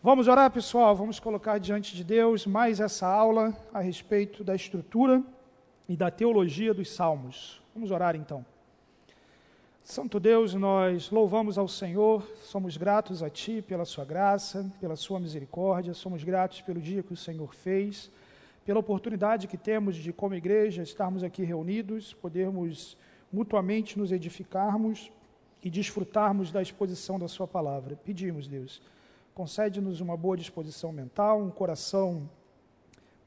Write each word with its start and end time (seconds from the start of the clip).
Vamos 0.00 0.28
orar, 0.28 0.48
pessoal. 0.52 0.94
Vamos 0.94 1.18
colocar 1.18 1.58
diante 1.58 1.96
de 1.96 2.04
Deus 2.04 2.46
mais 2.46 2.78
essa 2.78 3.04
aula 3.04 3.52
a 3.74 3.80
respeito 3.80 4.44
da 4.44 4.54
estrutura 4.54 5.20
e 5.88 5.96
da 5.96 6.08
teologia 6.08 6.72
dos 6.72 6.88
Salmos. 6.88 7.60
Vamos 7.74 7.90
orar 7.90 8.14
então. 8.14 8.46
Santo 9.82 10.20
Deus, 10.20 10.54
nós 10.54 11.10
louvamos 11.10 11.58
ao 11.58 11.66
Senhor, 11.66 12.22
somos 12.44 12.76
gratos 12.76 13.24
a 13.24 13.28
Ti 13.28 13.60
pela 13.60 13.84
Sua 13.84 14.04
graça, 14.04 14.72
pela 14.80 14.94
Sua 14.94 15.18
misericórdia, 15.18 15.92
somos 15.94 16.22
gratos 16.22 16.60
pelo 16.60 16.80
dia 16.80 17.02
que 17.02 17.12
o 17.12 17.16
Senhor 17.16 17.52
fez, 17.52 18.08
pela 18.64 18.78
oportunidade 18.78 19.48
que 19.48 19.56
temos 19.56 19.96
de, 19.96 20.12
como 20.12 20.36
igreja, 20.36 20.80
estarmos 20.80 21.24
aqui 21.24 21.42
reunidos, 21.42 22.14
podermos 22.14 22.96
mutuamente 23.32 23.98
nos 23.98 24.12
edificarmos 24.12 25.10
e 25.60 25.68
desfrutarmos 25.68 26.52
da 26.52 26.62
exposição 26.62 27.18
da 27.18 27.26
Sua 27.26 27.48
palavra. 27.48 27.96
Pedimos, 27.96 28.46
Deus 28.46 28.80
Concede-nos 29.38 30.00
uma 30.00 30.16
boa 30.16 30.36
disposição 30.36 30.90
mental, 30.90 31.40
um 31.40 31.48
coração 31.48 32.28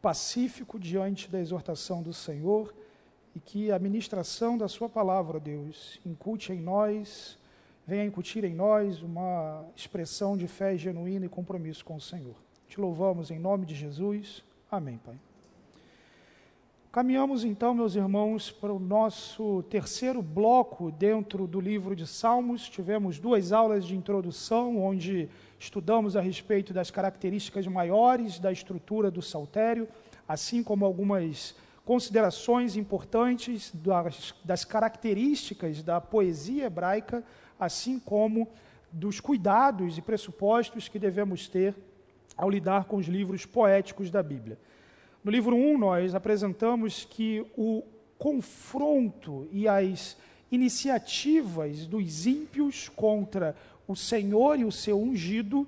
pacífico 0.01 0.77
diante 0.77 1.31
da 1.31 1.39
exortação 1.39 2.03
do 2.03 2.11
Senhor 2.11 2.75
e 3.33 3.39
que 3.39 3.71
a 3.71 3.79
ministração 3.79 4.57
da 4.57 4.67
Sua 4.67 4.89
palavra, 4.89 5.39
Deus, 5.39 6.01
incute 6.05 6.51
em 6.51 6.59
nós, 6.59 7.39
venha 7.87 8.03
incutir 8.03 8.43
em 8.43 8.53
nós 8.53 9.01
uma 9.01 9.63
expressão 9.73 10.35
de 10.35 10.49
fé 10.49 10.75
genuína 10.77 11.27
e 11.27 11.29
compromisso 11.29 11.85
com 11.85 11.95
o 11.95 12.01
Senhor. 12.01 12.35
Te 12.67 12.81
louvamos 12.81 13.31
em 13.31 13.39
nome 13.39 13.65
de 13.65 13.73
Jesus. 13.73 14.43
Amém, 14.69 14.99
Pai. 15.05 15.17
Caminhamos 16.91 17.45
então, 17.45 17.73
meus 17.73 17.95
irmãos, 17.95 18.51
para 18.51 18.73
o 18.73 18.77
nosso 18.77 19.63
terceiro 19.69 20.21
bloco 20.21 20.91
dentro 20.91 21.47
do 21.47 21.61
livro 21.61 21.95
de 21.95 22.05
Salmos. 22.05 22.67
Tivemos 22.67 23.17
duas 23.17 23.53
aulas 23.53 23.85
de 23.85 23.95
introdução, 23.95 24.77
onde 24.83 25.29
estudamos 25.61 26.15
a 26.15 26.21
respeito 26.21 26.73
das 26.73 26.89
características 26.89 27.67
maiores 27.67 28.39
da 28.39 28.51
estrutura 28.51 29.11
do 29.11 29.21
saltério, 29.21 29.87
assim 30.27 30.63
como 30.63 30.83
algumas 30.83 31.55
considerações 31.85 32.75
importantes 32.75 33.71
das, 33.71 34.33
das 34.43 34.65
características 34.65 35.83
da 35.83 36.01
poesia 36.01 36.65
hebraica, 36.65 37.23
assim 37.59 37.99
como 37.99 38.49
dos 38.91 39.19
cuidados 39.19 39.99
e 39.99 40.01
pressupostos 40.01 40.87
que 40.87 40.97
devemos 40.97 41.47
ter 41.47 41.75
ao 42.35 42.49
lidar 42.49 42.85
com 42.85 42.97
os 42.97 43.05
livros 43.05 43.45
poéticos 43.45 44.09
da 44.09 44.23
Bíblia. 44.23 44.57
No 45.23 45.29
livro 45.29 45.55
1, 45.55 45.77
nós 45.77 46.15
apresentamos 46.15 47.05
que 47.05 47.45
o 47.55 47.83
confronto 48.17 49.47
e 49.51 49.67
as 49.67 50.17
iniciativas 50.51 51.85
dos 51.85 52.25
ímpios 52.25 52.89
contra 52.89 53.55
o 53.87 53.95
Senhor 53.95 54.59
e 54.59 54.65
o 54.65 54.71
seu 54.71 54.99
ungido 54.99 55.67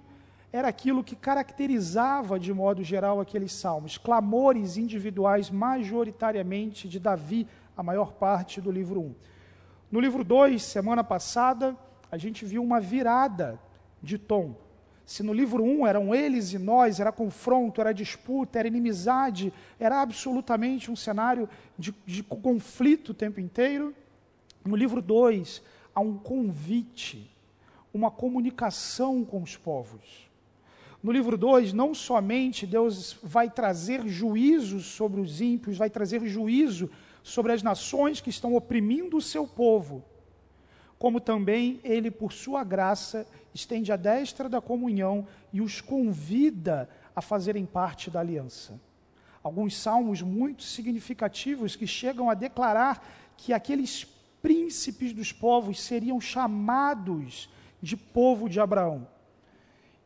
era 0.51 0.67
aquilo 0.67 1.03
que 1.03 1.15
caracterizava, 1.15 2.39
de 2.39 2.53
modo 2.53 2.83
geral, 2.83 3.19
aqueles 3.19 3.51
salmos, 3.51 3.97
clamores 3.97 4.77
individuais, 4.77 5.49
majoritariamente 5.49 6.87
de 6.87 6.99
Davi, 6.99 7.47
a 7.75 7.81
maior 7.81 8.13
parte 8.13 8.61
do 8.61 8.71
livro 8.71 9.01
1. 9.01 9.15
No 9.91 9.99
livro 9.99 10.23
2, 10.23 10.61
semana 10.61 11.03
passada, 11.03 11.75
a 12.11 12.17
gente 12.17 12.45
viu 12.45 12.61
uma 12.63 12.79
virada 12.79 13.59
de 14.01 14.17
tom. 14.17 14.55
Se 15.05 15.23
no 15.23 15.33
livro 15.33 15.63
1 15.63 15.87
eram 15.87 16.13
eles 16.13 16.53
e 16.53 16.59
nós, 16.59 16.99
era 16.99 17.11
confronto, 17.11 17.81
era 17.81 17.91
disputa, 17.91 18.59
era 18.59 18.67
inimizade, 18.67 19.51
era 19.79 20.01
absolutamente 20.01 20.89
um 20.91 20.95
cenário 20.95 21.49
de, 21.77 21.93
de 22.05 22.21
conflito 22.21 23.09
o 23.09 23.13
tempo 23.13 23.39
inteiro, 23.39 23.93
no 24.63 24.75
livro 24.75 25.01
2 25.01 25.61
há 25.93 25.99
um 25.99 26.17
convite, 26.17 27.32
uma 27.93 28.09
comunicação 28.09 29.23
com 29.23 29.41
os 29.41 29.55
povos. 29.55 30.29
No 31.01 31.11
livro 31.11 31.37
2, 31.37 31.73
não 31.73 31.93
somente 31.93 32.65
Deus 32.65 33.17
vai 33.21 33.49
trazer 33.49 34.07
juízo 34.07 34.79
sobre 34.79 35.21
os 35.21 35.41
ímpios, 35.41 35.77
vai 35.77 35.89
trazer 35.89 36.25
juízo 36.25 36.89
sobre 37.21 37.51
as 37.51 37.61
nações 37.61 38.19
que 38.19 38.29
estão 38.29 38.55
oprimindo 38.55 39.17
o 39.17 39.21
seu 39.21 39.45
povo, 39.45 40.03
como 40.97 41.19
também 41.19 41.81
ele, 41.83 42.09
por 42.09 42.31
sua 42.31 42.63
graça, 42.63 43.27
estende 43.53 43.91
a 43.91 43.97
destra 43.97 44.47
da 44.47 44.61
comunhão 44.61 45.27
e 45.51 45.61
os 45.61 45.81
convida 45.81 46.89
a 47.15 47.21
fazerem 47.21 47.65
parte 47.65 48.09
da 48.09 48.21
aliança. 48.21 48.79
Alguns 49.43 49.75
salmos 49.75 50.21
muito 50.21 50.63
significativos 50.63 51.75
que 51.75 51.85
chegam 51.85 52.29
a 52.29 52.33
declarar 52.33 53.05
que 53.35 53.51
aqueles 53.51 54.05
príncipes 54.41 55.13
dos 55.13 55.33
povos 55.33 55.81
seriam 55.81 56.19
chamados 56.21 57.49
de 57.83 57.95
povo 57.95 58.49
de 58.49 58.59
Abraão. 58.59 59.07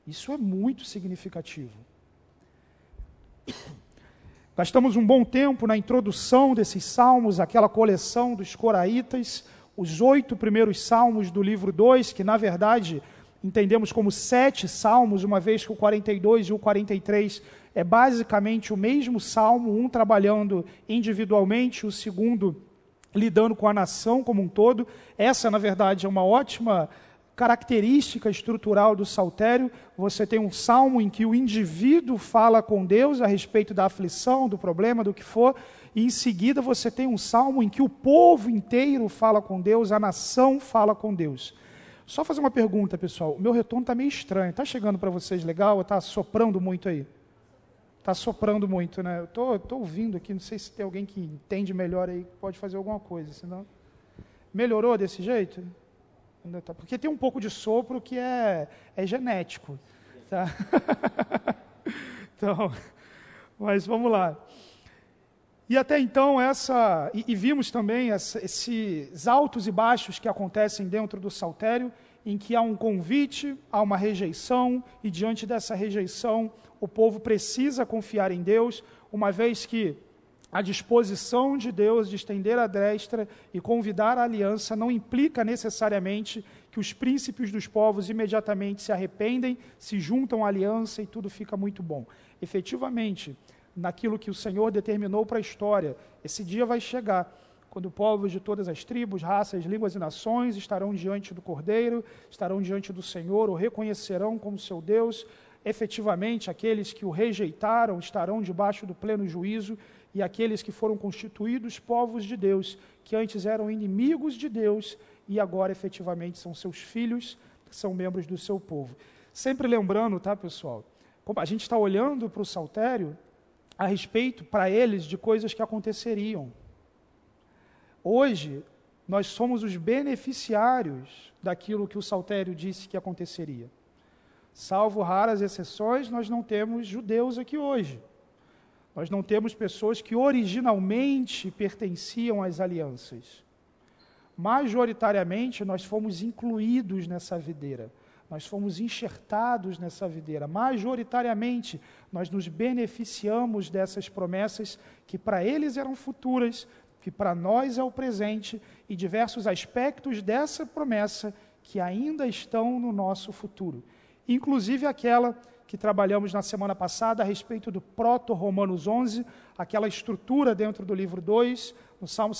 Isso 0.05 0.33
é 0.33 0.37
muito 0.37 0.83
significativo. 0.83 1.77
Gastamos 4.57 4.97
um 4.97 5.05
bom 5.05 5.23
tempo 5.23 5.65
na 5.65 5.77
introdução 5.77 6.53
desses 6.53 6.83
salmos, 6.83 7.39
aquela 7.39 7.69
coleção 7.69 8.35
dos 8.35 8.55
coraitas 8.55 9.45
os 9.77 10.01
oito 10.01 10.35
primeiros 10.35 10.81
salmos 10.81 11.29
do 11.29 11.43
livro 11.43 11.71
2, 11.71 12.11
que 12.11 12.23
na 12.23 12.35
verdade 12.35 13.01
entendemos 13.43 13.91
como 13.91 14.11
sete 14.11 14.67
salmos, 14.67 15.23
uma 15.23 15.39
vez 15.39 15.63
que 15.63 15.71
o 15.71 15.75
42 15.75 16.47
e 16.47 16.53
o 16.53 16.57
43 16.57 17.43
é 17.75 17.83
basicamente 17.83 18.73
o 18.73 18.77
mesmo 18.77 19.19
salmo, 19.19 19.79
um 19.79 19.87
trabalhando 19.87 20.65
individualmente, 20.89 21.85
o 21.85 21.91
segundo 21.91 22.59
lidando 23.13 23.55
com 23.55 23.67
a 23.67 23.73
nação 23.73 24.23
como 24.23 24.41
um 24.41 24.47
todo. 24.47 24.87
Essa, 25.15 25.51
na 25.51 25.59
verdade, 25.59 26.07
é 26.07 26.09
uma 26.09 26.23
ótima 26.23 26.89
característica 27.37 28.31
estrutural 28.31 28.95
do 28.95 29.05
saltério. 29.05 29.71
Você 29.95 30.25
tem 30.25 30.39
um 30.39 30.51
salmo 30.51 30.99
em 30.99 31.07
que 31.07 31.23
o 31.23 31.35
indivíduo 31.35 32.17
fala 32.17 32.63
com 32.63 32.83
Deus 32.83 33.21
a 33.21 33.27
respeito 33.27 33.75
da 33.75 33.85
aflição, 33.85 34.49
do 34.49 34.57
problema, 34.57 35.03
do 35.03 35.13
que 35.13 35.23
for, 35.23 35.55
e 35.95 36.03
em 36.03 36.09
seguida 36.09 36.61
você 36.63 36.89
tem 36.89 37.05
um 37.07 37.17
salmo 37.17 37.61
em 37.61 37.69
que 37.69 37.81
o 37.81 37.87
povo 37.87 38.49
inteiro 38.49 39.07
fala 39.07 39.39
com 39.39 39.61
Deus, 39.61 39.91
a 39.91 39.99
nação 39.99 40.59
fala 40.59 40.95
com 40.95 41.13
Deus. 41.13 41.53
Só 42.07 42.23
fazer 42.23 42.39
uma 42.39 42.49
pergunta, 42.49 42.97
pessoal. 42.97 43.33
O 43.33 43.41
meu 43.41 43.51
retorno 43.51 43.83
está 43.83 43.93
meio 43.93 44.07
estranho. 44.07 44.49
Está 44.49 44.65
chegando 44.65 44.97
para 44.97 45.09
vocês 45.09 45.43
legal? 45.43 45.81
Está 45.81 46.01
soprando 46.01 46.59
muito 46.59 46.89
aí? 46.89 47.05
Está 47.99 48.13
soprando 48.13 48.67
muito, 48.67 49.03
né? 49.03 49.19
Eu 49.19 49.25
estou 49.25 49.79
ouvindo 49.79 50.17
aqui, 50.17 50.33
não 50.33 50.39
sei 50.39 50.57
se 50.57 50.71
tem 50.71 50.83
alguém 50.83 51.05
que 51.05 51.19
entende 51.19 51.73
melhor 51.73 52.09
aí, 52.09 52.25
pode 52.41 52.57
fazer 52.57 52.77
alguma 52.77 52.99
coisa, 52.99 53.31
senão... 53.31 53.65
Melhorou 54.53 54.97
desse 54.97 55.21
jeito? 55.21 55.61
Tá, 56.63 56.73
porque 56.73 56.97
tem 56.97 57.09
um 57.09 57.17
pouco 57.17 57.39
de 57.41 57.49
sopro 57.49 57.99
que 57.99 58.17
é, 58.17 58.67
é 58.95 59.05
genético. 59.05 59.77
Tá? 60.29 60.45
então, 62.35 62.71
mas 63.59 63.85
vamos 63.85 64.11
lá. 64.11 64.37
E 65.69 65.77
até 65.77 65.99
então, 65.99 66.39
essa, 66.39 67.11
e, 67.13 67.25
e 67.27 67.35
vimos 67.35 67.69
também 67.69 68.11
essa, 68.11 68.43
esses 68.43 69.27
altos 69.27 69.67
e 69.67 69.71
baixos 69.71 70.17
que 70.17 70.29
acontecem 70.29 70.87
dentro 70.87 71.19
do 71.19 71.29
saltério, 71.29 71.91
em 72.25 72.37
que 72.37 72.55
há 72.55 72.61
um 72.61 72.75
convite, 72.75 73.57
há 73.71 73.81
uma 73.81 73.97
rejeição, 73.97 74.83
e 75.03 75.11
diante 75.11 75.45
dessa 75.45 75.75
rejeição, 75.75 76.51
o 76.79 76.87
povo 76.87 77.19
precisa 77.19 77.85
confiar 77.85 78.31
em 78.31 78.41
Deus, 78.41 78.83
uma 79.11 79.31
vez 79.31 79.65
que 79.65 79.97
a 80.51 80.61
disposição 80.61 81.57
de 81.57 81.71
Deus 81.71 82.09
de 82.09 82.15
estender 82.15 82.57
a 82.57 82.67
destra 82.67 83.27
e 83.53 83.59
convidar 83.59 84.17
a 84.17 84.23
aliança 84.23 84.75
não 84.75 84.89
implica 84.89 85.43
necessariamente 85.43 86.43
que 86.71 86.79
os 86.79 86.93
príncipes 86.93 87.51
dos 87.51 87.67
povos 87.67 88.09
imediatamente 88.09 88.81
se 88.81 88.91
arrependem, 88.91 89.57
se 89.77 89.99
juntam 89.99 90.45
à 90.45 90.47
aliança 90.47 91.01
e 91.01 91.05
tudo 91.05 91.29
fica 91.29 91.57
muito 91.57 91.83
bom. 91.83 92.05
Efetivamente, 92.41 93.35
naquilo 93.77 94.17
que 94.17 94.31
o 94.31 94.33
Senhor 94.33 94.71
determinou 94.71 95.23
para 95.23 95.37
a 95.37 95.41
história. 95.41 95.95
Esse 96.23 96.43
dia 96.43 96.65
vai 96.65 96.81
chegar, 96.81 97.31
quando 97.69 97.91
povos 97.91 98.31
de 98.31 98.39
todas 98.39 98.67
as 98.67 98.83
tribos, 98.83 99.21
raças, 99.21 99.63
línguas 99.63 99.93
e 99.93 99.99
nações 99.99 100.55
estarão 100.55 100.95
diante 100.95 101.31
do 101.31 101.43
Cordeiro, 101.43 102.03
estarão 102.29 102.59
diante 102.59 102.91
do 102.91 103.03
Senhor, 103.03 103.49
o 103.49 103.53
reconhecerão 103.53 104.39
como 104.39 104.57
seu 104.57 104.81
Deus. 104.81 105.27
Efetivamente, 105.63 106.49
aqueles 106.49 106.91
que 106.91 107.05
o 107.05 107.11
rejeitaram 107.11 107.99
estarão 107.99 108.41
debaixo 108.41 108.85
do 108.87 108.95
pleno 108.95 109.27
juízo, 109.27 109.77
e 110.13 110.21
aqueles 110.21 110.61
que 110.63 110.71
foram 110.71 110.97
constituídos 110.97 111.79
povos 111.79 112.25
de 112.25 112.35
Deus, 112.35 112.77
que 113.03 113.15
antes 113.15 113.45
eram 113.45 113.69
inimigos 113.69 114.33
de 114.33 114.49
Deus 114.49 114.97
e 115.27 115.39
agora 115.39 115.71
efetivamente 115.71 116.37
são 116.37 116.53
seus 116.53 116.77
filhos, 116.77 117.37
são 117.69 117.93
membros 117.93 118.25
do 118.25 118.37
seu 118.37 118.59
povo. 118.59 118.95
Sempre 119.33 119.67
lembrando, 119.67 120.19
tá, 120.19 120.35
pessoal? 120.35 120.83
A 121.35 121.45
gente 121.45 121.61
está 121.61 121.77
olhando 121.77 122.29
para 122.29 122.41
o 122.41 122.45
saltério 122.45 123.17
a 123.77 123.85
respeito 123.85 124.43
para 124.43 124.69
eles 124.69 125.03
de 125.03 125.17
coisas 125.17 125.53
que 125.53 125.61
aconteceriam. 125.61 126.51
Hoje, 128.03 128.63
nós 129.07 129.27
somos 129.27 129.63
os 129.63 129.75
beneficiários 129.77 131.31
daquilo 131.41 131.87
que 131.87 131.97
o 131.97 132.01
Saltério 132.01 132.55
disse 132.55 132.89
que 132.89 132.97
aconteceria. 132.97 133.69
Salvo 134.53 135.01
raras 135.01 135.41
exceções, 135.41 136.09
nós 136.09 136.27
não 136.27 136.41
temos 136.41 136.87
judeus 136.87 137.37
aqui 137.37 137.57
hoje. 137.57 138.01
Nós 138.97 139.11
não 139.11 139.21
temos 139.21 139.53
pessoas 139.53 140.01
que 140.01 140.15
originalmente 140.15 141.51
pertenciam 141.51 142.41
às 142.41 142.59
alianças. 142.59 143.45
Majoritariamente, 144.35 145.63
nós 145.63 145.83
fomos 145.83 146.23
incluídos 146.23 147.05
nessa 147.05 147.37
videira. 147.37 147.91
Nós 148.27 148.47
fomos 148.47 148.79
enxertados 148.79 149.77
nessa 149.77 150.07
videira. 150.07 150.47
Majoritariamente, 150.47 151.79
nós 152.11 152.31
nos 152.31 152.47
beneficiamos 152.47 153.69
dessas 153.69 154.09
promessas 154.09 154.79
que 155.05 155.15
para 155.15 155.43
eles 155.45 155.77
eram 155.77 155.95
futuras, 155.95 156.67
que 156.99 157.11
para 157.11 157.35
nós 157.35 157.77
é 157.77 157.83
o 157.83 157.91
presente, 157.91 158.59
e 158.89 158.95
diversos 158.95 159.45
aspectos 159.45 160.23
dessa 160.23 160.65
promessa 160.65 161.31
que 161.61 161.79
ainda 161.79 162.25
estão 162.25 162.79
no 162.79 162.91
nosso 162.91 163.31
futuro. 163.31 163.83
Inclusive 164.27 164.87
aquela 164.87 165.39
que 165.67 165.77
trabalhamos 165.77 166.33
na 166.33 166.41
semana 166.41 166.73
passada 166.73 167.21
a 167.21 167.25
respeito 167.25 167.69
do 167.69 167.81
proto-Romanos 167.81 168.87
11, 168.87 169.25
aquela 169.57 169.87
estrutura 169.87 170.55
dentro 170.55 170.85
do 170.85 170.95
livro 170.95 171.21
2, 171.21 171.75
no 171.99 172.07
Salmo, 172.07 172.33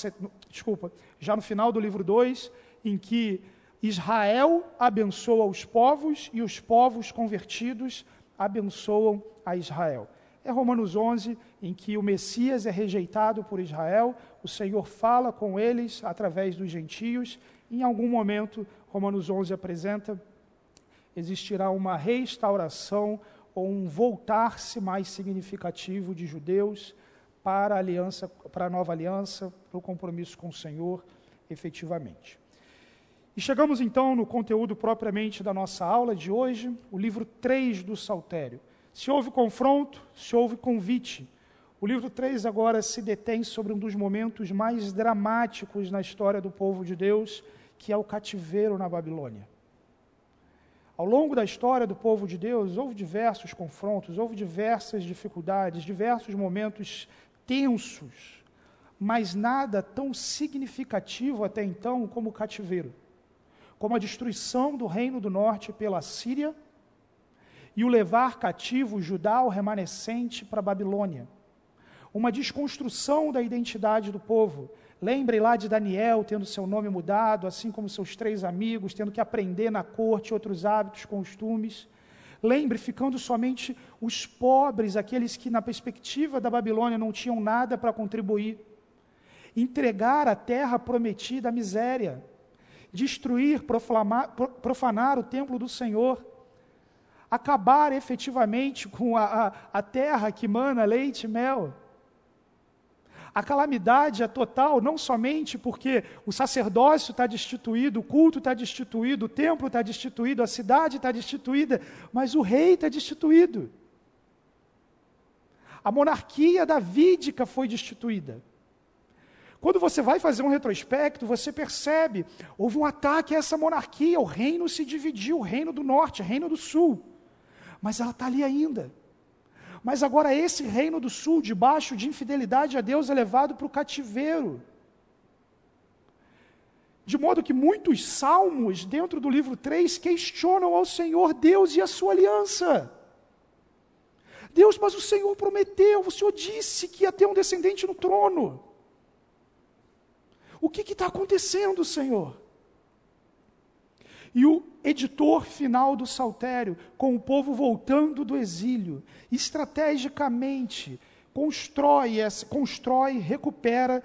desculpa, 0.50 0.92
já 1.20 1.36
no 1.36 1.42
final 1.42 1.72
do 1.72 1.80
livro 1.80 2.06
2, 2.06 2.50
em 2.86 2.98
que 2.98 3.42
Israel 3.84 4.66
abençoa 4.80 5.46
os 5.46 5.66
povos 5.66 6.32
e 6.34 6.42
os 6.42 6.60
povos 6.60 7.12
convertidos 7.12 8.06
abençoam 8.40 9.22
a 9.46 9.58
Israel. 9.58 10.08
É 10.44 10.52
Romanos 10.52 10.96
11, 10.96 11.38
em 11.62 11.74
que 11.74 11.98
o 11.98 12.02
Messias 12.02 12.66
é 12.66 12.72
rejeitado 12.72 13.44
por 13.44 13.60
Israel, 13.60 14.16
o 14.42 14.48
Senhor 14.48 14.88
fala 14.88 15.34
com 15.34 15.60
eles 15.60 16.02
através 16.06 16.56
dos 16.56 16.72
gentios. 16.72 17.38
Em 17.70 17.84
algum 17.84 18.08
momento, 18.08 18.66
Romanos 18.88 19.30
11 19.30 19.54
apresenta, 19.54 20.22
existirá 21.18 21.72
uma 21.72 21.98
restauração 21.98 23.20
ou 23.56 23.68
um 23.68 23.88
voltar-se 23.88 24.80
mais 24.80 25.08
significativo 25.08 26.14
de 26.14 26.28
judeus 26.28 26.96
para 27.44 27.74
a 27.74 27.80
aliança, 27.80 28.28
para 28.28 28.68
a 28.68 28.70
nova 28.70 28.92
aliança, 28.92 29.52
para 29.70 29.80
o 29.80 29.82
compromisso 29.82 30.38
com 30.38 30.50
o 30.50 30.54
Senhor, 30.54 31.04
efetivamente. 31.50 32.40
E 33.36 33.42
chegamos 33.42 33.82
então 33.82 34.16
no 34.16 34.28
conteúdo 34.28 34.76
propriamente 34.76 35.42
da 35.42 35.54
nossa 35.54 35.84
aula 35.86 36.16
de 36.16 36.32
hoje, 36.32 36.72
o 36.92 37.00
livro 37.00 37.26
3 37.26 37.82
do 37.82 37.96
Saltério. 37.96 38.60
Se 38.94 39.10
houve 39.10 39.32
confronto, 39.32 40.02
se 40.16 40.36
houve 40.36 40.56
convite. 40.56 41.28
O 41.82 41.88
livro 41.88 42.12
3 42.12 42.46
agora 42.46 42.82
se 42.82 43.02
detém 43.02 43.44
sobre 43.44 43.74
um 43.74 43.78
dos 43.78 43.96
momentos 43.96 44.52
mais 44.52 44.94
dramáticos 44.94 45.90
na 45.90 46.02
história 46.02 46.42
do 46.42 46.52
povo 46.52 46.86
de 46.86 46.96
Deus, 46.96 47.44
que 47.78 47.92
é 47.92 47.98
o 47.98 48.04
cativeiro 48.04 48.78
na 48.78 48.90
Babilônia. 48.90 49.48
Ao 50.98 51.06
longo 51.06 51.36
da 51.36 51.44
história 51.44 51.86
do 51.86 51.96
povo 51.96 52.28
de 52.28 52.38
Deus, 52.38 52.78
houve 52.78 52.96
diversos 52.96 53.54
confrontos, 53.54 54.18
houve 54.18 54.36
diversas 54.36 55.04
dificuldades, 55.04 55.84
diversos 55.84 56.34
momentos 56.34 57.08
tensos, 57.46 58.44
mas 59.00 59.36
nada 59.36 59.84
tão 59.84 60.14
significativo 60.14 61.44
até 61.44 61.64
então 61.64 62.08
como 62.08 62.30
o 62.30 62.34
cativeiro 62.34 62.94
como 63.80 63.96
a 63.96 64.00
destruição 64.00 64.76
do 64.76 64.86
reino 64.86 65.20
do 65.20 65.30
norte 65.30 65.72
pela 65.72 66.02
Síria 66.02 66.56
e 67.76 67.84
o 67.84 67.88
levar 67.88 68.40
cativo 68.40 69.02
Judá, 69.02 69.42
o 69.44 69.50
remanescente, 69.50 70.44
para 70.44 70.60
a 70.60 70.64
Babilônia. 70.64 71.28
Uma 72.14 72.32
desconstrução 72.32 73.32
da 73.32 73.42
identidade 73.42 74.12
do 74.12 74.20
povo. 74.20 74.70
Lembre 75.02 75.40
lá 75.40 75.56
de 75.56 75.70
Daniel 75.70 76.24
tendo 76.24 76.46
seu 76.46 76.66
nome 76.66 76.90
mudado, 76.90 77.46
assim 77.46 77.72
como 77.72 77.88
seus 77.88 78.16
três 78.16 78.44
amigos, 78.44 78.94
tendo 78.94 79.12
que 79.12 79.22
aprender 79.22 79.70
na 79.70 79.84
corte 79.84 80.34
outros 80.34 80.66
hábitos, 80.66 81.06
costumes. 81.06 81.88
Lembre, 82.42 82.78
ficando 82.78 83.18
somente 83.18 83.76
os 84.02 84.26
pobres, 84.26 84.96
aqueles 84.96 85.38
que, 85.38 85.50
na 85.50 85.62
perspectiva 85.62 86.40
da 86.40 86.50
Babilônia, 86.50 86.98
não 86.98 87.12
tinham 87.12 87.40
nada 87.40 87.78
para 87.78 87.94
contribuir. 87.94 88.60
Entregar 89.56 90.28
a 90.28 90.36
terra 90.36 90.78
prometida 90.78 91.50
à 91.50 91.52
miséria 91.52 92.24
destruir, 92.92 93.64
profanar, 93.64 95.20
o 95.20 95.24
templo 95.24 95.60
do 95.60 95.68
Senhor, 95.68 96.26
acabar 97.30 97.92
efetivamente 97.92 98.88
com 98.88 99.18
a, 99.18 99.24
a, 99.24 99.54
a 99.74 99.82
terra 99.82 100.32
que 100.32 100.48
mana 100.48 100.86
leite 100.86 101.26
e 101.26 101.28
mel. 101.28 101.74
A 103.38 103.44
calamidade 103.44 104.24
é 104.24 104.28
total, 104.28 104.82
não 104.82 104.98
somente 104.98 105.60
porque 105.60 106.04
o 106.26 106.32
sacerdócio 106.32 107.12
está 107.12 107.28
destituído, 107.28 108.00
o 108.00 108.04
culto 108.04 108.40
está 108.40 108.52
destituído, 108.52 109.28
o 109.28 109.30
templo 109.30 109.68
está 109.68 109.84
destituído, 109.84 110.42
a 110.42 110.48
cidade 110.48 110.98
está 110.98 111.12
destituída, 111.12 111.80
mas 112.12 112.34
o 112.34 112.42
rei 112.42 112.74
está 112.74 112.90
destituído. 112.90 113.70
A 115.84 115.92
monarquia 115.92 116.66
davídica 116.66 117.46
foi 117.46 117.68
destituída. 117.68 118.42
Quando 119.62 119.80
você 119.80 120.02
vai 120.02 120.20
fazer 120.20 120.42
um 120.42 120.50
retrospecto, 120.50 121.28
você 121.28 121.52
percebe, 121.52 122.26
houve 122.58 122.80
um 122.80 122.86
ataque 122.86 123.36
a 123.36 123.38
essa 123.38 123.56
monarquia, 123.56 124.20
o 124.20 124.24
reino 124.24 124.68
se 124.68 124.84
dividiu, 124.84 125.38
o 125.38 125.44
reino 125.44 125.72
do 125.72 125.84
norte, 125.84 126.24
o 126.24 126.26
reino 126.26 126.50
do 126.50 126.58
sul. 126.58 127.04
Mas 127.80 128.00
ela 128.00 128.10
está 128.10 128.26
ali 128.26 128.44
ainda. 128.44 128.92
Mas 129.84 130.04
agora 130.04 130.34
esse 130.34 130.64
reino 130.64 131.00
do 131.00 131.10
sul, 131.10 131.42
debaixo 131.42 131.96
de 131.96 132.08
infidelidade 132.08 132.78
a 132.78 132.82
Deus, 132.82 133.10
é 133.10 133.14
levado 133.14 133.56
para 133.56 133.66
o 133.66 133.70
cativeiro. 133.70 134.62
De 137.06 137.18
modo 137.18 137.44
que 137.44 137.54
muitos 137.54 138.06
salmos, 138.06 138.84
dentro 138.84 139.22
do 139.22 139.30
livro 139.30 139.56
3, 139.56 139.98
questionam 139.98 140.74
ao 140.76 140.86
Senhor 140.86 141.34
Deus 141.34 141.76
e 141.76 141.82
a 141.82 141.88
sua 141.88 142.12
aliança. 142.12 142.92
Deus, 144.52 144.78
mas 144.78 144.94
o 144.96 145.02
Senhor 145.02 145.36
prometeu, 145.36 146.02
o 146.02 146.12
Senhor 146.12 146.32
disse 146.32 146.88
que 146.88 147.04
ia 147.04 147.12
ter 147.12 147.26
um 147.26 147.34
descendente 147.34 147.88
no 147.88 147.96
trono. 147.96 148.64
O 150.60 150.70
que 150.70 150.82
está 150.92 151.06
acontecendo, 151.06 151.86
Senhor? 151.86 152.36
E 154.38 154.46
o 154.46 154.62
editor 154.84 155.46
final 155.46 155.96
do 155.96 156.06
Saltério, 156.06 156.78
com 156.96 157.16
o 157.16 157.20
povo 157.20 157.56
voltando 157.56 158.24
do 158.24 158.38
exílio, 158.38 159.02
estrategicamente 159.32 161.00
constrói, 161.34 162.18
constrói 162.48 163.18
recupera, 163.18 164.04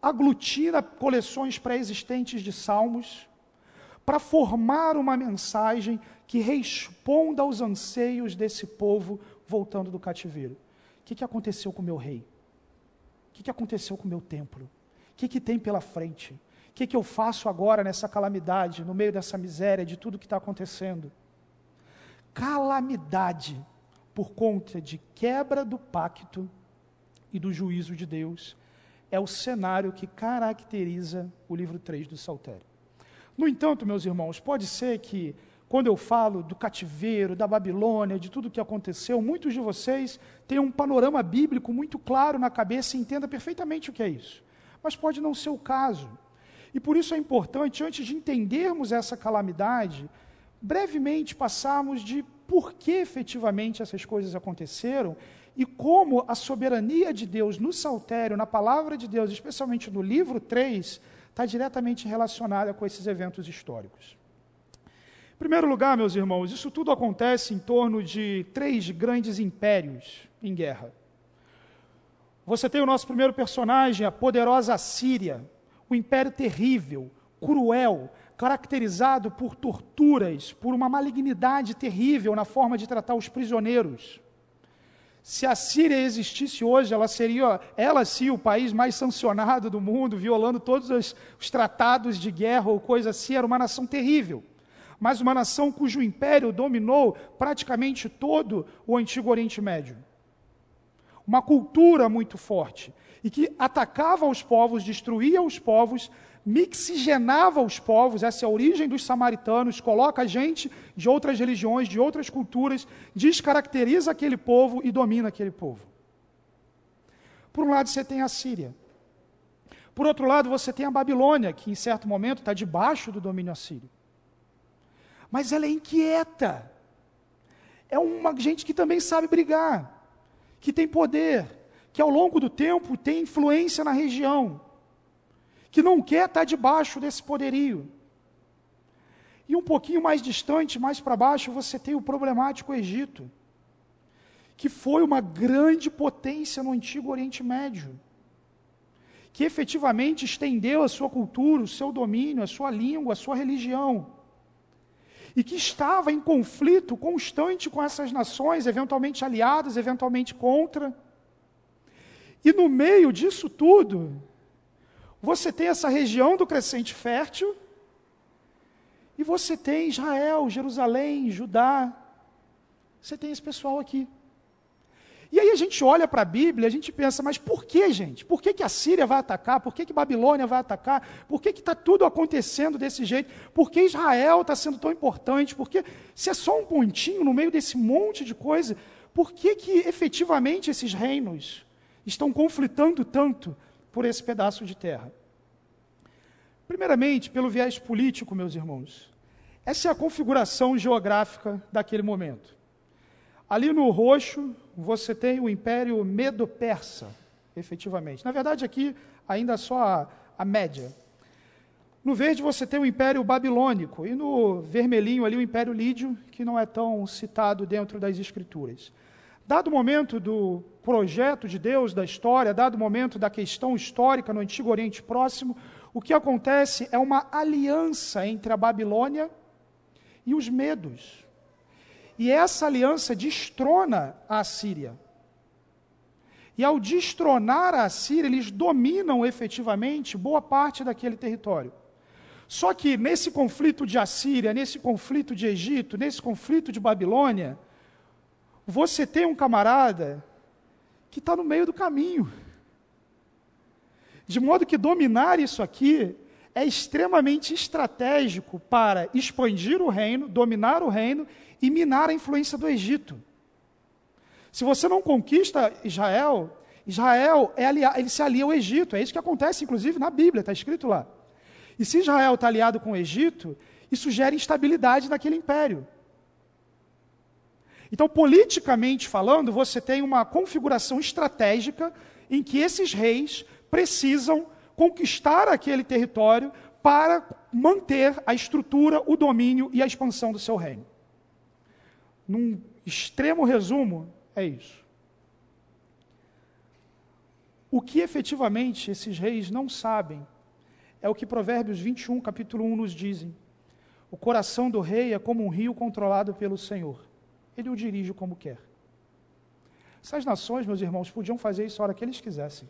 aglutina 0.00 0.82
coleções 0.82 1.58
pré-existentes 1.58 2.40
de 2.40 2.50
salmos, 2.50 3.28
para 4.06 4.18
formar 4.18 4.96
uma 4.96 5.18
mensagem 5.18 6.00
que 6.26 6.38
responda 6.38 7.42
aos 7.42 7.60
anseios 7.60 8.34
desse 8.34 8.66
povo 8.66 9.20
voltando 9.46 9.90
do 9.90 10.00
cativeiro. 10.00 10.54
O 10.54 11.04
que, 11.04 11.14
que 11.14 11.24
aconteceu 11.24 11.70
com 11.74 11.82
o 11.82 11.84
meu 11.84 11.98
rei? 11.98 12.24
O 13.28 13.34
que, 13.34 13.42
que 13.42 13.50
aconteceu 13.50 13.98
com 13.98 14.06
o 14.06 14.08
meu 14.08 14.22
templo? 14.22 14.64
O 14.64 15.14
que, 15.14 15.28
que 15.28 15.38
tem 15.38 15.58
pela 15.58 15.82
frente? 15.82 16.34
O 16.72 16.74
que, 16.74 16.86
que 16.86 16.96
eu 16.96 17.02
faço 17.02 17.50
agora 17.50 17.84
nessa 17.84 18.08
calamidade, 18.08 18.82
no 18.82 18.94
meio 18.94 19.12
dessa 19.12 19.36
miséria, 19.36 19.84
de 19.84 19.94
tudo 19.94 20.18
que 20.18 20.24
está 20.24 20.38
acontecendo? 20.38 21.12
Calamidade 22.32 23.62
por 24.14 24.30
conta 24.30 24.80
de 24.80 24.98
quebra 25.14 25.66
do 25.66 25.78
pacto 25.78 26.48
e 27.30 27.38
do 27.38 27.52
juízo 27.52 27.94
de 27.94 28.06
Deus 28.06 28.56
é 29.10 29.20
o 29.20 29.26
cenário 29.26 29.92
que 29.92 30.06
caracteriza 30.06 31.30
o 31.46 31.54
livro 31.54 31.78
3 31.78 32.08
do 32.08 32.16
Saltério. 32.16 32.62
No 33.36 33.46
entanto, 33.46 33.84
meus 33.84 34.06
irmãos, 34.06 34.40
pode 34.40 34.66
ser 34.66 34.98
que 35.00 35.36
quando 35.68 35.88
eu 35.88 35.96
falo 35.96 36.42
do 36.42 36.54
cativeiro, 36.54 37.36
da 37.36 37.46
Babilônia, 37.46 38.18
de 38.18 38.30
tudo 38.30 38.48
o 38.48 38.50
que 38.50 38.60
aconteceu, 38.60 39.20
muitos 39.20 39.52
de 39.52 39.60
vocês 39.60 40.18
tenham 40.48 40.64
um 40.64 40.72
panorama 40.72 41.22
bíblico 41.22 41.70
muito 41.70 41.98
claro 41.98 42.38
na 42.38 42.48
cabeça 42.48 42.96
e 42.96 43.00
entendam 43.00 43.28
perfeitamente 43.28 43.90
o 43.90 43.92
que 43.92 44.02
é 44.02 44.08
isso 44.08 44.42
mas 44.82 44.96
pode 44.96 45.20
não 45.20 45.34
ser 45.34 45.50
o 45.50 45.58
caso. 45.58 46.10
E 46.74 46.80
por 46.80 46.96
isso 46.96 47.14
é 47.14 47.18
importante, 47.18 47.84
antes 47.84 48.06
de 48.06 48.14
entendermos 48.14 48.92
essa 48.92 49.16
calamidade, 49.16 50.08
brevemente 50.60 51.34
passarmos 51.34 52.02
de 52.02 52.24
por 52.46 52.72
que 52.72 52.92
efetivamente 52.92 53.82
essas 53.82 54.04
coisas 54.04 54.34
aconteceram 54.34 55.16
e 55.56 55.66
como 55.66 56.24
a 56.26 56.34
soberania 56.34 57.12
de 57.12 57.26
Deus 57.26 57.58
no 57.58 57.72
saltério, 57.72 58.36
na 58.36 58.46
palavra 58.46 58.96
de 58.96 59.06
Deus, 59.06 59.30
especialmente 59.30 59.90
no 59.90 60.00
livro 60.00 60.40
3, 60.40 61.00
está 61.28 61.44
diretamente 61.44 62.08
relacionada 62.08 62.72
com 62.72 62.86
esses 62.86 63.06
eventos 63.06 63.46
históricos. 63.48 64.16
Em 65.34 65.38
primeiro 65.38 65.66
lugar, 65.66 65.96
meus 65.96 66.14
irmãos, 66.14 66.52
isso 66.52 66.70
tudo 66.70 66.90
acontece 66.90 67.52
em 67.52 67.58
torno 67.58 68.02
de 68.02 68.46
três 68.54 68.90
grandes 68.90 69.38
impérios 69.38 70.28
em 70.42 70.54
guerra. 70.54 70.92
Você 72.46 72.68
tem 72.68 72.80
o 72.80 72.86
nosso 72.86 73.06
primeiro 73.06 73.32
personagem, 73.32 74.06
a 74.06 74.12
poderosa 74.12 74.76
Síria, 74.78 75.44
o 75.92 75.94
império 75.94 76.30
terrível, 76.30 77.10
cruel, 77.40 78.10
caracterizado 78.36 79.30
por 79.30 79.54
torturas, 79.54 80.52
por 80.52 80.74
uma 80.74 80.88
malignidade 80.88 81.74
terrível 81.74 82.34
na 82.34 82.44
forma 82.44 82.76
de 82.76 82.86
tratar 82.86 83.14
os 83.14 83.28
prisioneiros. 83.28 84.20
Se 85.22 85.46
a 85.46 85.54
Síria 85.54 86.00
existisse 86.00 86.64
hoje, 86.64 86.92
ela 86.92 87.06
seria, 87.06 87.60
ela 87.76 88.04
sim, 88.04 88.30
o 88.30 88.38
país 88.38 88.72
mais 88.72 88.96
sancionado 88.96 89.70
do 89.70 89.80
mundo, 89.80 90.16
violando 90.16 90.58
todos 90.58 90.90
os, 90.90 91.14
os 91.38 91.50
tratados 91.50 92.18
de 92.18 92.30
guerra 92.32 92.70
ou 92.70 92.80
coisa 92.80 93.10
assim, 93.10 93.36
era 93.36 93.46
uma 93.46 93.58
nação 93.58 93.86
terrível. 93.86 94.42
Mas 94.98 95.20
uma 95.20 95.32
nação 95.32 95.70
cujo 95.70 96.02
império 96.02 96.52
dominou 96.52 97.12
praticamente 97.38 98.08
todo 98.08 98.66
o 98.86 98.96
antigo 98.96 99.30
Oriente 99.30 99.60
Médio 99.60 99.96
uma 101.26 101.40
cultura 101.40 102.08
muito 102.08 102.36
forte 102.36 102.92
e 103.22 103.30
que 103.30 103.54
atacava 103.58 104.26
os 104.26 104.42
povos, 104.42 104.82
destruía 104.82 105.40
os 105.40 105.58
povos, 105.58 106.10
mixigenava 106.44 107.62
os 107.62 107.78
povos, 107.78 108.22
essa 108.22 108.44
é 108.44 108.46
a 108.46 108.50
origem 108.50 108.88
dos 108.88 109.04
samaritanos, 109.04 109.80
coloca 109.80 110.26
gente 110.26 110.70
de 110.96 111.08
outras 111.08 111.38
religiões, 111.38 111.88
de 111.88 112.00
outras 112.00 112.28
culturas, 112.28 112.86
descaracteriza 113.14 114.10
aquele 114.10 114.36
povo 114.36 114.80
e 114.82 114.90
domina 114.90 115.28
aquele 115.28 115.52
povo. 115.52 115.80
Por 117.52 117.64
um 117.64 117.70
lado, 117.70 117.88
você 117.88 118.04
tem 118.04 118.22
a 118.22 118.28
Síria. 118.28 118.74
Por 119.94 120.06
outro 120.06 120.26
lado, 120.26 120.48
você 120.48 120.72
tem 120.72 120.86
a 120.86 120.90
Babilônia, 120.90 121.52
que 121.52 121.70
em 121.70 121.74
certo 121.74 122.08
momento 122.08 122.38
está 122.38 122.52
debaixo 122.52 123.12
do 123.12 123.20
domínio 123.20 123.52
assírio. 123.52 123.88
Mas 125.30 125.52
ela 125.52 125.66
é 125.66 125.68
inquieta. 125.68 126.70
É 127.88 127.98
uma 127.98 128.34
gente 128.38 128.64
que 128.64 128.72
também 128.72 129.00
sabe 129.00 129.28
brigar, 129.28 130.02
que 130.60 130.72
tem 130.72 130.88
poder, 130.88 131.46
que 131.92 132.00
ao 132.00 132.10
longo 132.10 132.40
do 132.40 132.48
tempo 132.48 132.96
tem 132.96 133.22
influência 133.22 133.84
na 133.84 133.92
região 133.92 134.60
que 135.72 135.82
não 135.82 136.02
quer 136.02 136.26
estar 136.26 136.44
debaixo 136.44 137.00
desse 137.00 137.22
poderio. 137.22 137.90
E 139.48 139.56
um 139.56 139.62
pouquinho 139.62 140.02
mais 140.02 140.20
distante, 140.20 140.78
mais 140.78 141.00
para 141.00 141.16
baixo, 141.16 141.50
você 141.50 141.78
tem 141.78 141.94
o 141.94 142.02
problemático 142.02 142.74
Egito, 142.74 143.28
que 144.54 144.68
foi 144.68 145.02
uma 145.02 145.20
grande 145.20 145.90
potência 145.90 146.62
no 146.62 146.72
antigo 146.72 147.10
Oriente 147.10 147.42
Médio, 147.42 147.98
que 149.32 149.44
efetivamente 149.44 150.26
estendeu 150.26 150.82
a 150.82 150.88
sua 150.88 151.08
cultura, 151.08 151.62
o 151.62 151.68
seu 151.68 151.90
domínio, 151.90 152.42
a 152.42 152.46
sua 152.46 152.70
língua, 152.70 153.14
a 153.14 153.16
sua 153.16 153.34
religião, 153.34 154.08
e 155.34 155.42
que 155.42 155.56
estava 155.56 156.12
em 156.12 156.20
conflito 156.20 156.98
constante 156.98 157.70
com 157.70 157.82
essas 157.82 158.12
nações, 158.12 158.66
eventualmente 158.66 159.24
aliadas, 159.24 159.78
eventualmente 159.78 160.34
contra. 160.34 160.94
E 162.44 162.52
no 162.52 162.68
meio 162.68 163.12
disso 163.12 163.48
tudo, 163.48 164.20
você 165.20 165.52
tem 165.52 165.68
essa 165.68 165.88
região 165.88 166.36
do 166.36 166.46
crescente 166.46 166.92
fértil, 166.92 167.56
e 169.16 169.22
você 169.22 169.56
tem 169.56 169.88
Israel, 169.88 170.48
Jerusalém, 170.48 171.30
Judá. 171.30 171.92
Você 173.00 173.16
tem 173.16 173.30
esse 173.30 173.42
pessoal 173.42 173.78
aqui. 173.78 174.08
E 175.30 175.40
aí 175.40 175.50
a 175.50 175.56
gente 175.56 175.82
olha 175.82 176.06
para 176.06 176.22
a 176.22 176.26
Bíblia, 176.26 176.66
a 176.66 176.70
gente 176.70 176.92
pensa, 176.92 177.22
mas 177.22 177.38
por 177.38 177.64
que, 177.64 177.90
gente? 177.90 178.22
Por 178.24 178.42
que, 178.42 178.52
que 178.52 178.62
a 178.62 178.68
Síria 178.68 179.06
vai 179.06 179.18
atacar? 179.18 179.60
Por 179.60 179.72
que, 179.74 179.86
que 179.86 179.92
Babilônia 179.92 180.46
vai 180.46 180.58
atacar? 180.58 181.08
Por 181.26 181.40
que 181.40 181.48
está 181.48 181.74
tudo 181.74 182.04
acontecendo 182.04 182.76
desse 182.76 183.04
jeito? 183.04 183.32
Por 183.54 183.70
que 183.70 183.82
Israel 183.82 184.42
está 184.42 184.54
sendo 184.54 184.78
tão 184.78 184.90
importante? 184.90 185.54
Porque 185.54 185.84
se 186.14 186.28
é 186.28 186.34
só 186.34 186.60
um 186.60 186.66
pontinho 186.66 187.24
no 187.24 187.32
meio 187.32 187.50
desse 187.50 187.78
monte 187.78 188.26
de 188.26 188.34
coisa, 188.34 188.76
por 189.14 189.32
que, 189.32 189.54
que 189.54 189.70
efetivamente 189.70 190.70
esses 190.70 190.92
reinos 190.92 191.64
estão 192.06 192.32
conflitando 192.32 193.04
tanto 193.04 193.56
por 193.90 194.04
esse 194.04 194.22
pedaço 194.22 194.64
de 194.64 194.76
terra? 194.76 195.12
Primeiramente, 196.66 197.30
pelo 197.30 197.50
viés 197.50 197.78
político, 197.78 198.34
meus 198.34 198.54
irmãos. 198.54 199.10
Essa 199.64 199.88
é 199.88 199.90
a 199.90 199.94
configuração 199.94 200.76
geográfica 200.76 201.62
daquele 201.70 202.02
momento. 202.02 202.56
Ali 203.48 203.72
no 203.72 203.90
roxo, 203.90 204.56
você 204.76 205.14
tem 205.14 205.38
o 205.38 205.48
Império 205.48 206.02
Medo-Persa, 206.04 207.14
efetivamente. 207.54 208.24
Na 208.24 208.32
verdade, 208.32 208.64
aqui 208.64 208.96
ainda 209.28 209.56
só 209.56 209.82
a, 209.82 210.08
a 210.38 210.44
média. 210.44 210.94
No 212.04 212.14
verde 212.14 212.42
você 212.42 212.66
tem 212.66 212.80
o 212.80 212.86
Império 212.86 213.22
Babilônico 213.22 214.04
e 214.04 214.14
no 214.14 214.60
vermelhinho 214.62 215.24
ali 215.24 215.36
o 215.36 215.40
Império 215.40 215.72
Lídio, 215.72 216.18
que 216.32 216.44
não 216.44 216.58
é 216.58 216.66
tão 216.66 217.06
citado 217.06 217.64
dentro 217.64 218.00
das 218.00 218.18
Escrituras. 218.18 218.90
Dado 219.46 219.68
o 219.68 219.70
momento 219.70 220.20
do 220.20 220.62
projeto 220.82 221.48
de 221.48 221.58
Deus, 221.58 221.92
da 221.92 222.04
história, 222.04 222.54
dado 222.54 222.74
o 222.74 222.78
momento 222.78 223.18
da 223.18 223.30
questão 223.30 223.74
histórica 223.74 224.32
no 224.32 224.40
Antigo 224.40 224.70
Oriente 224.70 225.02
Próximo, 225.02 225.56
o 225.94 226.00
que 226.00 226.14
acontece 226.14 226.88
é 226.90 226.98
uma 226.98 227.28
aliança 227.30 228.26
entre 228.26 228.52
a 228.52 228.56
Babilônia 228.56 229.30
e 230.24 230.34
os 230.34 230.48
medos. 230.48 231.24
E 232.18 232.30
essa 232.30 232.66
aliança 232.66 233.14
destrona 233.14 234.16
a 234.28 234.40
Assíria. 234.40 234.98
E 236.56 236.64
ao 236.64 236.78
destronar 236.78 237.74
a 237.74 237.84
Assíria, 237.84 238.28
eles 238.28 238.50
dominam 238.50 239.24
efetivamente 239.24 240.16
boa 240.16 240.40
parte 240.40 240.84
daquele 240.84 241.16
território. 241.16 241.72
Só 242.46 242.74
que 242.74 242.96
nesse 242.96 243.30
conflito 243.30 243.86
de 243.86 243.98
Assíria, 243.98 244.52
nesse 244.52 244.78
conflito 244.78 245.34
de 245.34 245.46
Egito, 245.46 245.96
nesse 245.96 246.20
conflito 246.20 246.70
de 246.70 246.78
Babilônia, 246.78 247.58
você 248.72 249.06
tem 249.06 249.26
um 249.26 249.34
camarada 249.34 250.24
que 251.10 251.18
está 251.18 251.36
no 251.36 251.44
meio 251.44 251.66
do 251.66 251.74
caminho. 251.74 252.32
De 254.26 254.40
modo 254.40 254.64
que 254.64 254.78
dominar 254.78 255.38
isso 255.38 255.62
aqui 255.62 256.16
é 256.54 256.64
extremamente 256.64 257.52
estratégico 257.52 258.58
para 258.58 259.10
expandir 259.12 259.82
o 259.82 259.90
reino, 259.90 260.26
dominar 260.26 260.82
o 260.82 260.88
reino 260.88 261.26
e 261.60 261.68
minar 261.68 262.08
a 262.08 262.14
influência 262.14 262.56
do 262.56 262.66
Egito. 262.66 263.22
Se 264.50 264.64
você 264.64 264.88
não 264.88 265.02
conquista 265.02 265.70
Israel, 265.84 266.56
Israel 266.86 267.52
é 267.56 267.68
ele 267.68 268.08
se 268.08 268.22
alia 268.22 268.44
ao 268.44 268.54
Egito. 268.54 268.96
É 268.96 269.02
isso 269.02 269.12
que 269.12 269.18
acontece, 269.18 269.64
inclusive, 269.64 269.98
na 269.98 270.08
Bíblia, 270.08 270.40
está 270.40 270.52
escrito 270.52 270.86
lá. 270.86 271.06
E 271.78 271.84
se 271.84 271.98
Israel 271.98 272.36
está 272.36 272.46
aliado 272.46 272.80
com 272.80 272.92
o 272.92 272.96
Egito, 272.96 273.54
isso 273.90 274.10
gera 274.10 274.34
instabilidade 274.34 275.10
naquele 275.10 275.36
império. 275.36 275.86
Então, 277.92 278.08
politicamente 278.08 279.06
falando, 279.06 279.52
você 279.52 279.78
tem 279.78 280.00
uma 280.00 280.24
configuração 280.24 280.98
estratégica 280.98 281.92
em 282.30 282.42
que 282.42 282.56
esses 282.56 282.94
reis 282.94 283.44
precisam 283.70 284.46
conquistar 284.74 285.46
aquele 285.46 285.84
território 285.84 286.50
para 286.82 287.22
manter 287.52 288.20
a 288.24 288.32
estrutura, 288.32 289.02
o 289.06 289.14
domínio 289.14 289.68
e 289.74 289.82
a 289.82 289.86
expansão 289.86 290.32
do 290.32 290.38
seu 290.38 290.56
reino. 290.56 290.86
Num 292.26 292.58
extremo 292.86 293.44
resumo, 293.44 294.10
é 294.34 294.42
isso. 294.46 294.82
O 297.70 297.82
que 297.82 298.00
efetivamente 298.00 298.90
esses 298.90 299.18
reis 299.18 299.50
não 299.50 299.68
sabem 299.68 300.26
é 301.02 301.10
o 301.10 301.14
que 301.14 301.26
Provérbios 301.26 301.78
21, 301.78 302.22
capítulo 302.22 302.64
1 302.64 302.76
nos 302.76 302.92
dizem. 302.92 303.36
O 304.10 304.16
coração 304.16 304.70
do 304.70 304.80
rei 304.80 305.12
é 305.12 305.18
como 305.18 305.44
um 305.44 305.48
rio 305.50 305.74
controlado 305.74 306.32
pelo 306.32 306.56
Senhor 306.56 307.11
ele 307.56 307.68
o 307.68 307.76
dirige 307.76 308.12
como 308.12 308.36
quer. 308.36 308.58
Essas 310.02 310.24
nações, 310.24 310.66
meus 310.66 310.80
irmãos, 310.80 311.10
podiam 311.10 311.38
fazer 311.38 311.66
isso 311.66 311.80
a 311.80 311.84
hora 311.84 311.94
que 311.94 312.04
eles 312.04 312.20
quisessem. 312.20 312.68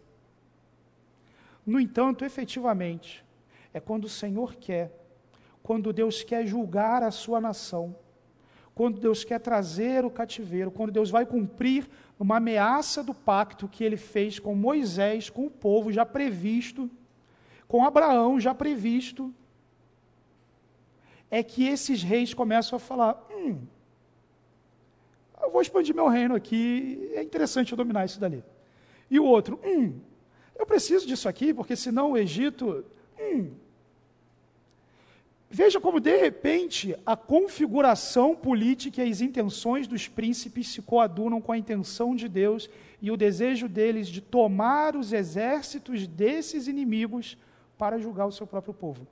No 1.65 1.81
entanto, 1.81 2.25
efetivamente, 2.25 3.25
é 3.73 3.81
quando 3.81 4.05
o 4.05 4.09
Senhor 4.09 4.57
quer, 4.57 4.93
quando 5.63 5.93
Deus 5.93 6.23
quer 6.23 6.45
julgar 6.47 7.03
a 7.03 7.11
sua 7.11 7.41
nação, 7.41 7.97
quando 8.75 9.01
Deus 9.01 9.23
quer 9.23 9.39
trazer 9.39 10.05
o 10.05 10.11
cativeiro, 10.11 10.71
quando 10.71 10.91
Deus 10.91 11.11
vai 11.11 11.25
cumprir 11.25 11.89
uma 12.19 12.37
ameaça 12.37 13.03
do 13.03 13.15
pacto 13.15 13.69
que 13.69 13.85
ele 13.85 13.97
fez 13.97 14.39
com 14.39 14.55
Moisés, 14.55 15.31
com 15.31 15.47
o 15.47 15.51
povo 15.51 15.93
já 15.93 16.05
previsto, 16.05 16.91
com 17.69 17.85
Abraão 17.85 18.41
já 18.41 18.55
previsto, 18.55 19.33
é 21.31 21.43
que 21.43 21.67
esses 21.67 22.03
reis 22.03 22.35
começam 22.35 22.77
a 22.77 22.81
falar: 22.81 23.27
hum, 23.31 23.61
eu 25.43 25.51
vou 25.51 25.61
expandir 25.61 25.95
meu 25.95 26.09
reino 26.09 26.35
aqui, 26.35 27.11
é 27.15 27.23
interessante 27.23 27.73
eu 27.73 27.77
dominar 27.77 28.05
isso 28.05 28.21
dali. 28.21 28.43
E 29.11 29.19
o 29.19 29.25
outro, 29.25 29.61
hum, 29.65 30.01
eu 30.59 30.65
preciso 30.65 31.07
disso 31.07 31.29
aqui, 31.29 31.53
porque 31.53 31.77
senão 31.77 32.13
o 32.13 32.17
Egito, 32.17 32.85
hum. 33.21 33.51
Veja 35.55 35.79
como, 35.79 36.01
de 36.01 36.17
repente, 36.17 36.97
a 37.05 37.15
configuração 37.15 38.35
política 38.35 39.05
e 39.05 39.11
as 39.11 39.21
intenções 39.21 39.87
dos 39.87 40.09
príncipes 40.09 40.69
se 40.69 40.81
coadunam 40.81 41.43
com 41.43 41.53
a 41.53 41.59
intenção 41.59 42.17
de 42.17 42.27
Deus 42.27 42.71
e 43.03 43.11
o 43.11 43.19
desejo 43.19 43.69
deles 43.69 44.09
de 44.09 44.23
tomar 44.23 44.97
os 44.97 45.13
exércitos 45.13 46.07
desses 46.07 46.69
inimigos 46.69 47.37
para 47.77 47.99
julgar 47.99 48.27
o 48.27 48.33
seu 48.33 48.47
próprio 48.47 48.73
povo. 48.73 49.07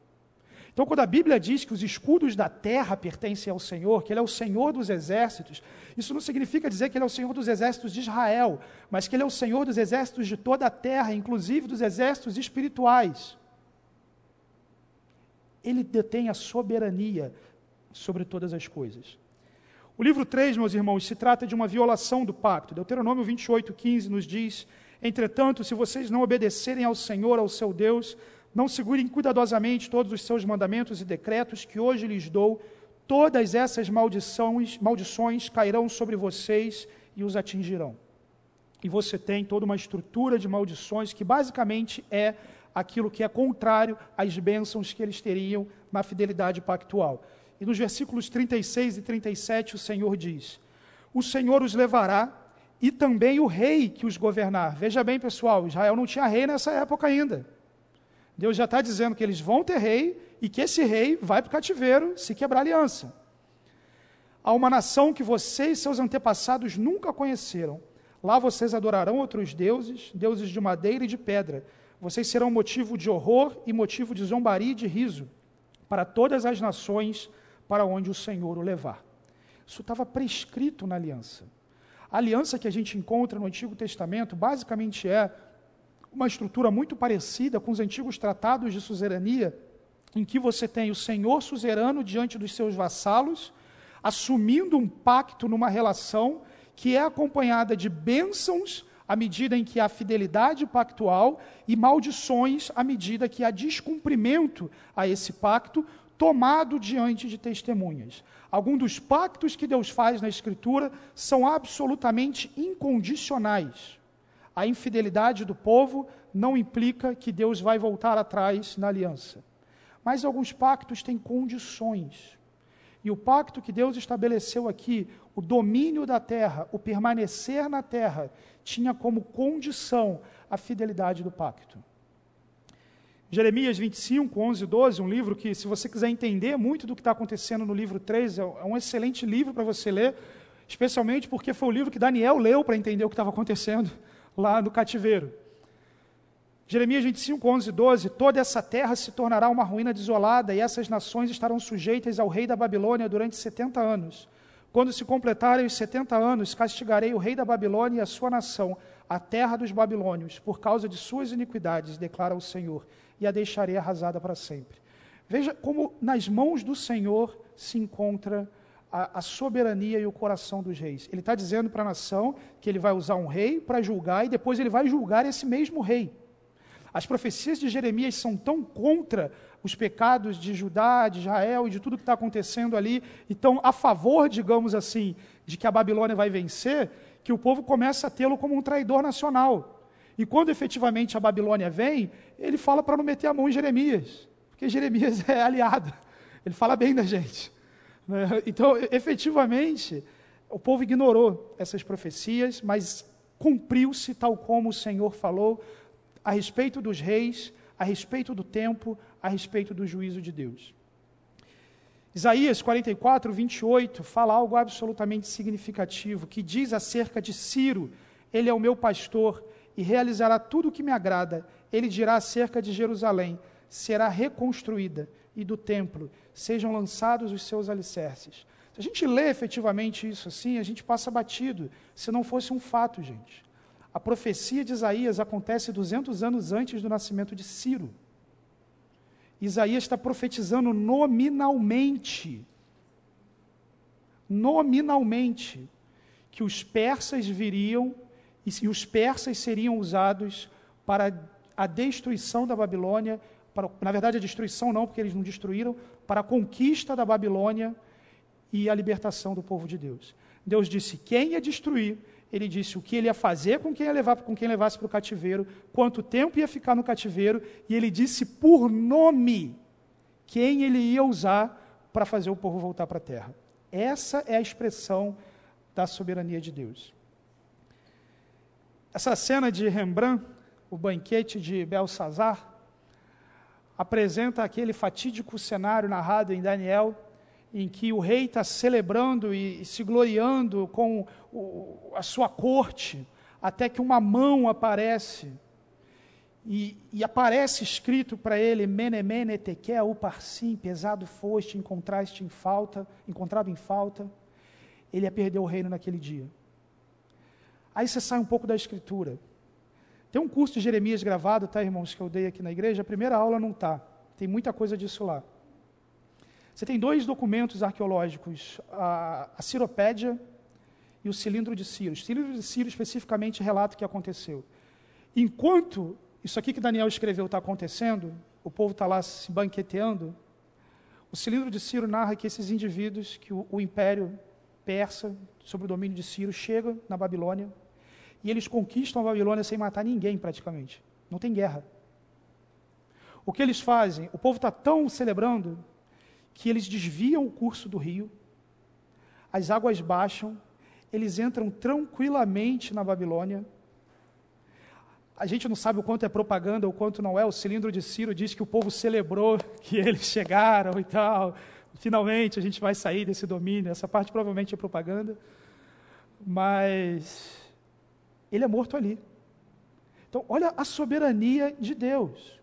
Então, 0.72 0.86
quando 0.86 1.00
a 1.00 1.06
Bíblia 1.06 1.38
diz 1.38 1.64
que 1.64 1.72
os 1.72 1.82
escudos 1.82 2.36
da 2.36 2.48
terra 2.48 2.96
pertencem 2.96 3.50
ao 3.50 3.58
Senhor, 3.58 4.02
que 4.02 4.12
Ele 4.12 4.20
é 4.20 4.22
o 4.22 4.28
Senhor 4.28 4.72
dos 4.72 4.88
exércitos, 4.88 5.62
isso 5.96 6.14
não 6.14 6.20
significa 6.20 6.70
dizer 6.70 6.88
que 6.88 6.96
Ele 6.96 7.02
é 7.02 7.06
o 7.06 7.10
Senhor 7.10 7.34
dos 7.34 7.48
exércitos 7.48 7.92
de 7.92 8.00
Israel, 8.00 8.60
mas 8.90 9.08
que 9.08 9.16
Ele 9.16 9.22
é 9.22 9.26
o 9.26 9.30
Senhor 9.30 9.66
dos 9.66 9.76
exércitos 9.76 10.28
de 10.28 10.36
toda 10.36 10.66
a 10.66 10.70
terra, 10.70 11.12
inclusive 11.12 11.66
dos 11.66 11.80
exércitos 11.80 12.38
espirituais. 12.38 13.36
Ele 15.62 15.82
detém 15.82 16.28
a 16.28 16.34
soberania 16.34 17.34
sobre 17.92 18.24
todas 18.24 18.54
as 18.54 18.66
coisas. 18.68 19.18
O 19.98 20.02
livro 20.02 20.24
3, 20.24 20.56
meus 20.56 20.72
irmãos, 20.72 21.04
se 21.06 21.14
trata 21.14 21.46
de 21.46 21.54
uma 21.54 21.68
violação 21.68 22.24
do 22.24 22.32
pacto. 22.32 22.74
Deuteronômio 22.74 23.22
28, 23.22 23.74
15 23.74 24.08
nos 24.08 24.24
diz: 24.24 24.66
Entretanto, 25.02 25.62
se 25.62 25.74
vocês 25.74 26.10
não 26.10 26.22
obedecerem 26.22 26.84
ao 26.84 26.94
Senhor, 26.94 27.38
ao 27.38 27.48
seu 27.48 27.72
Deus, 27.72 28.16
não 28.54 28.68
segurem 28.68 29.06
cuidadosamente 29.06 29.88
todos 29.88 30.12
os 30.12 30.22
seus 30.22 30.44
mandamentos 30.44 31.00
e 31.00 31.04
decretos 31.04 31.64
que 31.64 31.78
hoje 31.78 32.06
lhes 32.06 32.28
dou, 32.28 32.60
todas 33.06 33.54
essas 33.54 33.88
maldições, 33.88 34.78
maldições 34.78 35.48
cairão 35.48 35.88
sobre 35.88 36.16
vocês 36.16 36.88
e 37.16 37.22
os 37.22 37.36
atingirão. 37.36 37.96
E 38.82 38.88
você 38.88 39.18
tem 39.18 39.44
toda 39.44 39.64
uma 39.64 39.76
estrutura 39.76 40.38
de 40.38 40.48
maldições 40.48 41.12
que 41.12 41.22
basicamente 41.22 42.04
é 42.10 42.34
aquilo 42.74 43.10
que 43.10 43.22
é 43.22 43.28
contrário 43.28 43.96
às 44.16 44.38
bênçãos 44.38 44.92
que 44.92 45.02
eles 45.02 45.20
teriam 45.20 45.66
na 45.92 46.02
fidelidade 46.02 46.60
pactual. 46.60 47.22
E 47.60 47.66
nos 47.66 47.76
versículos 47.76 48.28
36 48.28 48.98
e 48.98 49.02
37 49.02 49.74
o 49.74 49.78
Senhor 49.78 50.16
diz: 50.16 50.58
O 51.12 51.22
Senhor 51.22 51.62
os 51.62 51.74
levará 51.74 52.32
e 52.80 52.90
também 52.90 53.38
o 53.38 53.46
rei 53.46 53.88
que 53.88 54.06
os 54.06 54.16
governar. 54.16 54.74
Veja 54.76 55.04
bem, 55.04 55.20
pessoal, 55.20 55.66
Israel 55.66 55.94
não 55.94 56.06
tinha 56.06 56.26
rei 56.26 56.46
nessa 56.46 56.70
época 56.72 57.06
ainda. 57.06 57.46
Deus 58.40 58.56
já 58.56 58.64
está 58.64 58.80
dizendo 58.80 59.14
que 59.14 59.22
eles 59.22 59.38
vão 59.38 59.62
ter 59.62 59.76
rei 59.76 60.18
e 60.40 60.48
que 60.48 60.62
esse 60.62 60.82
rei 60.82 61.14
vai 61.14 61.42
para 61.42 61.50
o 61.50 61.52
cativeiro 61.52 62.16
se 62.16 62.34
quebrar 62.34 62.60
aliança. 62.60 63.14
A 64.42 64.54
uma 64.54 64.70
nação 64.70 65.12
que 65.12 65.22
você 65.22 65.72
e 65.72 65.76
seus 65.76 65.98
antepassados 65.98 66.78
nunca 66.78 67.12
conheceram. 67.12 67.82
Lá 68.24 68.38
vocês 68.38 68.72
adorarão 68.72 69.18
outros 69.18 69.52
deuses, 69.52 70.10
deuses 70.14 70.48
de 70.48 70.58
madeira 70.58 71.04
e 71.04 71.06
de 71.06 71.18
pedra. 71.18 71.66
Vocês 72.00 72.28
serão 72.28 72.50
motivo 72.50 72.96
de 72.96 73.10
horror 73.10 73.58
e 73.66 73.74
motivo 73.74 74.14
de 74.14 74.24
zombaria 74.24 74.72
e 74.72 74.74
de 74.74 74.86
riso 74.86 75.28
para 75.86 76.06
todas 76.06 76.46
as 76.46 76.62
nações 76.62 77.28
para 77.68 77.84
onde 77.84 78.08
o 78.08 78.14
Senhor 78.14 78.56
o 78.56 78.62
levar. 78.62 79.04
Isso 79.66 79.82
estava 79.82 80.06
prescrito 80.06 80.86
na 80.86 80.94
aliança. 80.94 81.44
A 82.10 82.16
aliança 82.16 82.58
que 82.58 82.66
a 82.66 82.72
gente 82.72 82.96
encontra 82.96 83.38
no 83.38 83.44
Antigo 83.44 83.76
Testamento 83.76 84.34
basicamente 84.34 85.06
é 85.06 85.30
uma 86.12 86.26
estrutura 86.26 86.70
muito 86.70 86.96
parecida 86.96 87.60
com 87.60 87.70
os 87.70 87.80
antigos 87.80 88.18
tratados 88.18 88.72
de 88.72 88.80
suzerania, 88.80 89.56
em 90.14 90.24
que 90.24 90.38
você 90.38 90.66
tem 90.66 90.90
o 90.90 90.94
senhor 90.94 91.42
suzerano 91.42 92.02
diante 92.02 92.36
dos 92.36 92.54
seus 92.54 92.74
vassalos, 92.74 93.52
assumindo 94.02 94.76
um 94.76 94.88
pacto 94.88 95.48
numa 95.48 95.68
relação 95.68 96.42
que 96.74 96.96
é 96.96 97.00
acompanhada 97.00 97.76
de 97.76 97.88
bênçãos 97.88 98.84
à 99.06 99.14
medida 99.14 99.56
em 99.56 99.64
que 99.64 99.78
há 99.78 99.88
fidelidade 99.88 100.66
pactual 100.66 101.40
e 101.66 101.76
maldições 101.76 102.70
à 102.74 102.82
medida 102.82 103.28
que 103.28 103.44
há 103.44 103.50
descumprimento 103.50 104.70
a 104.96 105.06
esse 105.06 105.32
pacto 105.32 105.84
tomado 106.16 106.78
diante 106.78 107.28
de 107.28 107.38
testemunhas. 107.38 108.24
Alguns 108.50 108.78
dos 108.78 108.98
pactos 108.98 109.56
que 109.56 109.66
Deus 109.66 109.88
faz 109.88 110.20
na 110.20 110.28
Escritura 110.28 110.92
são 111.14 111.46
absolutamente 111.46 112.50
incondicionais. 112.56 113.99
A 114.54 114.66
infidelidade 114.66 115.44
do 115.44 115.54
povo 115.54 116.08
não 116.34 116.56
implica 116.56 117.14
que 117.14 117.32
Deus 117.32 117.60
vai 117.60 117.78
voltar 117.78 118.18
atrás 118.18 118.76
na 118.76 118.88
aliança. 118.88 119.42
Mas 120.04 120.24
alguns 120.24 120.52
pactos 120.52 121.02
têm 121.02 121.18
condições. 121.18 122.38
E 123.02 123.10
o 123.10 123.16
pacto 123.16 123.62
que 123.62 123.72
Deus 123.72 123.96
estabeleceu 123.96 124.68
aqui, 124.68 125.08
o 125.34 125.40
domínio 125.40 126.04
da 126.04 126.20
terra, 126.20 126.68
o 126.72 126.78
permanecer 126.78 127.68
na 127.68 127.82
terra, 127.82 128.30
tinha 128.62 128.92
como 128.92 129.22
condição 129.22 130.20
a 130.50 130.56
fidelidade 130.56 131.22
do 131.22 131.30
pacto. 131.30 131.78
Jeremias 133.30 133.78
25, 133.78 134.40
11 134.40 134.64
e 134.64 134.66
12, 134.66 135.02
um 135.02 135.08
livro 135.08 135.36
que, 135.36 135.54
se 135.54 135.68
você 135.68 135.88
quiser 135.88 136.08
entender 136.08 136.56
muito 136.56 136.86
do 136.86 136.96
que 136.96 137.00
está 137.00 137.12
acontecendo 137.12 137.64
no 137.64 137.72
livro 137.72 138.00
3, 138.00 138.40
é 138.40 138.44
um 138.64 138.76
excelente 138.76 139.24
livro 139.24 139.54
para 139.54 139.62
você 139.62 139.90
ler, 139.90 140.16
especialmente 140.66 141.28
porque 141.28 141.54
foi 141.54 141.68
o 141.68 141.72
livro 141.72 141.92
que 141.92 141.98
Daniel 141.98 142.38
leu 142.38 142.64
para 142.64 142.76
entender 142.76 143.04
o 143.04 143.08
que 143.08 143.14
estava 143.14 143.30
acontecendo 143.30 143.90
lá 144.40 144.60
no 144.60 144.70
cativeiro. 144.70 145.32
Jeremias 146.66 147.04
25, 147.04 147.48
11 147.48 147.68
e 147.68 147.72
12: 147.72 148.10
Toda 148.10 148.40
essa 148.40 148.62
terra 148.62 148.96
se 148.96 149.12
tornará 149.12 149.48
uma 149.48 149.64
ruína 149.64 149.92
desolada, 149.92 150.54
e 150.54 150.60
essas 150.60 150.88
nações 150.88 151.30
estarão 151.30 151.58
sujeitas 151.58 152.18
ao 152.18 152.28
rei 152.28 152.46
da 152.46 152.56
Babilônia 152.56 153.08
durante 153.08 153.36
70 153.36 153.80
anos. 153.80 154.28
Quando 154.72 154.92
se 154.92 155.04
completarem 155.04 155.66
os 155.66 155.72
70 155.72 156.16
anos, 156.16 156.54
castigarei 156.54 157.12
o 157.12 157.18
rei 157.18 157.34
da 157.34 157.44
Babilônia 157.44 157.98
e 157.98 158.00
a 158.00 158.06
sua 158.06 158.30
nação, 158.30 158.76
a 159.08 159.18
terra 159.18 159.56
dos 159.56 159.72
babilônios, 159.72 160.38
por 160.38 160.60
causa 160.60 160.88
de 160.88 160.96
suas 160.96 161.32
iniquidades, 161.32 161.98
declara 161.98 162.36
o 162.36 162.40
Senhor, 162.40 162.86
e 163.20 163.26
a 163.26 163.32
deixarei 163.32 163.76
arrasada 163.76 164.20
para 164.20 164.36
sempre. 164.36 164.78
Veja 165.28 165.52
como 165.52 165.92
nas 166.00 166.28
mãos 166.28 166.62
do 166.62 166.76
Senhor 166.76 167.36
se 167.56 167.78
encontra 167.78 168.48
a, 168.90 169.18
a 169.18 169.20
soberania 169.20 169.98
e 169.98 170.06
o 170.06 170.12
coração 170.12 170.62
dos 170.62 170.78
reis. 170.78 171.08
Ele 171.12 171.20
está 171.20 171.34
dizendo 171.34 171.70
para 171.70 171.82
a 171.82 171.86
nação 171.86 172.34
que 172.60 172.68
ele 172.68 172.78
vai 172.78 172.92
usar 172.92 173.14
um 173.14 173.26
rei 173.26 173.60
para 173.60 173.80
julgar, 173.80 174.26
e 174.26 174.28
depois 174.28 174.58
ele 174.58 174.70
vai 174.70 174.86
julgar 174.86 175.24
esse 175.24 175.46
mesmo 175.46 175.80
rei. 175.80 176.12
As 176.92 177.06
profecias 177.06 177.58
de 177.58 177.68
Jeremias 177.68 178.16
são 178.16 178.36
tão 178.36 178.64
contra 178.64 179.30
os 179.62 179.74
pecados 179.74 180.36
de 180.38 180.54
Judá, 180.54 181.08
de 181.08 181.20
Israel 181.20 181.68
e 181.68 181.70
de 181.70 181.78
tudo 181.78 181.96
que 181.96 182.02
está 182.02 182.14
acontecendo 182.14 182.76
ali, 182.76 183.02
e 183.28 183.34
tão 183.34 183.60
a 183.62 183.72
favor, 183.72 184.28
digamos 184.28 184.74
assim, 184.74 185.14
de 185.46 185.56
que 185.56 185.66
a 185.66 185.70
Babilônia 185.70 186.16
vai 186.16 186.30
vencer, 186.30 186.90
que 187.22 187.32
o 187.32 187.38
povo 187.38 187.62
começa 187.62 188.06
a 188.06 188.10
tê-lo 188.10 188.36
como 188.36 188.56
um 188.56 188.62
traidor 188.62 189.02
nacional. 189.02 189.84
E 190.18 190.26
quando 190.26 190.48
efetivamente 190.48 191.16
a 191.16 191.20
Babilônia 191.20 191.70
vem, 191.70 192.10
ele 192.38 192.58
fala 192.58 192.82
para 192.82 192.96
não 192.96 193.04
meter 193.04 193.28
a 193.28 193.34
mão 193.34 193.48
em 193.48 193.52
Jeremias, 193.52 194.28
porque 194.50 194.68
Jeremias 194.68 195.26
é 195.28 195.40
aliado, 195.42 195.92
ele 196.44 196.54
fala 196.54 196.74
bem 196.74 196.94
da 196.94 197.02
gente. 197.02 197.52
Né? 198.10 198.42
Então, 198.46 198.76
efetivamente, 198.90 200.04
o 200.48 200.58
povo 200.58 200.82
ignorou 200.82 201.54
essas 201.58 201.82
profecias, 201.82 202.60
mas 202.60 203.08
cumpriu-se 203.38 204.14
tal 204.14 204.36
como 204.36 204.68
o 204.68 204.72
Senhor 204.72 205.14
falou 205.14 205.62
a 206.22 206.32
respeito 206.32 206.82
dos 206.82 207.00
reis, 207.00 207.52
a 207.78 207.84
respeito 207.84 208.34
do 208.34 208.44
tempo, 208.44 208.98
a 209.22 209.28
respeito 209.28 209.72
do 209.72 209.86
juízo 209.86 210.20
de 210.20 210.30
Deus. 210.30 210.74
Isaías 212.14 212.60
44, 212.60 213.32
28 213.32 214.02
fala 214.02 214.34
algo 214.34 214.56
absolutamente 214.56 215.28
significativo, 215.28 216.26
que 216.26 216.42
diz 216.42 216.72
acerca 216.72 217.22
de 217.22 217.32
Ciro: 217.32 217.90
Ele 218.32 218.50
é 218.50 218.52
o 218.52 218.58
meu 218.58 218.74
pastor 218.74 219.42
e 219.76 219.82
realizará 219.82 220.38
tudo 220.38 220.68
o 220.68 220.72
que 220.72 220.82
me 220.82 220.90
agrada. 220.90 221.46
Ele 221.72 221.88
dirá 221.88 222.16
acerca 222.16 222.60
de 222.60 222.72
Jerusalém: 222.72 223.38
será 223.68 224.08
reconstruída, 224.08 225.08
e 225.34 225.44
do 225.44 225.56
templo 225.56 226.10
sejam 226.34 226.72
lançados 226.72 227.32
os 227.32 227.42
seus 227.42 227.68
alicerces. 227.68 228.46
Se 228.72 228.80
a 228.80 228.82
gente 228.82 229.06
lê 229.06 229.28
efetivamente 229.28 230.08
isso 230.08 230.28
assim, 230.28 230.58
a 230.58 230.62
gente 230.62 230.82
passa 230.82 231.10
batido, 231.10 231.70
se 231.94 232.10
não 232.10 232.22
fosse 232.22 232.52
um 232.52 232.60
fato, 232.60 233.02
gente. 233.02 233.44
A 233.92 233.98
profecia 233.98 234.64
de 234.64 234.72
Isaías 234.72 235.18
acontece 235.18 235.72
200 235.72 236.22
anos 236.22 236.52
antes 236.52 236.80
do 236.80 236.88
nascimento 236.88 237.34
de 237.34 237.42
Ciro. 237.42 237.90
Isaías 239.40 239.84
está 239.84 239.98
profetizando 239.98 240.72
nominalmente, 240.72 242.46
nominalmente, 244.28 245.68
que 246.30 246.44
os 246.44 246.62
persas 246.62 247.26
viriam 247.26 247.94
e 248.46 248.68
os 248.68 248.84
persas 248.84 249.38
seriam 249.38 249.78
usados 249.78 250.48
para 250.86 251.12
a 251.56 251.66
destruição 251.66 252.46
da 252.46 252.54
Babilônia, 252.54 253.20
para, 253.54 253.70
na 253.80 253.92
verdade 253.92 254.16
a 254.16 254.20
destruição 254.20 254.72
não, 254.72 254.86
porque 254.86 255.00
eles 255.00 255.14
não 255.14 255.22
destruíram, 255.22 255.76
para 256.06 256.20
a 256.20 256.24
conquista 256.24 256.94
da 256.94 257.04
Babilônia 257.04 257.74
e 258.52 258.68
a 258.68 258.74
libertação 258.74 259.34
do 259.34 259.42
povo 259.42 259.66
de 259.66 259.78
Deus. 259.78 260.14
Deus 260.46 260.68
disse 260.68 260.96
quem 260.96 261.32
ia 261.32 261.40
destruir 261.40 261.98
ele 262.32 262.46
disse 262.46 262.78
o 262.78 262.82
que 262.82 262.96
ele 262.96 263.06
ia 263.06 263.14
fazer 263.14 263.58
com 263.58 263.74
quem, 263.74 263.86
ia 263.86 263.92
levar, 263.92 264.16
com 264.16 264.34
quem 264.34 264.46
levasse 264.46 264.78
para 264.78 264.86
o 264.86 264.88
cativeiro, 264.88 265.46
quanto 265.72 266.02
tempo 266.02 266.38
ia 266.38 266.46
ficar 266.46 266.76
no 266.76 266.84
cativeiro, 266.84 267.42
e 267.68 267.74
ele 267.74 267.90
disse 267.90 268.24
por 268.24 268.70
nome 268.70 269.58
quem 270.26 270.62
ele 270.62 270.78
ia 270.78 271.02
usar 271.02 271.88
para 271.92 272.06
fazer 272.06 272.30
o 272.30 272.36
povo 272.36 272.58
voltar 272.58 272.86
para 272.86 272.98
a 272.98 273.00
terra. 273.00 273.34
Essa 273.72 274.22
é 274.26 274.36
a 274.36 274.40
expressão 274.40 275.16
da 275.74 275.86
soberania 275.86 276.40
de 276.40 276.52
Deus. 276.52 276.94
Essa 278.94 279.16
cena 279.16 279.50
de 279.50 279.68
Rembrandt, 279.68 280.24
o 280.70 280.78
banquete 280.78 281.40
de 281.40 281.64
Belsazar, 281.64 282.49
apresenta 283.80 284.44
aquele 284.44 284.74
fatídico 284.74 285.38
cenário 285.38 285.88
narrado 285.88 286.34
em 286.34 286.42
Daniel 286.42 286.94
em 287.52 287.66
que 287.66 287.94
o 287.94 287.98
rei 287.98 288.26
está 288.26 288.44
celebrando 288.44 289.32
e, 289.32 289.62
e, 289.62 289.64
se 289.64 289.82
gloriando 289.82 290.68
com 290.68 291.06
o, 291.32 291.90
a 291.94 292.02
sua 292.02 292.28
corte, 292.28 293.08
até 293.40 293.70
que 293.70 293.80
uma 293.80 293.98
mão 293.98 294.50
aparece. 294.50 295.32
E, 296.44 296.76
e 296.92 297.02
aparece 297.02 297.64
escrito 297.64 298.18
para 298.18 298.38
ele, 298.38 298.66
Menemene 298.66 299.38
tekel 299.38 299.90
uparsim, 299.90 300.56
pesado 300.56 301.06
foste, 301.06 301.56
encontraste 301.56 302.22
em 302.22 302.28
falta, 302.28 302.86
encontrado 303.08 303.48
em 303.48 303.56
falta. 303.56 304.06
Ele 304.92 305.06
ia 305.06 305.10
perder 305.10 305.38
o 305.38 305.46
reino 305.46 305.70
naquele 305.70 305.98
dia. 305.98 306.28
Aí 307.74 307.88
você 307.88 307.98
sai 307.98 308.18
um 308.18 308.26
pouco 308.26 308.46
da 308.46 308.54
escritura. 308.54 309.18
Tem 310.10 310.20
um 310.20 310.28
curso 310.28 310.54
de 310.54 310.60
Jeremias 310.60 311.02
gravado, 311.02 311.46
tá, 311.46 311.62
irmãos, 311.62 311.94
que 311.94 312.00
eu 312.00 312.08
dei 312.08 312.26
aqui 312.26 312.42
na 312.42 312.50
igreja. 312.50 312.82
A 312.82 312.84
primeira 312.84 313.16
aula 313.16 313.38
não 313.38 313.50
está. 313.50 313.80
Tem 314.16 314.26
muita 314.26 314.52
coisa 314.52 314.76
disso 314.76 315.04
lá. 315.04 315.22
Você 316.54 316.66
tem 316.66 316.78
dois 316.78 317.06
documentos 317.06 317.62
arqueológicos, 317.62 318.60
a, 318.72 319.30
a 319.38 319.42
Ciropédia 319.42 320.20
e 321.04 321.08
o 321.08 321.14
cilindro 321.14 321.54
de 321.54 321.64
Ciro. 321.64 321.94
O 321.94 321.96
cilindro 321.96 322.34
de 322.34 322.42
Ciro 322.42 322.68
especificamente 322.68 323.42
relata 323.42 323.74
o 323.74 323.78
que 323.78 323.84
aconteceu. 323.84 324.44
Enquanto 325.14 325.96
isso 326.24 326.38
aqui 326.38 326.52
que 326.52 326.60
Daniel 326.60 326.88
escreveu 326.88 327.26
está 327.26 327.38
acontecendo, 327.38 328.12
o 328.42 328.50
povo 328.50 328.72
está 328.72 328.86
lá 328.86 329.00
se 329.00 329.30
banqueteando, 329.30 330.14
o 331.12 331.16
cilindro 331.16 331.50
de 331.50 331.58
Ciro 331.58 331.88
narra 331.88 332.14
que 332.14 332.26
esses 332.26 332.50
indivíduos, 332.50 333.16
que 333.16 333.32
o, 333.32 333.46
o 333.50 333.60
império 333.60 334.18
persa, 334.64 335.16
sob 335.44 335.64
o 335.64 335.68
domínio 335.68 335.96
de 335.96 336.02
Ciro, 336.02 336.32
chega 336.32 336.76
na 336.88 336.96
Babilônia 336.96 337.48
e 338.22 338.30
eles 338.30 338.46
conquistam 338.46 339.02
a 339.02 339.04
Babilônia 339.04 339.44
sem 339.44 339.56
matar 339.56 339.84
ninguém 339.84 340.18
praticamente. 340.18 340.82
Não 341.10 341.18
tem 341.18 341.32
guerra. 341.32 341.64
O 343.24 343.32
que 343.32 343.42
eles 343.42 343.60
fazem? 343.60 344.08
O 344.12 344.18
povo 344.18 344.36
está 344.36 344.50
tão 344.50 344.88
celebrando 344.88 345.58
que 346.34 346.48
eles 346.48 346.66
desviam 346.68 347.26
o 347.26 347.30
curso 347.30 347.68
do 347.68 347.78
rio, 347.78 348.10
as 349.32 349.50
águas 349.50 349.80
baixam, 349.80 350.40
eles 350.92 351.18
entram 351.18 351.50
tranquilamente 351.50 352.74
na 352.74 352.82
Babilônia. 352.82 353.44
A 355.16 355.26
gente 355.26 355.48
não 355.48 355.54
sabe 355.54 355.78
o 355.78 355.82
quanto 355.82 356.04
é 356.04 356.08
propaganda 356.08 356.66
ou 356.66 356.72
quanto 356.72 357.02
não 357.02 357.18
é. 357.18 357.24
O 357.24 357.30
cilindro 357.30 357.70
de 357.70 357.82
Ciro 357.82 358.14
diz 358.14 358.34
que 358.34 358.42
o 358.42 358.46
povo 358.46 358.70
celebrou 358.70 359.38
que 359.60 359.76
eles 359.76 360.04
chegaram 360.06 360.80
e 360.80 360.84
tal. 360.84 361.36
Finalmente 361.74 362.38
a 362.38 362.42
gente 362.42 362.60
vai 362.60 362.74
sair 362.74 363.04
desse 363.04 363.26
domínio. 363.26 363.70
Essa 363.70 363.86
parte 363.86 364.10
provavelmente 364.10 364.54
é 364.54 364.56
propaganda. 364.56 365.16
Mas 366.26 367.39
ele 368.30 368.44
é 368.44 368.48
morto 368.48 368.76
ali. 368.76 368.98
Então, 370.08 370.24
olha 370.28 370.52
a 370.56 370.64
soberania 370.64 371.54
de 371.58 371.74
Deus. 371.74 372.38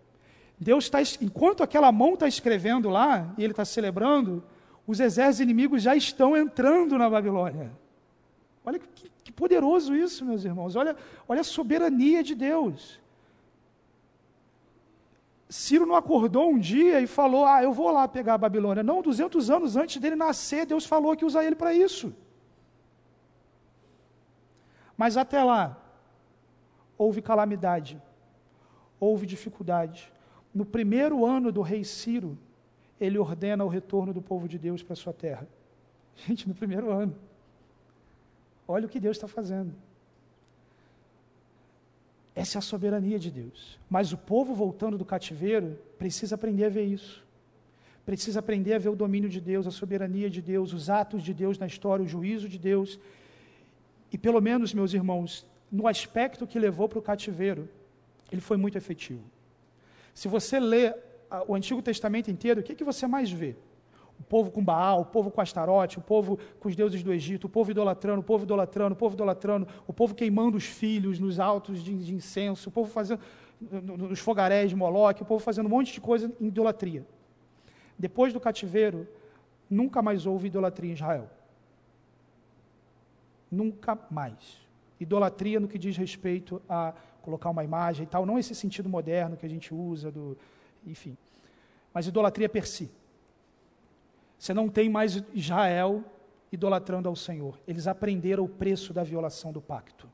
Deus 0.59 0.85
está, 0.85 0.99
enquanto 1.21 1.61
aquela 1.61 1.91
mão 1.91 2.13
está 2.13 2.27
escrevendo 2.27 2.89
lá, 2.89 3.33
e 3.37 3.43
ele 3.43 3.53
está 3.53 3.65
celebrando, 3.65 4.43
os 4.87 4.99
exércitos 4.99 5.41
inimigos 5.41 5.83
já 5.83 5.95
estão 5.95 6.35
entrando 6.35 6.97
na 6.97 7.09
Babilônia. 7.09 7.71
Olha 8.65 8.79
que, 8.79 9.11
que 9.23 9.31
poderoso 9.31 9.95
isso, 9.95 10.25
meus 10.25 10.43
irmãos. 10.45 10.75
Olha, 10.75 10.95
olha 11.27 11.41
a 11.41 11.43
soberania 11.43 12.23
de 12.23 12.33
Deus. 12.33 12.99
Ciro 15.49 15.85
não 15.85 15.95
acordou 15.95 16.49
um 16.49 16.59
dia 16.59 16.99
e 16.99 17.07
falou: 17.07 17.45
Ah, 17.45 17.63
eu 17.63 17.71
vou 17.71 17.91
lá 17.91 18.07
pegar 18.07 18.33
a 18.33 18.37
Babilônia. 18.37 18.83
Não, 18.83 19.01
200 19.01 19.49
anos 19.49 19.77
antes 19.77 20.01
dele 20.01 20.15
nascer, 20.15 20.65
Deus 20.65 20.85
falou 20.85 21.15
que 21.15 21.23
usa 21.23 21.43
ele 21.43 21.55
para 21.55 21.73
isso. 21.73 22.13
Mas 24.97 25.15
até 25.15 25.43
lá, 25.43 25.79
houve 26.97 27.21
calamidade, 27.21 28.01
houve 28.99 29.25
dificuldade. 29.25 30.11
No 30.53 30.65
primeiro 30.65 31.25
ano 31.25 31.51
do 31.51 31.61
rei 31.61 31.83
Ciro, 31.83 32.37
ele 32.99 33.19
ordena 33.19 33.63
o 33.63 33.67
retorno 33.67 34.11
do 34.11 34.21
povo 34.21 34.47
de 34.47 34.57
Deus 34.57 34.81
para 34.81 34.95
sua 34.95 35.13
terra. 35.13 35.47
Gente, 36.15 36.47
no 36.47 36.55
primeiro 36.55 36.91
ano. 36.91 37.15
Olha 38.67 38.87
o 38.87 38.89
que 38.89 38.99
Deus 38.99 39.15
está 39.15 39.27
fazendo. 39.27 39.73
Essa 42.35 42.57
é 42.57 42.59
a 42.59 42.61
soberania 42.61 43.17
de 43.17 43.31
Deus. 43.31 43.79
Mas 43.89 44.11
o 44.11 44.17
povo 44.17 44.53
voltando 44.53 44.97
do 44.97 45.05
cativeiro 45.05 45.77
precisa 45.97 46.35
aprender 46.35 46.65
a 46.65 46.69
ver 46.69 46.85
isso. 46.85 47.25
Precisa 48.05 48.39
aprender 48.39 48.73
a 48.73 48.79
ver 48.79 48.89
o 48.89 48.95
domínio 48.95 49.29
de 49.29 49.41
Deus, 49.41 49.67
a 49.67 49.71
soberania 49.71 50.29
de 50.29 50.41
Deus, 50.41 50.71
os 50.71 50.89
atos 50.89 51.23
de 51.23 51.33
Deus 51.33 51.57
na 51.57 51.67
história, 51.67 52.03
o 52.03 52.07
juízo 52.07 52.47
de 52.47 52.57
Deus. 52.57 52.99
E 54.11 54.17
pelo 54.17 54.41
menos, 54.41 54.73
meus 54.73 54.93
irmãos, 54.93 55.45
no 55.71 55.87
aspecto 55.87 56.47
que 56.47 56.59
levou 56.59 56.87
para 56.87 56.99
o 56.99 57.01
cativeiro, 57.01 57.69
ele 58.31 58.41
foi 58.41 58.57
muito 58.57 58.77
efetivo. 58.77 59.23
Se 60.13 60.27
você 60.27 60.59
lê 60.59 60.93
o 61.47 61.55
Antigo 61.55 61.81
Testamento 61.81 62.31
inteiro, 62.31 62.61
o 62.61 62.63
que, 62.63 62.75
que 62.75 62.83
você 62.83 63.05
mais 63.05 63.31
vê? 63.31 63.55
O 64.19 64.23
povo 64.23 64.49
com 64.49 64.63
Baal, 64.63 65.01
o 65.01 65.05
povo 65.05 65.29
com 65.29 65.39
Astarote, 65.41 65.99
o 65.99 66.01
povo 66.01 66.39
com 66.59 66.67
os 66.67 66.75
deuses 66.75 67.03
do 67.03 67.13
Egito, 67.13 67.45
o 67.45 67.49
povo 67.49 67.69
idolatrando, 67.69 68.21
o 68.21 68.23
povo 68.23 68.43
idolatrando, 68.45 68.93
o 68.93 68.97
povo 68.97 69.13
idolatrando, 69.13 69.67
o 69.85 69.93
povo 69.93 70.15
queimando 70.15 70.57
os 70.57 70.63
filhos 70.63 71.19
nos 71.19 71.39
altos 71.39 71.83
de, 71.83 71.93
de 71.93 72.15
incenso, 72.15 72.69
o 72.69 72.71
povo 72.71 72.89
fazendo 72.89 73.19
nos 73.59 74.19
fogaréis 74.19 74.69
de 74.69 74.75
Moloque, 74.75 75.23
o 75.23 75.25
povo 75.25 75.43
fazendo 75.43 75.65
um 75.65 75.69
monte 75.69 75.93
de 75.93 76.01
coisa 76.01 76.31
em 76.39 76.47
idolatria. 76.47 77.05
Depois 77.97 78.31
do 78.31 78.39
cativeiro, 78.39 79.07
nunca 79.69 80.01
mais 80.01 80.25
houve 80.25 80.47
idolatria 80.47 80.91
em 80.91 80.93
Israel. 80.93 81.29
Nunca 83.51 83.97
mais. 84.09 84.59
Idolatria 84.99 85.59
no 85.59 85.67
que 85.67 85.77
diz 85.77 85.95
respeito 85.95 86.61
a 86.67 86.93
colocar 87.21 87.49
uma 87.49 87.63
imagem 87.63 88.03
e 88.03 88.07
tal, 88.07 88.25
não 88.25 88.39
esse 88.39 88.55
sentido 88.55 88.87
moderno 88.87 89.35
que 89.35 89.45
a 89.45 89.49
gente 89.49 89.73
usa, 89.73 90.09
do, 90.09 90.37
enfim. 90.85 91.17
Mas 91.93 92.07
idolatria 92.07 92.47
per 92.47 92.65
si. 92.65 92.89
Você 94.37 94.53
não 94.53 94.69
tem 94.69 94.89
mais 94.89 95.23
Israel 95.33 96.03
idolatrando 96.51 97.09
ao 97.09 97.15
Senhor. 97.15 97.59
Eles 97.67 97.87
aprenderam 97.87 98.43
o 98.43 98.49
preço 98.49 98.93
da 98.93 99.03
violação 99.03 99.51
do 99.51 99.61
pacto. 99.61 100.07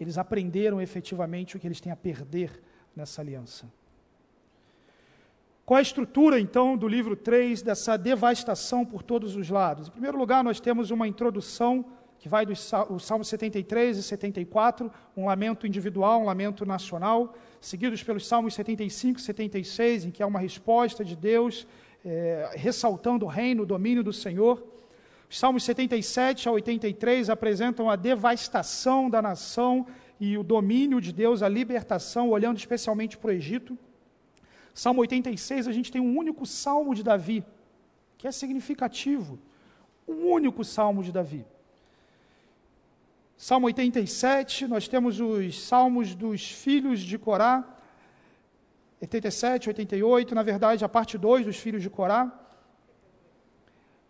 Eles 0.00 0.18
aprenderam 0.18 0.80
efetivamente 0.80 1.56
o 1.56 1.60
que 1.60 1.66
eles 1.66 1.80
têm 1.80 1.92
a 1.92 1.96
perder 1.96 2.60
nessa 2.96 3.20
aliança. 3.20 3.66
Qual 5.64 5.78
a 5.78 5.82
estrutura, 5.82 6.38
então, 6.38 6.76
do 6.76 6.86
livro 6.86 7.16
3, 7.16 7.62
dessa 7.62 7.96
devastação 7.96 8.84
por 8.84 9.02
todos 9.02 9.34
os 9.34 9.48
lados? 9.48 9.88
Em 9.88 9.92
primeiro 9.92 10.18
lugar, 10.18 10.44
nós 10.44 10.60
temos 10.60 10.90
uma 10.90 11.08
introdução 11.08 11.86
que 12.24 12.28
vai 12.30 12.46
dos 12.46 12.72
Salmos 13.00 13.28
73 13.28 13.98
e 13.98 14.02
74, 14.02 14.90
um 15.14 15.26
lamento 15.26 15.66
individual, 15.66 16.22
um 16.22 16.24
lamento 16.24 16.64
nacional, 16.64 17.34
seguidos 17.60 18.02
pelos 18.02 18.26
Salmos 18.26 18.54
75 18.54 19.20
e 19.20 19.22
76, 19.22 20.06
em 20.06 20.10
que 20.10 20.22
há 20.22 20.26
uma 20.26 20.38
resposta 20.38 21.04
de 21.04 21.14
Deus, 21.14 21.66
é, 22.02 22.52
ressaltando 22.54 23.26
o 23.26 23.28
reino, 23.28 23.64
o 23.64 23.66
domínio 23.66 24.02
do 24.02 24.10
Senhor. 24.10 24.66
Os 25.28 25.38
Salmos 25.38 25.64
77 25.64 26.48
a 26.48 26.52
83 26.52 27.28
apresentam 27.28 27.90
a 27.90 27.94
devastação 27.94 29.10
da 29.10 29.20
nação 29.20 29.86
e 30.18 30.38
o 30.38 30.42
domínio 30.42 31.02
de 31.02 31.12
Deus, 31.12 31.42
a 31.42 31.48
libertação, 31.50 32.30
olhando 32.30 32.56
especialmente 32.56 33.18
para 33.18 33.28
o 33.28 33.32
Egito. 33.32 33.76
Salmo 34.72 35.02
86, 35.02 35.68
a 35.68 35.72
gente 35.72 35.92
tem 35.92 36.00
um 36.00 36.16
único 36.16 36.46
salmo 36.46 36.94
de 36.94 37.02
Davi, 37.02 37.44
que 38.16 38.26
é 38.26 38.32
significativo. 38.32 39.38
Um 40.08 40.30
único 40.30 40.64
salmo 40.64 41.02
de 41.02 41.12
Davi. 41.12 41.44
Salmo 43.36 43.66
87, 43.66 44.66
nós 44.66 44.86
temos 44.86 45.20
os 45.20 45.60
salmos 45.60 46.14
dos 46.14 46.50
filhos 46.50 47.00
de 47.00 47.18
Corá. 47.18 47.64
87, 49.00 49.68
88, 49.68 50.34
na 50.34 50.42
verdade, 50.42 50.84
a 50.84 50.88
parte 50.88 51.18
2 51.18 51.46
dos 51.46 51.56
filhos 51.56 51.82
de 51.82 51.90
Corá. 51.90 52.32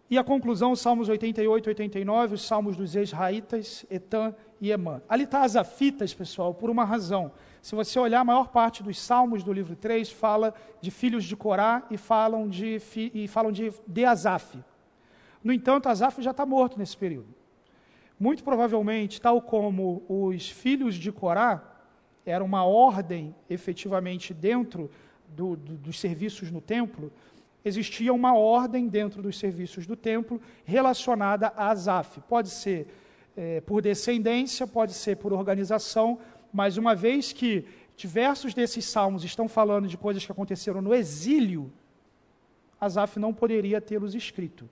E 0.08 0.18
a 0.18 0.22
conclusão, 0.22 0.72
os 0.72 0.80
Salmos 0.80 1.08
88, 1.08 1.66
89, 1.70 2.34
os 2.34 2.46
Salmos 2.46 2.76
dos 2.76 2.94
Ex-Raítas, 2.94 3.86
Etan 3.90 4.34
e 4.60 4.70
Emã. 4.70 5.02
Ali 5.08 5.24
está 5.24 5.42
as 5.42 5.56
afitas, 5.56 6.12
pessoal, 6.12 6.52
por 6.52 6.68
uma 6.68 6.84
razão. 6.84 7.32
Se 7.62 7.74
você 7.74 7.98
olhar, 7.98 8.20
a 8.20 8.24
maior 8.24 8.48
parte 8.48 8.82
dos 8.82 9.00
Salmos 9.00 9.42
do 9.42 9.52
livro 9.52 9.74
3 9.74 10.10
fala 10.10 10.54
de 10.80 10.90
filhos 10.90 11.24
de 11.24 11.34
Corá 11.34 11.84
e 11.90 11.96
falam 11.96 12.48
de, 12.48 12.80
e 13.14 13.26
falam 13.26 13.50
de, 13.50 13.72
de 13.86 14.04
Asaf. 14.04 14.62
No 15.42 15.52
entanto, 15.52 15.88
Asaf 15.88 16.22
já 16.22 16.32
está 16.32 16.44
morto 16.44 16.78
nesse 16.78 16.96
período. 16.96 17.34
Muito 18.18 18.44
provavelmente, 18.44 19.20
tal 19.20 19.42
como 19.42 20.04
os 20.08 20.48
filhos 20.48 20.94
de 20.94 21.10
Corá, 21.10 21.74
era 22.24 22.42
uma 22.42 22.64
ordem 22.64 23.34
efetivamente 23.50 24.32
dentro 24.32 24.90
do, 25.28 25.56
do, 25.56 25.74
dos 25.74 25.98
serviços 25.98 26.50
no 26.50 26.60
templo, 26.60 27.12
existia 27.64 28.12
uma 28.12 28.36
ordem 28.36 28.88
dentro 28.88 29.22
dos 29.22 29.38
serviços 29.38 29.86
do 29.86 29.96
templo 29.96 30.40
relacionada 30.64 31.52
a 31.56 31.70
Asaf. 31.70 32.20
Pode 32.28 32.50
ser 32.50 32.86
é, 33.36 33.60
por 33.60 33.82
descendência, 33.82 34.66
pode 34.66 34.92
ser 34.92 35.16
por 35.16 35.32
organização, 35.32 36.18
mas 36.52 36.76
uma 36.76 36.94
vez 36.94 37.32
que 37.32 37.66
diversos 37.96 38.54
desses 38.54 38.84
salmos 38.84 39.24
estão 39.24 39.48
falando 39.48 39.88
de 39.88 39.96
coisas 39.96 40.24
que 40.24 40.32
aconteceram 40.32 40.80
no 40.80 40.94
exílio, 40.94 41.72
Asaf 42.80 43.18
não 43.18 43.32
poderia 43.32 43.80
tê-los 43.80 44.14
escrito. 44.14 44.68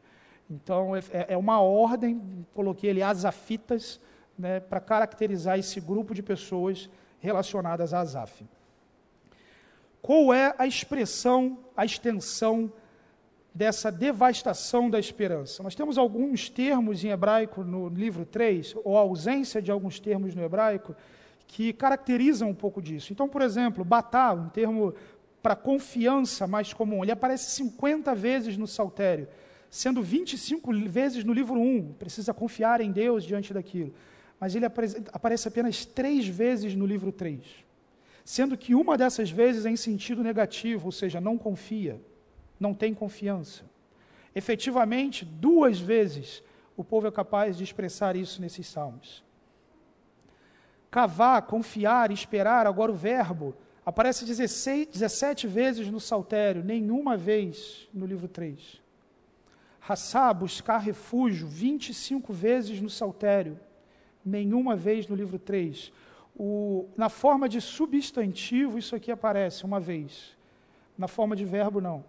Então, 0.50 0.94
é, 0.94 1.00
é, 1.12 1.26
é 1.34 1.36
uma 1.36 1.60
ordem, 1.60 2.46
coloquei 2.54 2.90
ali 2.90 3.02
asafitas, 3.02 4.00
né, 4.38 4.60
para 4.60 4.80
caracterizar 4.80 5.58
esse 5.58 5.80
grupo 5.80 6.14
de 6.14 6.22
pessoas 6.22 6.88
relacionadas 7.20 7.94
a 7.94 8.00
Asaf. 8.00 8.44
Qual 10.00 10.34
é 10.34 10.54
a 10.58 10.66
expressão, 10.66 11.58
a 11.76 11.84
extensão 11.84 12.72
dessa 13.54 13.92
devastação 13.92 14.90
da 14.90 14.98
esperança? 14.98 15.62
Nós 15.62 15.76
temos 15.76 15.96
alguns 15.96 16.50
termos 16.50 17.04
em 17.04 17.10
hebraico 17.10 17.62
no 17.62 17.88
livro 17.88 18.26
3, 18.26 18.74
ou 18.84 18.98
a 18.98 19.02
ausência 19.02 19.62
de 19.62 19.70
alguns 19.70 20.00
termos 20.00 20.34
no 20.34 20.42
hebraico, 20.42 20.96
que 21.46 21.72
caracterizam 21.72 22.48
um 22.48 22.54
pouco 22.54 22.82
disso. 22.82 23.12
Então, 23.12 23.28
por 23.28 23.42
exemplo, 23.42 23.84
batá, 23.84 24.32
um 24.32 24.48
termo 24.48 24.92
para 25.40 25.54
confiança 25.54 26.46
mais 26.46 26.72
comum, 26.72 27.04
ele 27.04 27.12
aparece 27.12 27.50
50 27.52 28.14
vezes 28.14 28.56
no 28.56 28.66
saltério 28.66 29.28
sendo 29.72 30.02
25 30.02 30.70
vezes 30.86 31.24
no 31.24 31.32
livro 31.32 31.58
1, 31.58 31.94
precisa 31.94 32.34
confiar 32.34 32.82
em 32.82 32.92
Deus 32.92 33.24
diante 33.24 33.54
daquilo. 33.54 33.94
Mas 34.38 34.54
ele 34.54 34.66
aparece 34.66 35.48
apenas 35.48 35.86
três 35.86 36.28
vezes 36.28 36.74
no 36.74 36.84
livro 36.84 37.10
3, 37.10 37.40
sendo 38.22 38.54
que 38.54 38.74
uma 38.74 38.98
dessas 38.98 39.30
vezes 39.30 39.64
é 39.64 39.70
em 39.70 39.76
sentido 39.76 40.22
negativo, 40.22 40.84
ou 40.84 40.92
seja, 40.92 41.22
não 41.22 41.38
confia, 41.38 41.98
não 42.60 42.74
tem 42.74 42.92
confiança. 42.92 43.64
Efetivamente, 44.34 45.24
duas 45.24 45.80
vezes 45.80 46.42
o 46.76 46.84
povo 46.84 47.06
é 47.06 47.10
capaz 47.10 47.56
de 47.56 47.64
expressar 47.64 48.14
isso 48.14 48.42
nesses 48.42 48.66
salmos. 48.66 49.24
Cavar, 50.90 51.46
confiar, 51.46 52.10
esperar, 52.10 52.66
agora 52.66 52.92
o 52.92 52.94
verbo 52.94 53.54
aparece 53.86 54.26
16, 54.26 54.88
17 54.88 55.46
vezes 55.46 55.90
no 55.90 55.98
saltério, 55.98 56.62
nenhuma 56.62 57.16
vez 57.16 57.88
no 57.90 58.04
livro 58.04 58.28
3. 58.28 58.81
Hassá, 59.88 60.32
buscar 60.32 60.78
refúgio, 60.78 61.48
25 61.48 62.32
vezes 62.32 62.80
no 62.80 62.88
Saltério, 62.88 63.58
nenhuma 64.24 64.76
vez 64.76 65.08
no 65.08 65.16
livro 65.16 65.38
3. 65.38 65.92
O, 66.36 66.88
na 66.96 67.08
forma 67.08 67.48
de 67.48 67.60
substantivo, 67.60 68.78
isso 68.78 68.94
aqui 68.94 69.10
aparece 69.10 69.64
uma 69.64 69.80
vez. 69.80 70.36
na 70.96 71.08
forma 71.08 71.34
de 71.34 71.44
verbo, 71.44 71.80
não. 71.80 72.04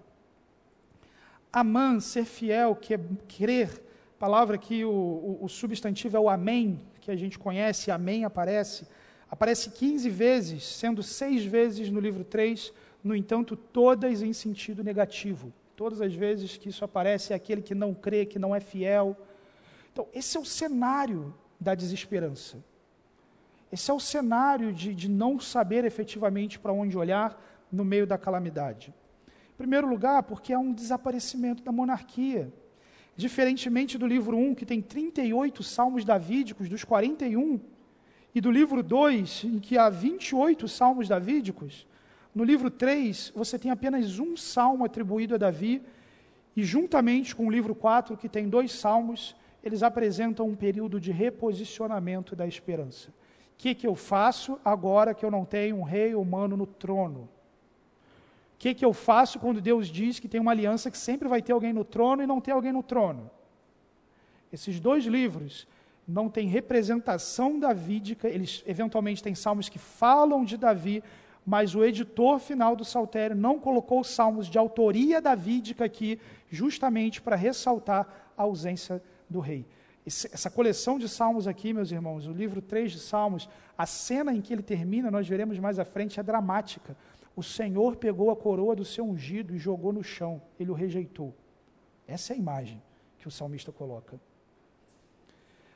Amã, 1.52 2.00
ser 2.00 2.26
fiel, 2.26 2.76
que 2.76 2.94
é 2.94 3.00
crer, 3.28 3.82
palavra 4.20 4.58
que 4.58 4.86
o, 4.86 4.92
o, 4.92 5.40
o 5.42 5.50
substantivo 5.50 6.18
é 6.18 6.20
o 6.20 6.30
amém, 6.30 6.80
que 7.02 7.10
a 7.10 7.16
gente 7.16 7.40
conhece, 7.40 7.90
amém 7.90 8.24
aparece, 8.24 8.88
aparece 9.30 9.72
15 9.72 10.10
vezes, 10.10 10.64
sendo 10.64 11.02
seis 11.02 11.44
vezes 11.44 11.90
no 11.90 12.00
livro 12.00 12.24
3, 12.24 12.72
no 13.04 13.16
entanto, 13.16 13.56
todas 13.56 14.22
em 14.22 14.32
sentido 14.32 14.84
negativo. 14.84 15.52
Todas 15.76 16.02
as 16.02 16.14
vezes 16.14 16.58
que 16.58 16.70
isso 16.70 16.86
aparece 16.86 17.34
é 17.34 17.36
aquele 17.36 17.62
que 17.62 17.74
não 17.74 17.94
crê, 17.94 18.26
que 18.26 18.38
não 18.38 18.56
é 18.56 18.60
fiel. 18.60 19.18
Então, 19.92 20.08
esse 20.14 20.38
é 20.38 20.40
o 20.40 20.46
cenário 20.46 21.34
da 21.60 21.74
desesperança. 21.74 22.64
Esse 23.72 23.90
é 23.90 23.94
o 23.94 24.00
cenário 24.00 24.72
de, 24.72 24.94
de 24.94 25.10
não 25.10 25.40
saber 25.40 25.84
efetivamente 25.84 26.60
para 26.60 26.72
onde 26.72 26.98
olhar 26.98 27.42
no 27.72 27.84
meio 27.84 28.06
da 28.06 28.20
calamidade. 28.20 28.94
Em 29.54 29.58
primeiro 29.58 29.88
lugar, 29.88 30.22
porque 30.24 30.54
há 30.54 30.60
um 30.60 30.74
desaparecimento 30.74 31.64
da 31.64 31.72
monarquia. 31.72 32.54
Diferentemente 33.16 33.98
do 33.98 34.06
livro 34.06 34.38
1, 34.38 34.56
que 34.56 34.66
tem 34.66 34.82
38 34.82 35.64
salmos 35.64 36.06
davídicos 36.06 36.70
dos 36.70 36.84
41, 36.84 37.60
e 38.36 38.42
do 38.42 38.52
livro 38.52 38.82
2, 38.82 39.44
em 39.44 39.60
que 39.60 39.78
há 39.78 39.90
28 39.90 40.68
salmos 40.68 41.08
davídicos, 41.08 41.88
no 42.34 42.44
livro 42.44 42.70
3 42.70 43.32
você 43.36 43.58
tem 43.60 43.72
apenas 43.72 44.20
um 44.20 44.36
salmo 44.36 44.86
atribuído 44.86 45.36
a 45.36 45.38
Davi, 45.38 45.82
e 46.56 46.64
juntamente 46.64 47.36
com 47.36 47.48
o 47.48 47.52
livro 47.52 47.74
4, 47.74 48.16
que 48.16 48.30
tem 48.30 48.48
dois 48.48 48.72
salmos, 48.72 49.36
eles 49.64 49.82
apresentam 49.82 50.48
um 50.48 50.56
período 50.56 51.00
de 51.00 51.12
reposicionamento 51.12 52.36
da 52.36 52.46
esperança. 52.46 53.10
O 53.10 53.14
que, 53.58 53.74
que 53.74 53.88
eu 53.88 53.96
faço 53.96 54.60
agora 54.64 55.14
que 55.14 55.26
eu 55.26 55.32
não 55.32 55.46
tenho 55.46 55.78
um 55.78 55.84
rei 55.84 56.14
humano 56.14 56.56
no 56.56 56.68
trono? 56.68 57.30
que, 58.64 58.74
que 58.74 58.86
eu 58.86 58.94
faço 58.94 59.40
quando 59.40 59.60
Deus 59.60 59.90
diz 59.90 60.22
que 60.22 60.28
tem 60.30 60.40
uma 60.40 60.52
aliança 60.52 60.90
que 60.90 60.98
sempre 60.98 61.28
vai 61.28 61.42
ter 61.42 61.52
alguém 61.52 61.74
no 61.74 61.84
trono 61.84 62.24
e 62.24 62.26
não 62.26 62.40
ter 62.40 62.52
alguém 62.52 62.72
no 62.72 62.82
trono? 62.82 63.30
Esses 64.54 64.80
dois 64.80 65.04
livros 65.04 65.68
não 66.08 66.30
têm 66.30 66.48
representação 66.48 67.60
davídica, 67.60 68.30
eles 68.30 68.64
eventualmente 68.66 69.22
têm 69.22 69.36
salmos 69.36 69.68
que 69.68 69.78
falam 69.78 70.46
de 70.46 70.56
Davi, 70.56 71.04
mas 71.46 71.76
o 71.76 71.84
editor 71.84 72.40
final 72.40 72.76
do 72.76 72.86
Saltério 72.86 73.36
não 73.36 73.60
colocou 73.60 74.04
salmos 74.04 74.48
de 74.48 74.58
autoria 74.58 75.22
davídica 75.22 75.86
aqui, 75.86 76.20
justamente 76.50 77.22
para 77.22 77.36
ressaltar 77.36 78.32
a 78.38 78.44
ausência 78.44 79.02
do 79.30 79.40
rei. 79.40 79.66
essa 80.06 80.50
coleção 80.50 81.00
de 81.00 81.08
salmos 81.08 81.48
aqui, 81.48 81.74
meus 81.74 81.92
irmãos, 81.92 82.28
o 82.28 82.32
livro 82.32 82.62
3 82.62 82.92
de 82.92 83.00
Salmos, 83.00 83.50
a 83.78 83.86
cena 83.86 84.34
em 84.34 84.42
que 84.42 84.54
ele 84.54 84.62
termina, 84.62 85.10
nós 85.10 85.28
veremos 85.28 85.58
mais 85.60 85.80
à 85.80 85.86
frente, 85.86 86.20
é 86.20 86.24
dramática. 86.24 86.96
O 87.36 87.42
Senhor 87.42 87.96
pegou 87.96 88.30
a 88.30 88.36
coroa 88.36 88.76
do 88.76 88.86
seu 88.86 89.06
ungido 89.06 89.56
e 89.56 89.58
jogou 89.58 89.92
no 89.92 90.04
chão, 90.04 90.42
ele 90.60 90.72
o 90.72 90.74
rejeitou. 90.74 91.34
Essa 92.08 92.34
é 92.34 92.36
a 92.36 92.40
imagem 92.40 92.82
que 93.18 93.28
o 93.28 93.32
salmista 93.32 93.72
coloca. 93.72 94.20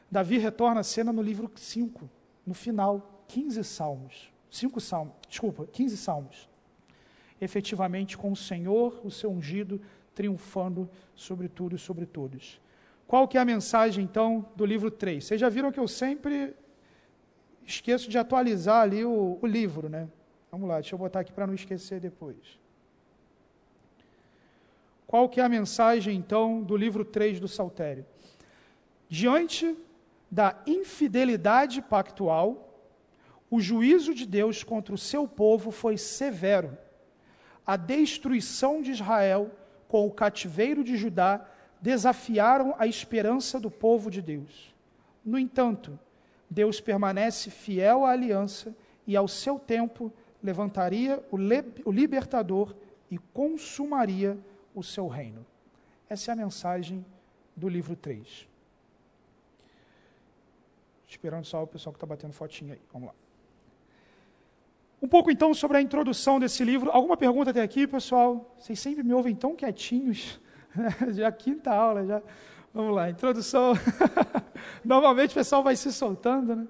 Davi 0.10 0.38
retorna 0.38 0.82
à 0.82 0.84
cena 0.84 1.12
no 1.12 1.22
livro 1.22 1.52
5, 1.54 2.10
no 2.46 2.54
final, 2.54 3.24
15 3.28 3.64
salmos. 3.64 4.32
5 4.50 4.80
salmos, 4.80 5.14
desculpa, 5.28 5.66
15 5.66 5.98
salmos. 5.98 6.50
Efetivamente 7.40 8.18
com 8.18 8.32
o 8.32 8.36
Senhor, 8.36 9.00
o 9.04 9.12
seu 9.12 9.32
ungido, 9.32 9.80
triunfando 10.16 10.90
sobre 11.14 11.48
tudo 11.48 11.76
e 11.76 11.80
sobre 11.80 12.06
todos. 12.06 12.60
Qual 13.06 13.28
que 13.28 13.38
é 13.38 13.42
a 13.42 13.46
mensagem, 13.46 14.04
então, 14.04 14.46
do 14.56 14.66
livro 14.66 14.90
3? 14.90 15.24
Vocês 15.24 15.40
já 15.40 15.48
viram 15.48 15.72
que 15.72 15.80
eu 15.80 15.88
sempre 15.88 16.56
esqueço 17.66 18.10
de 18.10 18.18
atualizar 18.18 18.82
ali 18.82 19.06
o, 19.06 19.38
o 19.42 19.46
livro, 19.46 19.88
né? 19.88 20.08
Vamos 20.52 20.68
lá, 20.68 20.76
deixa 20.76 20.96
eu 20.96 21.00
botar 21.00 21.20
aqui 21.20 21.32
para 21.32 21.46
não 21.46 21.54
esquecer 21.54 22.00
depois. 22.00 22.60
Qual 25.06 25.30
que 25.30 25.40
é 25.40 25.44
a 25.44 25.50
mensagem, 25.50 26.18
então, 26.18 26.62
do 26.62 26.76
livro 26.76 27.06
3 27.06 27.40
do 27.40 27.48
Saltério? 27.48 28.06
Diante 29.08 29.78
da 30.30 30.62
infidelidade 30.66 31.82
pactual, 31.82 32.67
o 33.50 33.62
juízo 33.62 34.14
de 34.14 34.26
Deus 34.26 34.64
contra 34.64 34.94
o 34.94 34.98
seu 34.98 35.28
povo 35.28 35.72
foi 35.72 35.98
severo. 35.98 36.78
A 37.66 37.78
destruição 37.78 38.82
de 38.82 38.92
Israel 38.92 39.52
com 39.88 40.06
o 40.06 40.12
cativeiro 40.12 40.84
de 40.84 40.98
Judá 40.98 41.46
desafiaram 41.82 42.76
a 42.78 42.88
esperança 42.88 43.60
do 43.60 43.72
povo 43.72 44.10
de 44.10 44.22
Deus. 44.22 44.74
No 45.24 45.38
entanto, 45.38 45.98
Deus 46.50 46.82
permanece 46.82 47.50
fiel 47.50 48.06
à 48.06 48.12
aliança 48.12 48.76
e 49.06 49.16
ao 49.16 49.28
seu 49.28 49.58
tempo 49.58 50.12
levantaria 50.44 51.24
o, 51.32 51.38
o 51.86 51.92
libertador 51.92 52.76
e 53.10 53.18
consumaria 53.18 54.38
o 54.76 54.84
seu 54.84 55.08
reino. 55.08 55.46
Essa 56.10 56.32
é 56.32 56.34
a 56.34 56.36
mensagem 56.36 57.06
do 57.56 57.68
livro 57.68 57.96
3. 57.96 58.48
Esperando 61.08 61.46
só 61.46 61.64
o 61.64 61.68
pessoal 61.68 61.94
que 61.94 61.98
está 61.98 62.06
batendo 62.06 62.34
fotinha 62.34 62.74
aí. 62.74 62.82
Vamos 62.92 63.08
lá. 63.08 63.27
Um 65.00 65.08
pouco 65.08 65.30
então 65.30 65.54
sobre 65.54 65.78
a 65.78 65.82
introdução 65.82 66.40
desse 66.40 66.64
livro. 66.64 66.90
Alguma 66.90 67.16
pergunta 67.16 67.52
até 67.52 67.62
aqui, 67.62 67.86
pessoal? 67.86 68.56
Vocês 68.58 68.80
sempre 68.80 69.04
me 69.04 69.14
ouvem 69.14 69.36
tão 69.36 69.56
quietinhos. 69.56 70.40
já 71.14 71.32
quinta 71.32 71.72
aula, 71.72 72.04
já. 72.04 72.22
Vamos 72.74 72.96
lá, 72.96 73.08
introdução. 73.08 73.74
Normalmente 74.84 75.32
o 75.32 75.34
pessoal 75.36 75.62
vai 75.62 75.76
se 75.76 75.94
soltando, 75.94 76.56
né? 76.56 76.68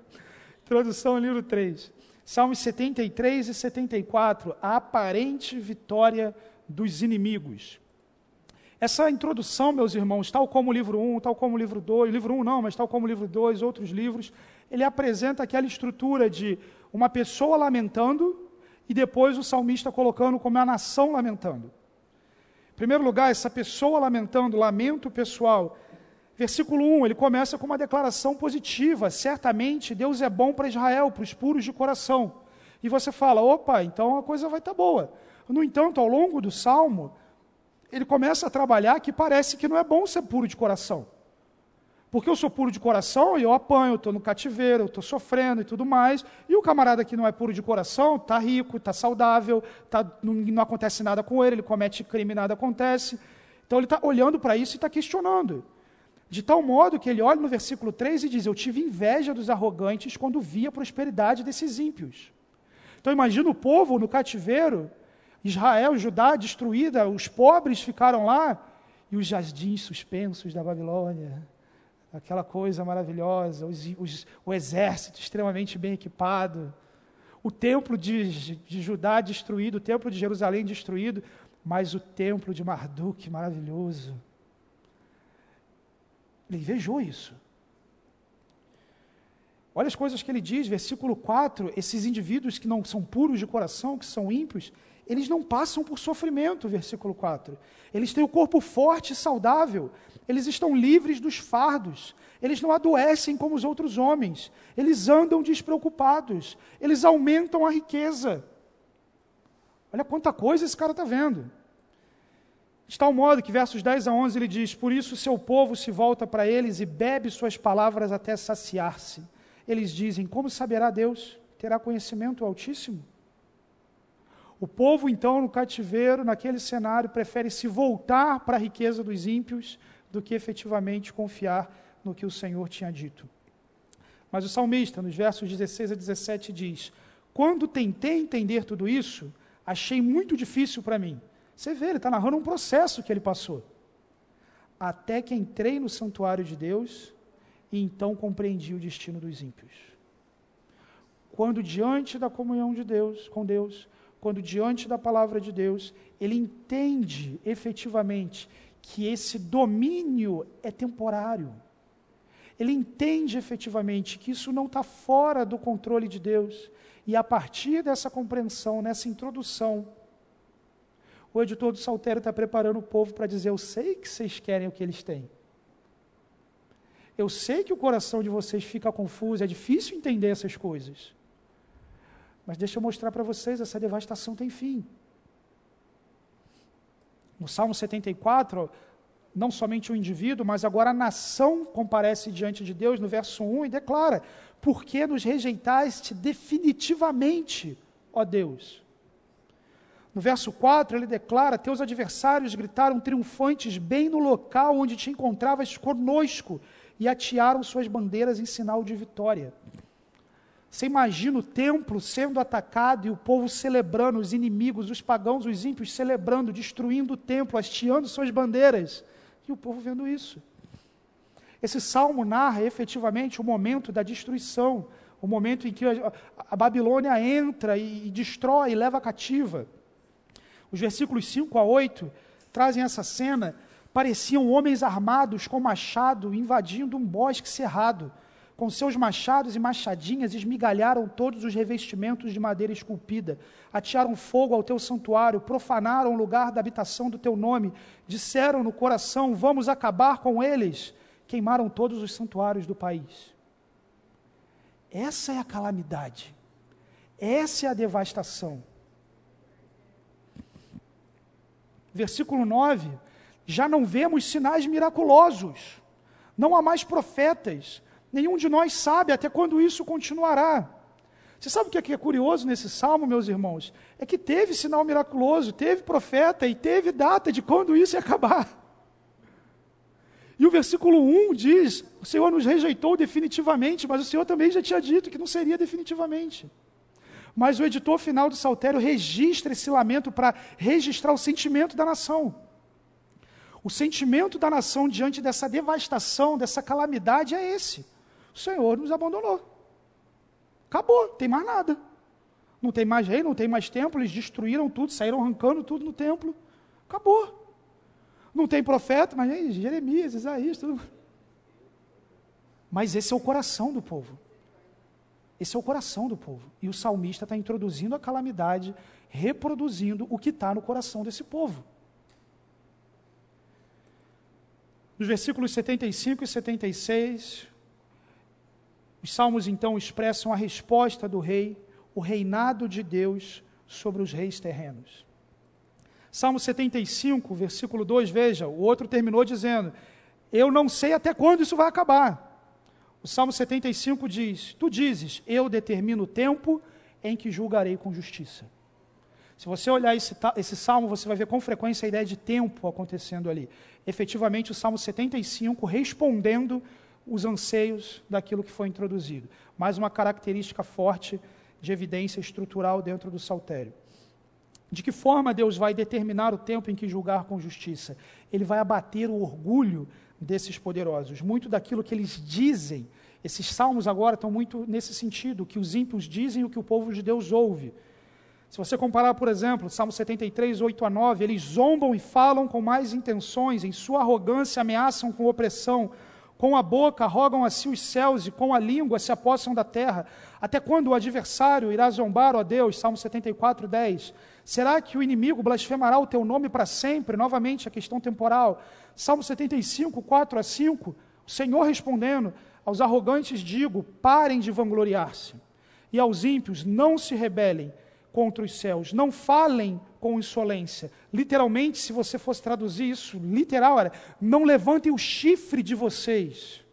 Introdução 0.62 1.18
livro 1.18 1.42
3. 1.42 1.90
Salmos 2.26 2.60
73 2.60 3.48
e 3.48 3.54
74, 3.54 4.54
a 4.62 4.76
aparente 4.76 5.58
vitória 5.58 6.36
dos 6.68 7.02
inimigos. 7.02 7.80
Essa 8.78 9.10
introdução, 9.10 9.72
meus 9.72 9.96
irmãos, 9.96 10.30
tal 10.30 10.46
como 10.50 10.70
o 10.70 10.74
livro 10.74 11.00
1, 11.00 11.22
tal 11.22 11.34
como 11.34 11.56
o 11.56 11.58
livro 11.58 11.80
2, 11.80 12.12
livro 12.12 12.34
1 12.34 12.44
não, 12.44 12.62
mas 12.62 12.76
tal 12.76 12.90
como 12.90 13.06
o 13.06 13.10
livro 13.10 13.26
2, 13.26 13.62
outros 13.62 13.90
livros, 13.90 14.34
ele 14.70 14.84
apresenta 14.84 15.44
aquela 15.44 15.66
estrutura 15.66 16.30
de 16.30 16.60
uma 16.92 17.10
pessoa 17.10 17.58
lamentando 17.58 18.50
e 18.88 18.94
depois 18.94 19.38
o 19.38 19.44
salmista 19.44 19.92
colocando 19.92 20.40
como 20.40 20.58
a 20.58 20.66
nação 20.66 21.12
lamentando. 21.12 21.72
Em 22.72 22.76
primeiro 22.76 23.04
lugar, 23.04 23.32
essa 23.32 23.50
pessoa 23.50 24.00
lamentando, 24.00 24.58
lamento 24.58 25.10
pessoal, 25.10 25.78
Versículo 26.38 26.86
1, 27.00 27.08
ele 27.08 27.16
começa 27.16 27.58
com 27.58 27.66
uma 27.66 27.80
declaração 27.80 28.36
positiva: 28.36 29.10
certamente 29.10 29.96
Deus 29.96 30.22
é 30.22 30.30
bom 30.30 30.54
para 30.54 30.68
Israel, 30.68 31.10
para 31.10 31.24
os 31.24 31.34
puros 31.34 31.64
de 31.64 31.74
coração. 31.74 32.32
E 32.84 32.88
você 32.88 33.12
fala: 33.12 33.42
opa, 33.42 33.84
então 33.84 34.18
a 34.18 34.24
coisa 34.24 34.48
vai 34.48 34.60
estar 34.60 34.72
tá 34.72 34.78
boa. 34.78 35.12
No 35.50 35.64
entanto, 35.64 36.00
ao 36.00 36.08
longo 36.08 36.40
do 36.40 36.52
salmo, 36.52 37.12
ele 37.92 38.06
começa 38.06 38.46
a 38.46 38.50
trabalhar 38.52 39.00
que 39.00 39.12
parece 39.12 39.58
que 39.58 39.68
não 39.68 39.78
é 39.78 39.84
bom 39.84 40.06
ser 40.06 40.22
puro 40.22 40.48
de 40.48 40.56
coração. 40.56 41.08
Porque 42.18 42.32
eu 42.32 42.36
sou 42.36 42.50
puro 42.50 42.72
de 42.72 42.80
coração 42.80 43.38
e 43.38 43.44
eu 43.44 43.54
apanho, 43.54 43.94
estou 43.94 44.12
no 44.12 44.20
cativeiro, 44.20 44.86
estou 44.86 45.04
sofrendo 45.04 45.62
e 45.62 45.64
tudo 45.64 45.86
mais. 45.86 46.26
E 46.50 46.56
o 46.56 46.64
camarada 46.64 47.06
que 47.06 47.16
não 47.16 47.28
é 47.28 47.32
puro 47.32 47.54
de 47.54 47.62
coração 47.62 48.16
está 48.16 48.40
rico, 48.40 48.78
está 48.78 48.92
saudável, 48.92 49.64
tá, 49.88 50.04
não, 50.24 50.34
não 50.34 50.64
acontece 50.64 51.04
nada 51.04 51.22
com 51.22 51.46
ele, 51.46 51.58
ele 51.58 51.62
comete 51.62 52.04
crime, 52.04 52.34
nada 52.34 52.56
acontece. 52.56 53.20
Então 53.68 53.78
ele 53.78 53.86
está 53.86 54.00
olhando 54.02 54.40
para 54.40 54.58
isso 54.58 54.74
e 54.74 54.78
está 54.78 54.90
questionando. 54.90 55.64
De 56.28 56.42
tal 56.42 56.60
modo 56.64 57.00
que 57.00 57.08
ele 57.08 57.22
olha 57.22 57.40
no 57.40 57.48
versículo 57.48 57.92
3 57.92 58.24
e 58.24 58.30
diz: 58.30 58.48
Eu 58.48 58.56
tive 58.56 58.82
inveja 58.82 59.32
dos 59.32 59.48
arrogantes 59.48 60.18
quando 60.18 60.42
vi 60.42 60.66
a 60.66 60.72
prosperidade 60.72 61.44
desses 61.44 61.78
ímpios. 61.78 62.34
Então 63.00 63.14
imagina 63.14 63.48
o 63.48 63.54
povo 63.54 64.00
no 64.00 64.08
cativeiro, 64.08 64.90
Israel, 65.44 65.96
Judá 65.96 66.36
destruída, 66.36 67.08
os 67.08 67.28
pobres 67.28 67.80
ficaram 67.80 68.26
lá, 68.26 68.60
e 69.12 69.18
os 69.18 69.28
jardins 69.28 69.82
suspensos 69.82 70.52
da 70.52 70.64
Babilônia, 70.64 71.46
aquela 72.14 72.44
coisa 72.44 72.84
maravilhosa, 72.86 73.66
os, 73.66 73.86
os, 73.98 74.28
o 74.46 74.54
exército 74.54 75.20
extremamente 75.20 75.78
bem 75.78 75.94
equipado, 75.94 76.74
o 77.44 77.52
templo 77.52 77.98
de, 77.98 78.56
de 78.56 78.82
Judá 78.82 79.22
destruído, 79.22 79.76
o 79.76 79.82
templo 79.82 80.10
de 80.10 80.18
Jerusalém 80.18 80.66
destruído, 80.66 81.24
mas 81.64 81.94
o 81.94 82.00
templo 82.00 82.54
de 82.54 82.64
Marduk 82.64 83.30
maravilhoso 83.30 84.16
ele 86.50 86.60
invejou 86.60 87.02
isso. 87.02 87.34
Olha 89.76 89.88
as 89.88 89.96
coisas 89.96 90.24
que 90.24 90.32
ele 90.32 90.42
diz, 90.42 90.68
versículo 90.68 91.16
4: 91.16 91.72
esses 91.76 92.06
indivíduos 92.06 92.58
que 92.58 92.68
não 92.68 92.84
são 92.84 93.04
puros 93.04 93.40
de 93.40 93.46
coração, 93.46 93.98
que 93.98 94.06
são 94.06 94.32
ímpios, 94.32 94.72
eles 95.06 95.30
não 95.30 95.44
passam 95.44 95.84
por 95.84 96.00
sofrimento, 96.00 96.68
versículo 96.68 97.14
4. 97.14 97.58
Eles 97.94 98.14
têm 98.14 98.24
o 98.24 98.28
corpo 98.28 98.60
forte 98.60 99.14
e 99.14 99.16
saudável, 99.16 99.92
eles 100.28 100.46
estão 100.46 100.76
livres 100.76 101.20
dos 101.20 101.38
fardos, 101.38 102.16
eles 102.42 102.62
não 102.62 102.72
adoecem 102.72 103.38
como 103.38 103.56
os 103.56 103.64
outros 103.64 103.98
homens, 103.98 104.52
eles 104.76 105.08
andam 105.08 105.42
despreocupados, 105.42 106.58
eles 106.82 107.06
aumentam 107.06 107.66
a 107.66 107.72
riqueza. 107.72 108.44
Olha 109.92 110.04
quanta 110.04 110.34
coisa 110.34 110.66
esse 110.66 110.76
cara 110.76 110.92
está 110.92 111.04
vendo. 111.04 111.50
De 112.88 112.98
tal 112.98 113.12
modo 113.12 113.42
que, 113.42 113.52
versos 113.52 113.84
10 113.84 114.08
a 114.08 114.14
11, 114.14 114.38
ele 114.38 114.48
diz: 114.48 114.74
Por 114.74 114.92
isso 114.92 115.16
seu 115.16 115.38
povo 115.38 115.76
se 115.76 115.92
volta 115.92 116.26
para 116.26 116.48
eles 116.48 116.80
e 116.80 116.86
bebe 116.86 117.30
suas 117.30 117.58
palavras 117.58 118.12
até 118.12 118.36
saciar-se. 118.36 119.24
Eles 119.68 119.92
dizem: 119.92 120.26
Como 120.26 120.50
saberá 120.50 120.90
Deus? 120.90 121.38
Terá 121.58 121.80
conhecimento 121.80 122.46
Altíssimo? 122.46 123.04
O 124.60 124.68
povo, 124.68 125.08
então, 125.08 125.42
no 125.42 125.50
cativeiro, 125.50 126.24
naquele 126.24 126.60
cenário, 126.60 127.10
prefere 127.10 127.50
se 127.50 127.68
voltar 127.68 128.40
para 128.40 128.58
a 128.58 128.60
riqueza 128.60 129.04
dos 129.04 129.28
ímpios 129.28 129.78
do 130.18 130.22
que 130.22 130.34
efetivamente 130.34 131.14
confiar 131.14 131.64
no 132.04 132.16
que 132.16 132.26
o 132.26 132.32
Senhor 132.32 132.68
tinha 132.68 132.92
dito. 132.92 133.30
Mas 134.32 134.44
o 134.44 134.50
salmista, 134.50 135.02
nos 135.02 135.16
versos 135.16 135.50
16 135.50 135.92
a 135.92 135.96
17, 135.96 136.52
diz: 136.52 136.92
Quando 137.34 137.68
tentei 137.68 138.20
entender 138.20 138.64
tudo 138.66 138.88
isso, 138.88 139.32
achei 139.66 140.02
muito 140.02 140.36
difícil 140.36 140.82
para 140.82 140.98
mim. 140.98 141.22
Você 141.56 141.74
vê, 141.74 141.88
ele 141.88 141.98
está 141.98 142.10
narrando 142.10 142.38
um 142.38 142.44
processo 142.44 143.04
que 143.04 143.12
ele 143.14 143.20
passou. 143.20 143.64
Até 144.80 145.22
que 145.22 145.34
entrei 145.34 145.80
no 145.80 145.90
santuário 145.90 146.44
de 146.44 146.56
Deus 146.56 147.14
e 147.72 147.80
então 147.82 148.16
compreendi 148.16 148.74
o 148.74 148.80
destino 148.80 149.20
dos 149.20 149.42
ímpios. 149.42 149.74
Quando 151.32 151.62
diante 151.62 152.18
da 152.18 152.30
comunhão 152.30 152.74
de 152.74 152.84
Deus, 152.84 153.28
com 153.30 153.46
Deus, 153.46 153.88
quando 154.20 154.42
diante 154.42 154.88
da 154.88 154.98
palavra 154.98 155.40
de 155.40 155.52
Deus, 155.52 155.94
ele 156.20 156.36
entende 156.36 157.40
efetivamente 157.46 158.50
que 158.90 159.06
esse 159.06 159.38
domínio 159.38 160.48
é 160.64 160.72
temporário. 160.72 161.54
Ele 162.58 162.72
entende 162.72 163.38
efetivamente 163.38 164.18
que 164.18 164.32
isso 164.32 164.52
não 164.52 164.66
está 164.66 164.82
fora 164.82 165.46
do 165.46 165.58
controle 165.58 166.08
de 166.08 166.20
Deus. 166.20 166.72
E 167.06 167.14
a 167.16 167.24
partir 167.24 167.84
dessa 167.84 168.10
compreensão, 168.10 168.82
nessa 168.82 169.10
introdução, 169.10 169.90
o 171.34 171.44
editor 171.44 171.74
do 171.74 171.78
Saltério 171.78 172.20
está 172.20 172.32
preparando 172.32 172.80
o 172.80 172.82
povo 172.82 173.14
para 173.14 173.28
dizer: 173.28 173.50
Eu 173.50 173.58
sei 173.58 173.94
que 173.94 174.08
vocês 174.08 174.40
querem 174.40 174.70
o 174.70 174.72
que 174.72 174.84
eles 174.84 175.04
têm. 175.04 175.30
Eu 177.18 177.28
sei 177.28 177.66
que 177.66 177.74
o 177.74 177.78
coração 177.78 178.24
de 178.24 178.30
vocês 178.30 178.64
fica 178.64 178.90
confuso, 178.92 179.44
é 179.44 179.48
difícil 179.48 179.98
entender 179.98 180.30
essas 180.30 180.56
coisas. 180.56 181.14
Mas 182.46 182.56
deixa 182.56 182.78
eu 182.78 182.82
mostrar 182.82 183.12
para 183.12 183.24
vocês: 183.24 183.60
essa 183.60 183.80
devastação 183.80 184.34
tem 184.34 184.50
fim. 184.50 184.86
No 187.40 187.48
Salmo 187.48 187.74
74, 187.74 188.70
não 189.36 189.52
somente 189.52 189.92
o 189.92 189.96
indivíduo, 189.96 190.46
mas 190.46 190.66
agora 190.66 190.90
a 190.90 190.94
nação 190.94 191.64
comparece 191.64 192.32
diante 192.32 192.64
de 192.64 192.74
Deus, 192.74 193.00
no 193.00 193.08
verso 193.08 193.44
1, 193.44 193.68
e 193.68 193.70
declara: 193.70 194.24
Por 194.60 194.84
que 194.84 195.06
nos 195.06 195.24
rejeitaste 195.24 196.14
definitivamente, 196.14 197.78
ó 198.12 198.26
Deus? 198.26 198.84
No 200.16 200.22
verso 200.22 200.52
4, 200.52 200.98
ele 200.98 201.06
declara: 201.06 201.60
Teus 201.60 201.80
adversários 201.80 202.56
gritaram 202.56 203.00
triunfantes 203.00 203.78
bem 203.78 204.10
no 204.10 204.18
local 204.18 204.76
onde 204.76 204.96
te 204.96 205.12
encontravas 205.12 205.78
conosco 205.78 206.60
e 207.00 207.08
atearam 207.08 207.62
suas 207.62 207.88
bandeiras 207.88 208.40
em 208.40 208.46
sinal 208.46 208.84
de 208.84 208.96
vitória. 208.96 209.54
Você 210.70 210.86
imagina 210.86 211.40
o 211.40 211.44
templo 211.44 212.00
sendo 212.00 212.40
atacado 212.40 213.08
e 213.08 213.10
o 213.10 213.18
povo 213.18 213.48
celebrando, 213.48 214.20
os 214.20 214.34
inimigos, 214.34 214.90
os 214.90 215.02
pagãos, 215.02 215.46
os 215.46 215.66
ímpios 215.66 215.94
celebrando, 215.94 216.52
destruindo 216.52 217.14
o 217.14 217.18
templo, 217.18 217.58
hasteando 217.58 218.08
suas 218.08 218.30
bandeiras. 218.30 219.04
E 219.48 219.52
o 219.52 219.58
povo 219.58 219.80
vendo 219.80 220.08
isso. 220.08 220.42
Esse 221.64 221.82
salmo 221.82 222.24
narra 222.24 222.62
efetivamente 222.62 223.42
o 223.42 223.44
momento 223.44 223.92
da 223.92 224.04
destruição, 224.04 224.88
o 225.22 225.26
momento 225.26 225.68
em 225.68 225.74
que 225.74 225.86
a, 226.50 226.56
Babilônia 226.56 227.20
entra 227.20 227.78
e, 227.78 228.12
destrói, 228.12 228.72
e 228.72 228.76
leva 228.76 229.02
cativa. 229.02 229.66
Os 230.72 230.80
versículos 230.80 231.26
5 231.28 231.58
a 231.58 231.64
8 231.64 232.12
trazem 232.52 232.84
essa 232.84 233.04
cena. 233.04 233.56
Pareciam 233.94 234.48
homens 234.48 234.84
armados 234.84 235.48
com 235.48 235.60
machado 235.60 236.36
invadindo 236.36 236.98
um 236.98 237.04
bosque 237.04 237.50
cerrado 237.50 238.12
com 238.58 238.72
seus 238.72 238.96
machados 238.96 239.56
e 239.56 239.60
machadinhas 239.60 240.34
esmigalharam 240.34 241.08
todos 241.08 241.44
os 241.44 241.54
revestimentos 241.54 242.34
de 242.34 242.40
madeira 242.40 242.74
esculpida, 242.74 243.38
atearam 243.72 244.16
fogo 244.16 244.56
ao 244.56 244.64
teu 244.64 244.80
santuário, 244.80 245.40
profanaram 245.40 246.12
o 246.12 246.18
lugar 246.18 246.52
da 246.52 246.60
habitação 246.60 247.08
do 247.08 247.20
teu 247.20 247.38
nome, 247.38 247.72
disseram 248.08 248.64
no 248.64 248.72
coração: 248.72 249.36
Vamos 249.36 249.70
acabar 249.70 250.18
com 250.18 250.42
eles. 250.42 250.92
Queimaram 251.28 251.70
todos 251.70 252.02
os 252.02 252.14
santuários 252.16 252.66
do 252.66 252.74
país. 252.74 253.36
Essa 254.90 255.34
é 255.34 255.38
a 255.38 255.44
calamidade, 255.44 256.34
essa 257.20 257.68
é 257.68 257.70
a 257.70 257.76
devastação. 257.76 258.64
Versículo 261.94 262.44
9: 262.44 262.90
Já 263.46 263.70
não 263.70 263.86
vemos 263.86 264.26
sinais 264.26 264.66
miraculosos, 264.66 265.80
não 266.36 266.56
há 266.56 266.62
mais 266.62 266.84
profetas, 266.84 267.84
Nenhum 268.12 268.38
de 268.38 268.48
nós 268.48 268.74
sabe 268.74 269.12
até 269.12 269.30
quando 269.30 269.62
isso 269.62 269.84
continuará. 269.84 270.70
Você 271.40 271.50
sabe 271.50 271.70
o 271.70 271.82
que 271.82 271.94
é 271.94 271.98
curioso 271.98 272.48
nesse 272.48 272.70
salmo, 272.70 273.06
meus 273.06 273.28
irmãos? 273.28 273.72
É 274.00 274.06
que 274.06 274.18
teve 274.18 274.54
sinal 274.56 274.84
miraculoso, 274.84 275.52
teve 275.52 275.84
profeta 275.84 276.48
e 276.48 276.56
teve 276.56 276.92
data 276.92 277.32
de 277.32 277.42
quando 277.42 277.76
isso 277.76 277.96
ia 277.96 278.00
acabar. 278.00 278.48
E 280.40 280.48
o 280.48 280.52
versículo 280.52 281.00
1 281.00 281.34
diz: 281.34 281.84
O 282.02 282.06
Senhor 282.06 282.32
nos 282.32 282.46
rejeitou 282.46 282.98
definitivamente, 282.98 283.88
mas 283.88 284.02
o 284.02 284.06
Senhor 284.06 284.26
também 284.26 284.50
já 284.50 284.62
tinha 284.62 284.82
dito 284.82 285.10
que 285.12 285.18
não 285.18 285.28
seria 285.28 285.58
definitivamente. 285.58 286.50
Mas 287.36 287.60
o 287.60 287.66
editor 287.66 288.00
final 288.00 288.30
do 288.30 288.36
Saltério 288.36 288.80
registra 288.80 289.54
esse 289.54 289.70
lamento 289.70 290.12
para 290.12 290.34
registrar 290.58 291.14
o 291.14 291.18
sentimento 291.20 291.78
da 291.78 291.86
nação. 291.86 292.34
O 293.64 293.70
sentimento 293.70 294.40
da 294.40 294.50
nação 294.50 294.90
diante 294.90 295.22
dessa 295.22 295.48
devastação, 295.48 296.36
dessa 296.36 296.64
calamidade 296.64 297.36
é 297.36 297.54
esse 297.54 297.86
o 298.38 298.40
Senhor 298.40 298.78
nos 298.78 298.92
abandonou. 298.92 299.44
Acabou, 300.70 301.08
não 301.08 301.16
tem 301.16 301.28
mais 301.28 301.46
nada. 301.46 301.78
Não 302.62 302.72
tem 302.72 302.86
mais 302.86 303.08
rei, 303.08 303.24
não 303.24 303.34
tem 303.34 303.48
mais 303.48 303.68
templo, 303.68 304.00
eles 304.00 304.12
destruíram 304.12 304.70
tudo, 304.70 304.92
saíram 304.92 305.22
arrancando 305.22 305.64
tudo 305.64 305.84
no 305.84 305.92
templo. 305.92 306.36
Acabou. 306.88 307.56
Não 308.34 308.48
tem 308.48 308.64
profeta, 308.64 309.16
mas 309.16 309.32
hein, 309.32 309.52
Jeremias, 309.52 310.14
Isaías, 310.14 310.60
tudo. 310.60 310.80
Mas 312.72 312.96
esse 312.96 313.12
é 313.12 313.16
o 313.16 313.20
coração 313.20 313.74
do 313.74 313.82
povo. 313.82 314.18
Esse 315.40 315.56
é 315.56 315.60
o 315.60 315.64
coração 315.64 316.08
do 316.08 316.16
povo. 316.16 316.52
E 316.62 316.70
o 316.70 316.74
salmista 316.74 317.26
está 317.26 317.36
introduzindo 317.36 317.96
a 317.96 318.00
calamidade, 318.00 318.76
reproduzindo 319.10 320.06
o 320.12 320.18
que 320.20 320.30
está 320.30 320.54
no 320.54 320.62
coração 320.62 321.04
desse 321.04 321.24
povo. 321.24 321.64
Nos 324.98 325.08
versículos 325.08 325.52
75 325.54 326.24
e 326.24 326.28
76, 326.28 327.48
os 329.02 329.14
salmos 329.14 329.48
então 329.48 329.78
expressam 329.78 330.34
a 330.34 330.36
resposta 330.36 331.08
do 331.08 331.20
rei, 331.20 331.58
o 331.94 332.00
reinado 332.00 332.68
de 332.68 332.84
Deus 332.84 333.44
sobre 333.66 334.02
os 334.02 334.12
reis 334.12 334.40
terrenos. 334.40 335.06
Salmo 336.12 336.40
75, 336.40 337.36
versículo 337.36 337.86
2, 337.86 338.10
veja, 338.10 338.48
o 338.48 338.60
outro 338.60 338.88
terminou 338.88 339.24
dizendo: 339.24 339.72
Eu 340.32 340.52
não 340.52 340.68
sei 340.68 340.94
até 340.94 341.14
quando 341.14 341.44
isso 341.44 341.56
vai 341.56 341.68
acabar. 341.68 342.28
O 343.04 343.08
Salmo 343.08 343.32
75 343.32 344.10
diz: 344.10 344.54
Tu 344.54 344.70
dizes, 344.70 345.22
eu 345.28 345.48
determino 345.48 346.04
o 346.04 346.08
tempo 346.08 346.62
em 347.04 347.16
que 347.16 347.30
julgarei 347.32 347.78
com 347.78 347.94
justiça. 347.94 348.46
Se 349.38 349.46
você 349.46 349.70
olhar 349.70 349.96
esse, 349.96 350.16
esse 350.36 350.56
salmo, 350.56 350.88
você 350.88 351.08
vai 351.08 351.16
ver 351.16 351.28
com 351.28 351.40
frequência 351.40 351.86
a 351.86 351.90
ideia 351.90 352.04
de 352.04 352.18
tempo 352.18 352.68
acontecendo 352.68 353.30
ali. 353.30 353.48
Efetivamente, 353.86 354.52
o 354.52 354.56
Salmo 354.56 354.78
75 354.78 355.66
respondendo 355.66 356.64
os 357.08 357.26
anseios 357.26 358.04
daquilo 358.10 358.44
que 358.44 358.52
foi 358.52 358.68
introduzido. 358.68 359.30
Mais 359.58 359.78
uma 359.78 359.90
característica 359.90 360.64
forte 360.64 361.20
de 361.62 361.72
evidência 361.72 362.20
estrutural 362.20 362.82
dentro 362.82 363.10
do 363.10 363.18
saltério. 363.18 363.74
De 364.70 364.84
que 364.84 364.92
forma 364.92 365.34
Deus 365.34 365.56
vai 365.56 365.74
determinar 365.74 366.34
o 366.34 366.38
tempo 366.38 366.70
em 366.70 366.76
que 366.76 366.88
julgar 366.88 367.24
com 367.24 367.40
justiça? 367.40 367.96
Ele 368.32 368.44
vai 368.44 368.60
abater 368.60 369.10
o 369.10 369.22
orgulho 369.22 369.88
desses 370.20 370.58
poderosos. 370.58 371.22
Muito 371.22 371.48
daquilo 371.48 371.84
que 371.84 371.96
eles 371.96 372.22
dizem, 372.24 372.88
esses 373.24 373.48
salmos 373.48 373.88
agora 373.88 374.16
estão 374.16 374.30
muito 374.30 374.66
nesse 374.68 374.94
sentido, 374.94 375.46
que 375.46 375.58
os 375.58 375.74
ímpios 375.74 376.04
dizem 376.04 376.44
o 376.44 376.50
que 376.50 376.60
o 376.60 376.64
povo 376.64 376.94
de 376.94 377.02
Deus 377.02 377.32
ouve. 377.32 377.74
Se 378.50 378.58
você 378.58 378.78
comparar, 378.78 379.14
por 379.14 379.28
exemplo, 379.28 379.70
Salmo 379.70 379.92
73, 379.92 380.62
8 380.62 380.86
a 380.86 380.90
9, 380.90 381.24
eles 381.24 381.42
zombam 381.42 381.94
e 381.94 382.00
falam 382.00 382.48
com 382.48 382.62
mais 382.62 382.94
intenções, 382.94 383.64
em 383.64 383.72
sua 383.72 384.00
arrogância 384.02 384.62
ameaçam 384.62 385.12
com 385.12 385.26
opressão, 385.26 385.92
com 386.38 386.56
a 386.56 386.62
boca 386.62 387.06
rogam 387.08 387.44
a 387.44 387.50
si 387.50 387.68
os 387.68 387.82
céus 387.82 388.28
e 388.28 388.32
com 388.32 388.54
a 388.54 388.60
língua 388.60 389.00
se 389.00 389.12
apossam 389.12 389.56
da 389.56 389.64
terra. 389.64 390.06
Até 390.40 390.60
quando 390.60 390.90
o 390.90 390.94
adversário 390.94 391.72
irá 391.72 391.90
zombar, 391.90 392.36
ó 392.36 392.44
Deus? 392.44 392.78
Salmo 392.78 392.96
74, 392.96 393.68
10. 393.68 394.14
Será 394.46 394.80
que 394.80 394.98
o 394.98 395.04
inimigo 395.04 395.42
blasfemará 395.42 395.98
o 395.98 396.06
teu 396.06 396.24
nome 396.24 396.48
para 396.48 396.66
sempre? 396.66 397.18
Novamente, 397.18 397.68
a 397.68 397.72
questão 397.72 398.00
temporal. 398.00 398.62
Salmo 398.96 399.24
75, 399.24 400.02
4 400.02 400.40
a 400.40 400.44
5. 400.44 400.96
O 401.26 401.30
Senhor 401.30 401.64
respondendo: 401.64 402.34
Aos 402.64 402.82
arrogantes 402.82 403.40
digo: 403.40 403.84
parem 403.84 404.40
de 404.40 404.52
vangloriar-se. 404.52 405.34
E 405.92 406.00
aos 406.00 406.24
ímpios: 406.24 406.64
não 406.64 406.98
se 406.98 407.16
rebelem 407.16 407.74
contra 408.18 408.44
os 408.44 408.60
céus. 408.60 408.94
Não 408.94 409.12
falem 409.12 409.80
com 410.00 410.18
insolência. 410.18 410.92
Literalmente, 411.14 411.78
se 411.78 411.94
você 411.94 412.18
fosse 412.18 412.42
traduzir 412.42 412.90
isso, 412.90 413.20
literal 413.20 413.80
era: 413.80 413.92
não 414.20 414.44
levantem 414.44 414.92
o 414.92 414.98
chifre 414.98 415.62
de 415.62 415.76
vocês. 415.76 416.66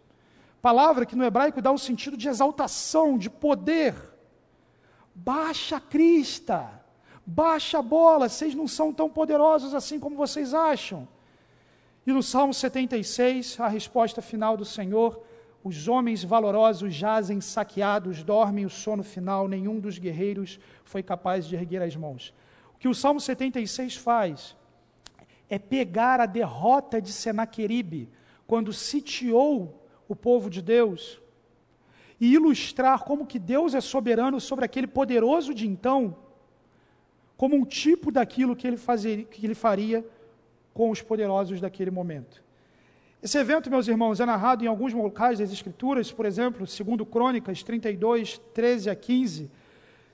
Palavra 0.62 1.04
que 1.04 1.14
no 1.14 1.22
hebraico 1.22 1.60
dá 1.60 1.70
o 1.70 1.76
sentido 1.76 2.16
de 2.16 2.30
exaltação, 2.30 3.18
de 3.18 3.28
poder. 3.28 3.94
Baixa 5.14 5.76
a 5.76 5.80
crista, 5.80 6.82
Baixa 7.26 7.78
a 7.78 7.82
bola, 7.82 8.26
vocês 8.26 8.54
não 8.54 8.66
são 8.66 8.90
tão 8.90 9.10
poderosos 9.10 9.74
assim 9.74 10.00
como 10.00 10.16
vocês 10.16 10.54
acham. 10.54 11.06
E 12.06 12.12
no 12.12 12.22
Salmo 12.22 12.54
76, 12.54 13.60
a 13.60 13.68
resposta 13.68 14.22
final 14.22 14.56
do 14.56 14.64
Senhor: 14.64 15.22
os 15.64 15.88
homens 15.88 16.22
valorosos 16.22 16.94
jazem 16.94 17.40
saqueados, 17.40 18.22
dormem 18.22 18.66
o 18.66 18.70
sono 18.70 19.02
final, 19.02 19.48
nenhum 19.48 19.80
dos 19.80 19.96
guerreiros 19.96 20.60
foi 20.84 21.02
capaz 21.02 21.46
de 21.46 21.56
erguer 21.56 21.80
as 21.80 21.96
mãos. 21.96 22.34
O 22.74 22.78
que 22.78 22.86
o 22.86 22.94
Salmo 22.94 23.18
76 23.18 23.96
faz 23.96 24.54
é 25.48 25.58
pegar 25.58 26.20
a 26.20 26.26
derrota 26.26 27.00
de 27.00 27.10
Senaqueribe, 27.10 28.10
quando 28.46 28.74
sitiou 28.74 29.88
o 30.06 30.14
povo 30.14 30.50
de 30.50 30.60
Deus, 30.60 31.18
e 32.20 32.34
ilustrar 32.34 33.02
como 33.02 33.26
que 33.26 33.38
Deus 33.38 33.74
é 33.74 33.80
soberano 33.80 34.38
sobre 34.42 34.66
aquele 34.66 34.86
poderoso 34.86 35.54
de 35.54 35.66
então, 35.66 36.14
como 37.38 37.56
um 37.56 37.64
tipo 37.64 38.12
daquilo 38.12 38.54
que 38.54 38.66
ele, 38.66 38.76
que 39.30 39.46
ele 39.46 39.54
faria 39.54 40.06
com 40.74 40.90
os 40.90 41.00
poderosos 41.00 41.58
daquele 41.58 41.90
momento. 41.90 42.43
Esse 43.24 43.38
evento, 43.38 43.70
meus 43.70 43.88
irmãos, 43.88 44.20
é 44.20 44.26
narrado 44.26 44.62
em 44.62 44.66
alguns 44.66 44.92
locais 44.92 45.38
das 45.38 45.50
Escrituras, 45.50 46.12
por 46.12 46.26
exemplo, 46.26 46.66
segundo 46.66 47.06
Crônicas 47.06 47.62
32, 47.62 48.36
13 48.52 48.90
a 48.90 48.94
15, 48.94 49.50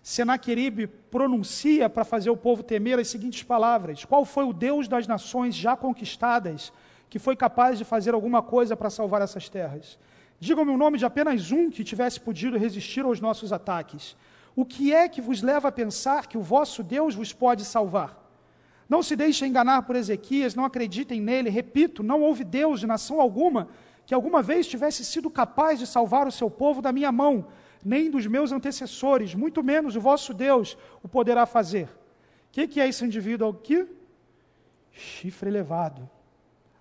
Senaqueribe 0.01 0.87
pronuncia 0.87 1.91
para 1.91 2.05
fazer 2.05 2.31
o 2.31 2.37
povo 2.37 2.63
temer 2.63 3.01
as 3.01 3.09
seguintes 3.09 3.43
palavras: 3.43 4.05
Qual 4.05 4.25
foi 4.25 4.45
o 4.45 4.53
Deus 4.53 4.87
das 4.87 5.09
nações 5.09 5.57
já 5.57 5.77
conquistadas 5.77 6.73
que 7.09 7.19
foi 7.19 7.35
capaz 7.35 7.79
de 7.79 7.85
fazer 7.85 8.15
alguma 8.15 8.45
coisa 8.45 8.77
para 8.77 8.89
salvar 8.89 9.23
essas 9.23 9.49
terras? 9.49 9.99
Digam-me 10.39 10.71
o 10.71 10.79
nome 10.79 10.97
de 10.97 11.05
apenas 11.05 11.51
um 11.51 11.69
que 11.69 11.83
tivesse 11.83 12.21
podido 12.21 12.57
resistir 12.57 13.05
aos 13.05 13.21
nossos 13.21 13.53
ataques. 13.53 14.17
O 14.55 14.65
que 14.65 14.95
é 14.95 15.09
que 15.09 15.21
vos 15.21 15.43
leva 15.43 15.67
a 15.67 15.73
pensar 15.73 16.29
que 16.29 16.39
o 16.39 16.43
vosso 16.43 16.81
Deus 16.81 17.17
vos 17.17 17.33
pode 17.33 17.65
salvar? 17.65 18.30
Não 18.91 19.03
se 19.03 19.14
deixem 19.14 19.49
enganar 19.49 19.82
por 19.82 19.95
Ezequias, 19.95 20.57
não 20.57 20.64
acreditem 20.64 21.20
nele. 21.20 21.49
Repito, 21.49 22.03
não 22.03 22.20
houve 22.20 22.43
Deus 22.43 22.80
de 22.80 22.86
nação 22.86 23.20
alguma 23.20 23.68
que 24.05 24.12
alguma 24.12 24.43
vez 24.43 24.66
tivesse 24.66 25.05
sido 25.05 25.30
capaz 25.30 25.78
de 25.78 25.86
salvar 25.86 26.26
o 26.26 26.32
seu 26.32 26.51
povo 26.51 26.82
da 26.82 26.91
minha 26.91 27.12
mão, 27.12 27.47
nem 27.84 28.11
dos 28.11 28.26
meus 28.26 28.51
antecessores, 28.51 29.36
muito 29.36 29.62
menos 29.62 29.95
o 29.95 30.01
vosso 30.01 30.34
Deus 30.34 30.76
o 31.01 31.09
poderá 31.09 31.47
fazer. 31.47 31.84
O 31.84 32.51
que, 32.51 32.66
que 32.66 32.80
é 32.80 32.88
esse 32.88 33.05
indivíduo 33.05 33.51
aqui? 33.51 33.86
Chifre 34.91 35.49
elevado, 35.49 36.11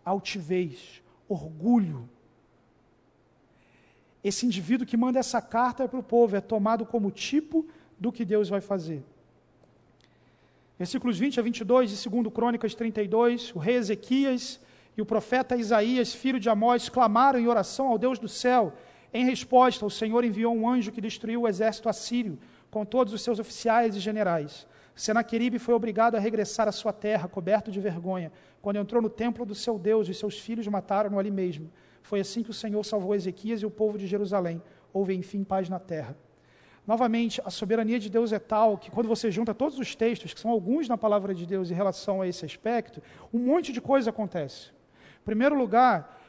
altivez, 0.03 1.03
orgulho, 1.28 2.10
esse 4.24 4.45
indivíduo 4.45 4.88
que 4.88 4.97
manda 4.97 5.20
essa 5.20 5.41
carta 5.41 5.88
para 5.88 5.99
o 5.99 6.03
povo 6.03 6.36
é 6.36 6.41
tomado 6.41 6.86
como 6.86 7.12
tipo 7.12 7.68
do 7.99 8.12
que 8.12 8.26
Deus 8.26 8.49
vai 8.49 8.62
fazer. 8.62 9.03
Versículos 10.80 11.20
20 11.20 11.42
a 11.42 11.44
22 11.44 11.90
de 11.90 12.10
2 12.10 12.34
Crônicas 12.34 12.74
32, 12.74 13.54
o 13.54 13.60
rei 13.60 13.76
Ezequias 13.76 14.62
e 14.96 15.02
o 15.02 15.06
profeta 15.06 15.58
Isaías, 15.58 16.14
filho 16.14 16.40
de 16.40 16.50
Amós, 16.50 16.88
clamaram 16.88 17.38
em 17.38 17.50
oração 17.50 17.90
ao 17.90 17.98
Deus 17.98 18.18
do 18.18 18.30
céu. 18.30 18.72
Em 19.14 19.26
resposta, 19.26 19.86
o 19.86 19.90
Senhor 19.90 20.24
enviou 20.24 20.56
um 20.56 20.70
anjo 20.70 20.94
que 20.94 21.02
destruiu 21.02 21.42
o 21.42 21.48
exército 21.50 21.90
assírio, 21.90 22.40
com 22.72 22.86
todos 22.86 23.12
os 23.12 23.22
seus 23.22 23.40
oficiais 23.40 23.94
e 23.94 24.00
generais. 24.00 24.66
Senaqueribe 24.96 25.60
foi 25.60 25.74
obrigado 25.74 26.16
a 26.16 26.20
regressar 26.20 26.70
à 26.70 26.72
sua 26.72 26.94
terra, 26.94 27.28
coberto 27.28 27.70
de 27.70 27.82
vergonha, 27.82 28.32
quando 28.62 28.78
entrou 28.78 29.02
no 29.02 29.10
templo 29.10 29.46
do 29.46 29.56
seu 29.56 29.78
Deus 29.78 30.08
e 30.08 30.14
seus 30.14 30.40
filhos 30.40 30.66
mataram-no 30.66 31.20
ali 31.20 31.30
mesmo. 31.30 31.70
Foi 32.02 32.22
assim 32.22 32.42
que 32.42 32.52
o 32.52 32.54
Senhor 32.54 32.86
salvou 32.86 33.14
Ezequias 33.14 33.62
e 33.62 33.66
o 33.66 33.72
povo 33.72 33.98
de 33.98 34.08
Jerusalém. 34.08 34.62
Houve, 34.94 35.14
enfim, 35.14 35.44
paz 35.44 35.68
na 35.68 35.78
terra. 35.78 36.16
Novamente, 36.90 37.40
a 37.46 37.52
soberania 37.52 38.00
de 38.00 38.10
Deus 38.10 38.34
é 38.34 38.40
tal 38.40 38.76
que, 38.76 38.90
quando 38.90 39.08
você 39.08 39.30
junta 39.30 39.54
todos 39.54 39.78
os 39.78 39.96
textos, 39.96 40.34
que 40.34 40.40
são 40.40 40.50
alguns 40.50 40.90
na 40.90 40.98
palavra 40.98 41.36
de 41.36 41.46
Deus 41.46 41.70
em 41.70 41.76
relação 41.76 42.20
a 42.20 42.28
esse 42.28 42.44
aspecto, 42.44 43.00
um 43.32 43.38
monte 43.38 43.72
de 43.72 43.80
coisa 43.80 44.10
acontece. 44.10 44.70
Em 45.22 45.24
primeiro 45.24 45.56
lugar, 45.56 46.20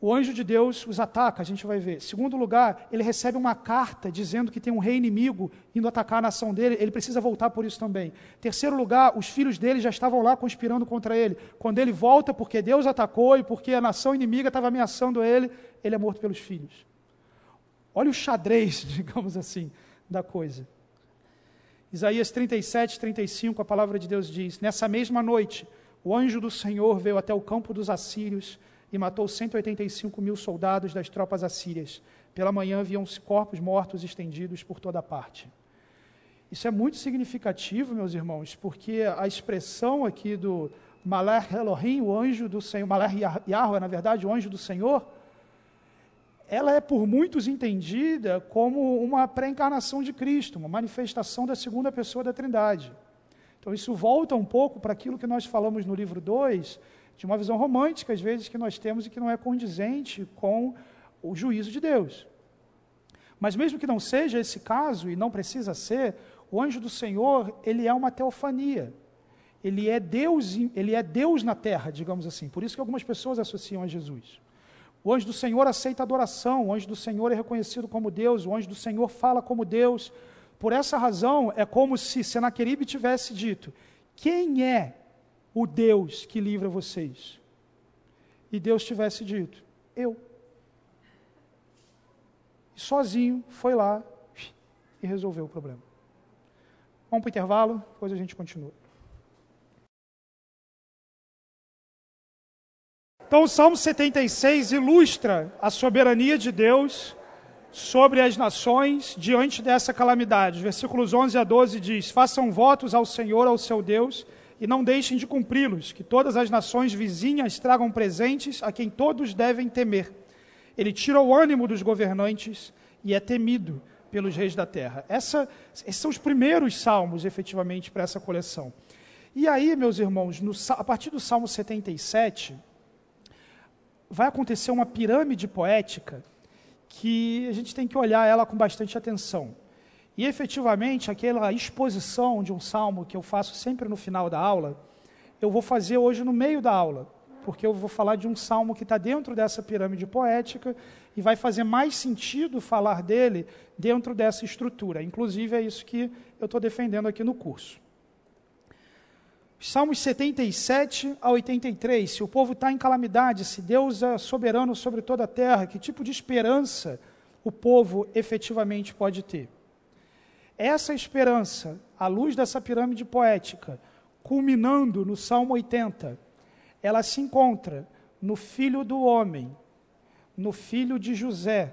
o 0.00 0.12
anjo 0.12 0.34
de 0.34 0.42
Deus 0.42 0.84
os 0.88 0.98
ataca, 0.98 1.40
a 1.40 1.44
gente 1.44 1.64
vai 1.64 1.78
ver. 1.78 2.02
Segundo 2.02 2.36
lugar, 2.36 2.88
ele 2.90 3.04
recebe 3.04 3.38
uma 3.38 3.54
carta 3.54 4.10
dizendo 4.10 4.50
que 4.50 4.58
tem 4.58 4.72
um 4.72 4.80
rei 4.80 4.96
inimigo 4.96 5.52
indo 5.72 5.86
atacar 5.86 6.18
a 6.18 6.22
nação 6.22 6.52
dele, 6.52 6.76
ele 6.80 6.90
precisa 6.90 7.20
voltar 7.20 7.50
por 7.50 7.64
isso 7.64 7.78
também. 7.78 8.12
Terceiro 8.40 8.74
lugar, 8.74 9.16
os 9.16 9.28
filhos 9.28 9.56
dele 9.56 9.78
já 9.78 9.90
estavam 9.90 10.20
lá 10.20 10.36
conspirando 10.36 10.84
contra 10.84 11.16
ele. 11.16 11.36
Quando 11.60 11.78
ele 11.78 11.92
volta 11.92 12.34
porque 12.34 12.60
Deus 12.60 12.88
atacou 12.88 13.38
e 13.38 13.44
porque 13.44 13.72
a 13.72 13.80
nação 13.80 14.16
inimiga 14.16 14.48
estava 14.48 14.66
ameaçando 14.66 15.22
ele, 15.22 15.48
ele 15.84 15.94
é 15.94 15.98
morto 15.98 16.20
pelos 16.20 16.38
filhos. 16.38 16.84
Olha 17.94 18.10
o 18.10 18.12
xadrez, 18.12 18.80
digamos 18.84 19.36
assim, 19.36 19.70
da 20.12 20.22
coisa. 20.22 20.66
Isaías 21.92 22.30
37, 22.30 23.00
35, 23.00 23.60
a 23.60 23.64
palavra 23.64 23.98
de 23.98 24.08
Deus 24.08 24.28
diz: 24.28 24.60
Nessa 24.60 24.86
mesma 24.88 25.22
noite, 25.22 25.66
o 26.04 26.16
anjo 26.16 26.40
do 26.40 26.50
Senhor 26.50 26.98
veio 26.98 27.18
até 27.18 27.34
o 27.34 27.40
campo 27.40 27.74
dos 27.74 27.90
assírios 27.90 28.58
e 28.92 28.98
matou 28.98 29.26
185 29.26 30.20
mil 30.20 30.36
soldados 30.36 30.94
das 30.94 31.08
tropas 31.08 31.42
assírias. 31.42 32.02
Pela 32.34 32.52
manhã 32.52 32.82
viam-se 32.82 33.20
corpos 33.20 33.60
mortos 33.60 34.04
estendidos 34.04 34.62
por 34.62 34.80
toda 34.80 35.02
parte. 35.02 35.50
Isso 36.50 36.68
é 36.68 36.70
muito 36.70 36.98
significativo, 36.98 37.94
meus 37.94 38.14
irmãos, 38.14 38.54
porque 38.54 39.02
a 39.16 39.26
expressão 39.26 40.04
aqui 40.04 40.36
do 40.36 40.70
Malach 41.04 41.54
Elohim, 41.54 42.02
o 42.02 42.16
anjo 42.16 42.48
do 42.48 42.60
Senhor, 42.60 42.86
Malach 42.86 43.14
Yahweh, 43.48 43.80
na 43.80 43.86
verdade, 43.86 44.26
o 44.26 44.32
anjo 44.32 44.50
do 44.50 44.58
Senhor, 44.58 45.06
ela 46.52 46.70
é 46.70 46.82
por 46.82 47.06
muitos 47.06 47.48
entendida 47.48 48.38
como 48.38 49.02
uma 49.02 49.26
pré-encarnação 49.26 50.02
de 50.02 50.12
Cristo, 50.12 50.58
uma 50.58 50.68
manifestação 50.68 51.46
da 51.46 51.54
segunda 51.54 51.90
pessoa 51.90 52.22
da 52.22 52.30
Trindade. 52.30 52.92
Então, 53.58 53.72
isso 53.72 53.94
volta 53.94 54.36
um 54.36 54.44
pouco 54.44 54.78
para 54.78 54.92
aquilo 54.92 55.18
que 55.18 55.26
nós 55.26 55.46
falamos 55.46 55.86
no 55.86 55.94
livro 55.94 56.20
2, 56.20 56.78
de 57.16 57.24
uma 57.24 57.38
visão 57.38 57.56
romântica, 57.56 58.12
às 58.12 58.20
vezes, 58.20 58.50
que 58.50 58.58
nós 58.58 58.78
temos 58.78 59.06
e 59.06 59.10
que 59.10 59.18
não 59.18 59.30
é 59.30 59.36
condizente 59.38 60.28
com 60.34 60.74
o 61.22 61.34
juízo 61.34 61.70
de 61.70 61.80
Deus. 61.80 62.26
Mas 63.40 63.56
mesmo 63.56 63.78
que 63.78 63.86
não 63.86 63.98
seja 63.98 64.38
esse 64.38 64.60
caso, 64.60 65.08
e 65.08 65.16
não 65.16 65.30
precisa 65.30 65.72
ser, 65.72 66.16
o 66.50 66.60
anjo 66.60 66.78
do 66.80 66.90
Senhor, 66.90 67.58
ele 67.64 67.88
é 67.88 67.94
uma 67.94 68.10
teofania. 68.10 68.92
Ele 69.64 69.88
é 69.88 69.98
Deus, 69.98 70.54
ele 70.76 70.94
é 70.94 71.02
Deus 71.02 71.42
na 71.42 71.54
terra, 71.54 71.90
digamos 71.90 72.26
assim. 72.26 72.46
Por 72.46 72.62
isso 72.62 72.74
que 72.74 72.80
algumas 72.80 73.02
pessoas 73.02 73.38
associam 73.38 73.82
a 73.82 73.86
Jesus. 73.86 74.42
O 75.04 75.12
anjo 75.12 75.26
do 75.26 75.32
Senhor 75.32 75.66
aceita 75.66 76.02
adoração, 76.02 76.66
o 76.66 76.72
anjo 76.72 76.86
do 76.86 76.96
Senhor 76.96 77.32
é 77.32 77.34
reconhecido 77.34 77.88
como 77.88 78.10
Deus, 78.10 78.46
o 78.46 78.54
anjo 78.54 78.68
do 78.68 78.74
Senhor 78.74 79.08
fala 79.08 79.42
como 79.42 79.64
Deus. 79.64 80.12
Por 80.58 80.72
essa 80.72 80.96
razão, 80.96 81.52
é 81.56 81.66
como 81.66 81.98
se 81.98 82.22
Senaqueribe 82.22 82.84
tivesse 82.84 83.34
dito: 83.34 83.72
Quem 84.14 84.64
é 84.64 84.94
o 85.54 85.66
Deus 85.66 86.24
que 86.24 86.40
livra 86.40 86.68
vocês. 86.68 87.40
E 88.50 88.60
Deus 88.60 88.84
tivesse 88.84 89.24
dito: 89.24 89.64
Eu. 89.96 90.16
E 92.76 92.80
sozinho 92.80 93.44
foi 93.48 93.74
lá 93.74 94.02
e 95.02 95.06
resolveu 95.06 95.44
o 95.44 95.48
problema. 95.48 95.82
Vamos 97.10 97.22
para 97.22 97.28
o 97.28 97.30
intervalo, 97.30 97.84
depois 97.92 98.12
a 98.12 98.16
gente 98.16 98.34
continua. 98.34 98.72
Então, 103.32 103.44
o 103.44 103.48
Salmo 103.48 103.78
76 103.78 104.72
ilustra 104.72 105.50
a 105.58 105.70
soberania 105.70 106.36
de 106.36 106.52
Deus 106.52 107.16
sobre 107.70 108.20
as 108.20 108.36
nações 108.36 109.14
diante 109.16 109.62
dessa 109.62 109.94
calamidade. 109.94 110.60
Versículos 110.60 111.14
11 111.14 111.38
a 111.38 111.42
12 111.42 111.80
diz: 111.80 112.10
Façam 112.10 112.52
votos 112.52 112.94
ao 112.94 113.06
Senhor, 113.06 113.46
ao 113.46 113.56
seu 113.56 113.80
Deus 113.80 114.26
e 114.60 114.66
não 114.66 114.84
deixem 114.84 115.16
de 115.16 115.26
cumpri-los, 115.26 115.92
que 115.92 116.04
todas 116.04 116.36
as 116.36 116.50
nações 116.50 116.92
vizinhas 116.92 117.58
tragam 117.58 117.90
presentes 117.90 118.62
a 118.62 118.70
quem 118.70 118.90
todos 118.90 119.32
devem 119.32 119.66
temer. 119.66 120.12
Ele 120.76 120.92
tira 120.92 121.18
o 121.18 121.34
ânimo 121.34 121.66
dos 121.66 121.80
governantes 121.80 122.70
e 123.02 123.14
é 123.14 123.18
temido 123.18 123.80
pelos 124.10 124.36
reis 124.36 124.54
da 124.54 124.66
terra. 124.66 125.06
Essa, 125.08 125.48
esses 125.72 125.96
são 125.96 126.10
os 126.10 126.18
primeiros 126.18 126.78
salmos, 126.78 127.24
efetivamente, 127.24 127.90
para 127.90 128.02
essa 128.02 128.20
coleção. 128.20 128.70
E 129.34 129.48
aí, 129.48 129.74
meus 129.74 129.98
irmãos, 129.98 130.38
no, 130.38 130.52
a 130.76 130.84
partir 130.84 131.08
do 131.08 131.18
Salmo 131.18 131.48
77, 131.48 132.54
vai 134.12 134.28
acontecer 134.28 134.70
uma 134.70 134.84
pirâmide 134.84 135.48
poética 135.48 136.22
que 136.86 137.48
a 137.48 137.52
gente 137.52 137.74
tem 137.74 137.88
que 137.88 137.96
olhar 137.96 138.28
ela 138.28 138.44
com 138.44 138.54
bastante 138.54 138.98
atenção. 138.98 139.56
E 140.18 140.26
efetivamente, 140.26 141.10
aquela 141.10 141.50
exposição 141.50 142.42
de 142.42 142.52
um 142.52 142.60
salmo 142.60 143.06
que 143.06 143.16
eu 143.16 143.22
faço 143.22 143.54
sempre 143.54 143.88
no 143.88 143.96
final 143.96 144.28
da 144.28 144.38
aula, 144.38 144.78
eu 145.40 145.50
vou 145.50 145.62
fazer 145.62 145.96
hoje 145.96 146.22
no 146.22 146.32
meio 146.32 146.60
da 146.60 146.70
aula, 146.70 147.10
porque 147.42 147.66
eu 147.66 147.72
vou 147.72 147.88
falar 147.88 148.16
de 148.16 148.28
um 148.28 148.36
salmo 148.36 148.74
que 148.74 148.82
está 148.82 148.98
dentro 148.98 149.34
dessa 149.34 149.62
pirâmide 149.62 150.06
poética 150.06 150.76
e 151.16 151.22
vai 151.22 151.34
fazer 151.34 151.64
mais 151.64 151.96
sentido 151.96 152.60
falar 152.60 153.02
dele 153.02 153.46
dentro 153.78 154.14
dessa 154.14 154.44
estrutura. 154.44 155.02
Inclusive, 155.02 155.56
é 155.56 155.62
isso 155.62 155.86
que 155.86 156.12
eu 156.38 156.44
estou 156.44 156.60
defendendo 156.60 157.08
aqui 157.08 157.24
no 157.24 157.32
curso. 157.32 157.80
Salmos 159.64 160.00
77 160.00 161.16
a 161.20 161.30
83. 161.30 162.10
Se 162.10 162.24
o 162.24 162.26
povo 162.26 162.52
está 162.52 162.72
em 162.72 162.76
calamidade, 162.76 163.44
se 163.44 163.62
Deus 163.62 164.02
é 164.02 164.18
soberano 164.18 164.74
sobre 164.74 165.00
toda 165.00 165.22
a 165.22 165.28
terra, 165.28 165.68
que 165.68 165.78
tipo 165.78 166.02
de 166.02 166.10
esperança 166.10 166.98
o 167.44 167.52
povo 167.52 168.08
efetivamente 168.12 168.92
pode 168.92 169.22
ter? 169.22 169.48
Essa 170.58 170.92
esperança 170.92 171.80
à 171.96 172.08
luz 172.08 172.34
dessa 172.34 172.60
pirâmide 172.60 173.04
poética, 173.04 173.80
culminando 174.20 175.06
no 175.06 175.16
Salmo 175.16 175.54
80, 175.54 176.18
ela 176.82 177.04
se 177.04 177.20
encontra 177.20 177.88
no 178.20 178.34
Filho 178.34 178.82
do 178.82 179.00
Homem, 179.00 179.56
no 180.36 180.50
Filho 180.50 180.98
de 180.98 181.14
José, 181.14 181.72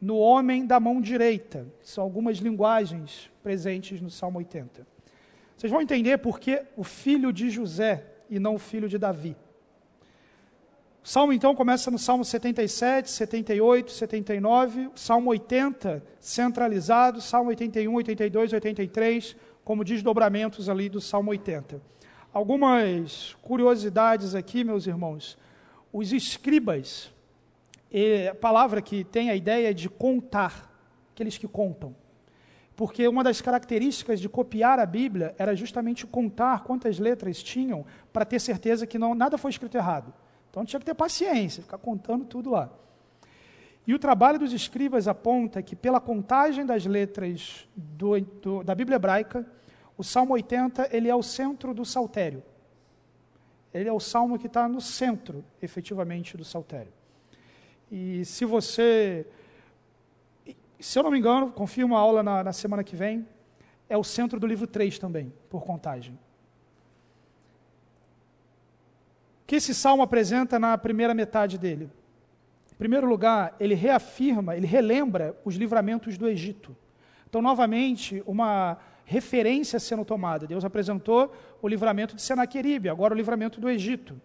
no 0.00 0.16
homem 0.18 0.64
da 0.64 0.78
mão 0.78 1.00
direita. 1.00 1.66
São 1.82 2.04
algumas 2.04 2.38
linguagens 2.38 3.28
presentes 3.42 4.00
no 4.00 4.08
Salmo 4.08 4.38
80. 4.38 4.99
Vocês 5.60 5.70
vão 5.70 5.82
entender 5.82 6.16
por 6.16 6.40
que 6.40 6.62
o 6.74 6.82
filho 6.82 7.30
de 7.30 7.50
José 7.50 8.02
e 8.30 8.38
não 8.38 8.54
o 8.54 8.58
filho 8.58 8.88
de 8.88 8.96
Davi. 8.96 9.36
O 11.04 11.06
salmo 11.06 11.34
então 11.34 11.54
começa 11.54 11.90
no 11.90 11.98
Salmo 11.98 12.24
77, 12.24 13.10
78, 13.10 13.92
79, 13.92 14.86
o 14.86 14.92
Salmo 14.98 15.28
80 15.28 16.02
centralizado, 16.18 17.20
Salmo 17.20 17.50
81, 17.50 17.92
82, 17.94 18.54
83, 18.54 19.36
como 19.62 19.84
desdobramentos 19.84 20.66
ali 20.66 20.88
do 20.88 20.98
Salmo 20.98 21.30
80. 21.30 21.78
Algumas 22.32 23.36
curiosidades 23.42 24.34
aqui, 24.34 24.64
meus 24.64 24.86
irmãos. 24.86 25.36
Os 25.92 26.10
escribas, 26.10 27.12
a 28.30 28.34
palavra 28.34 28.80
que 28.80 29.04
tem 29.04 29.28
a 29.28 29.36
ideia 29.36 29.74
de 29.74 29.90
contar, 29.90 30.74
aqueles 31.12 31.36
que 31.36 31.46
contam. 31.46 31.94
Porque 32.80 33.06
uma 33.06 33.22
das 33.22 33.42
características 33.42 34.18
de 34.18 34.26
copiar 34.26 34.78
a 34.80 34.86
Bíblia 34.86 35.34
era 35.36 35.54
justamente 35.54 36.06
contar 36.06 36.64
quantas 36.64 36.98
letras 36.98 37.42
tinham 37.42 37.84
para 38.10 38.24
ter 38.24 38.40
certeza 38.40 38.86
que 38.86 38.98
não, 38.98 39.14
nada 39.14 39.36
foi 39.36 39.50
escrito 39.50 39.76
errado. 39.76 40.14
Então 40.48 40.64
tinha 40.64 40.80
que 40.80 40.86
ter 40.86 40.94
paciência, 40.94 41.62
ficar 41.62 41.76
contando 41.76 42.24
tudo 42.24 42.48
lá. 42.48 42.70
E 43.86 43.92
o 43.92 43.98
trabalho 43.98 44.38
dos 44.38 44.54
escribas 44.54 45.06
aponta 45.06 45.60
que, 45.60 45.76
pela 45.76 46.00
contagem 46.00 46.64
das 46.64 46.86
letras 46.86 47.68
do, 47.76 48.18
do, 48.18 48.64
da 48.64 48.74
Bíblia 48.74 48.96
hebraica, 48.96 49.44
o 49.98 50.02
Salmo 50.02 50.32
80 50.32 50.88
ele 50.90 51.10
é 51.10 51.14
o 51.14 51.22
centro 51.22 51.74
do 51.74 51.84
saltério. 51.84 52.42
Ele 53.74 53.90
é 53.90 53.92
o 53.92 54.00
salmo 54.00 54.38
que 54.38 54.46
está 54.46 54.66
no 54.66 54.80
centro, 54.80 55.44
efetivamente, 55.60 56.34
do 56.34 56.46
saltério. 56.46 56.94
E 57.92 58.24
se 58.24 58.46
você, 58.46 59.26
se 60.82 60.98
eu 60.98 61.02
não 61.02 61.10
me 61.10 61.18
engano, 61.18 61.50
confio 61.52 61.86
uma 61.86 61.98
aula 61.98 62.22
na, 62.22 62.44
na 62.44 62.52
semana 62.52 62.82
que 62.82 62.96
vem, 62.96 63.26
é 63.88 63.96
o 63.96 64.04
centro 64.04 64.38
do 64.38 64.46
livro 64.46 64.66
3 64.66 64.98
também, 64.98 65.32
por 65.48 65.64
contagem. 65.64 66.14
O 69.42 69.46
que 69.46 69.56
esse 69.56 69.74
salmo 69.74 70.02
apresenta 70.02 70.58
na 70.58 70.78
primeira 70.78 71.12
metade 71.12 71.58
dele? 71.58 71.90
Em 72.72 72.76
primeiro 72.76 73.06
lugar, 73.08 73.56
ele 73.58 73.74
reafirma, 73.74 74.56
ele 74.56 74.66
relembra 74.66 75.36
os 75.44 75.56
livramentos 75.56 76.16
do 76.16 76.28
Egito. 76.28 76.76
Então, 77.28 77.42
novamente, 77.42 78.22
uma 78.26 78.78
referência 79.04 79.80
sendo 79.80 80.04
tomada. 80.04 80.46
Deus 80.46 80.64
apresentou 80.64 81.34
o 81.60 81.66
livramento 81.66 82.14
de 82.14 82.22
Senaqueribe, 82.22 82.88
agora 82.88 83.12
o 83.12 83.16
livramento 83.16 83.60
do 83.60 83.68
Egito. 83.68 84.20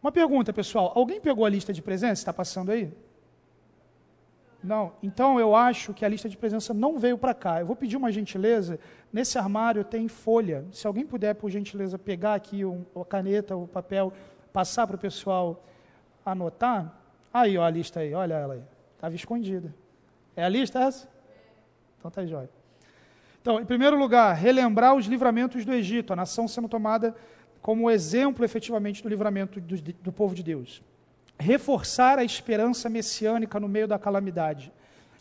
Uma 0.00 0.12
pergunta, 0.12 0.52
pessoal. 0.52 0.92
Alguém 0.94 1.20
pegou 1.20 1.44
a 1.44 1.48
lista 1.48 1.72
de 1.72 1.82
presença? 1.82 2.20
Está 2.20 2.32
passando 2.32 2.70
aí? 2.70 2.92
Não. 4.62 4.92
Então 5.02 5.40
eu 5.40 5.54
acho 5.54 5.94
que 5.94 6.04
a 6.04 6.08
lista 6.08 6.28
de 6.28 6.36
presença 6.36 6.74
não 6.74 6.98
veio 6.98 7.16
para 7.16 7.32
cá. 7.32 7.60
Eu 7.60 7.66
vou 7.66 7.76
pedir 7.76 7.96
uma 7.96 8.12
gentileza. 8.12 8.78
Nesse 9.12 9.38
armário 9.38 9.82
tem 9.84 10.06
folha. 10.06 10.64
Se 10.70 10.86
alguém 10.86 11.06
puder, 11.06 11.34
por 11.34 11.50
gentileza, 11.50 11.98
pegar 11.98 12.34
aqui 12.34 12.64
um, 12.64 12.84
a 12.94 13.04
caneta, 13.04 13.56
o 13.56 13.66
papel, 13.66 14.12
passar 14.52 14.86
para 14.86 14.96
o 14.96 14.98
pessoal 14.98 15.64
anotar. 16.24 16.94
Aí, 17.32 17.56
ó, 17.56 17.64
a 17.64 17.70
lista 17.70 18.00
aí. 18.00 18.12
Olha 18.12 18.34
ela 18.34 18.54
aí. 18.54 18.62
Estava 18.94 19.14
escondida. 19.14 19.74
É 20.36 20.44
a 20.44 20.48
lista 20.48 20.78
essa? 20.78 21.08
Então 21.98 22.10
tá 22.10 22.24
jóia. 22.26 22.50
Então, 23.40 23.58
em 23.58 23.64
primeiro 23.64 23.98
lugar, 23.98 24.34
relembrar 24.34 24.94
os 24.94 25.06
livramentos 25.06 25.64
do 25.64 25.72
Egito, 25.72 26.12
a 26.12 26.16
nação 26.16 26.46
sendo 26.46 26.68
tomada 26.68 27.16
como 27.62 27.90
exemplo 27.90 28.44
efetivamente 28.44 29.02
do 29.02 29.08
livramento 29.08 29.60
do, 29.60 29.76
do 29.76 30.12
povo 30.12 30.34
de 30.34 30.42
Deus. 30.42 30.82
Reforçar 31.40 32.18
a 32.18 32.24
esperança 32.24 32.90
messiânica 32.90 33.58
no 33.58 33.66
meio 33.66 33.88
da 33.88 33.98
calamidade. 33.98 34.70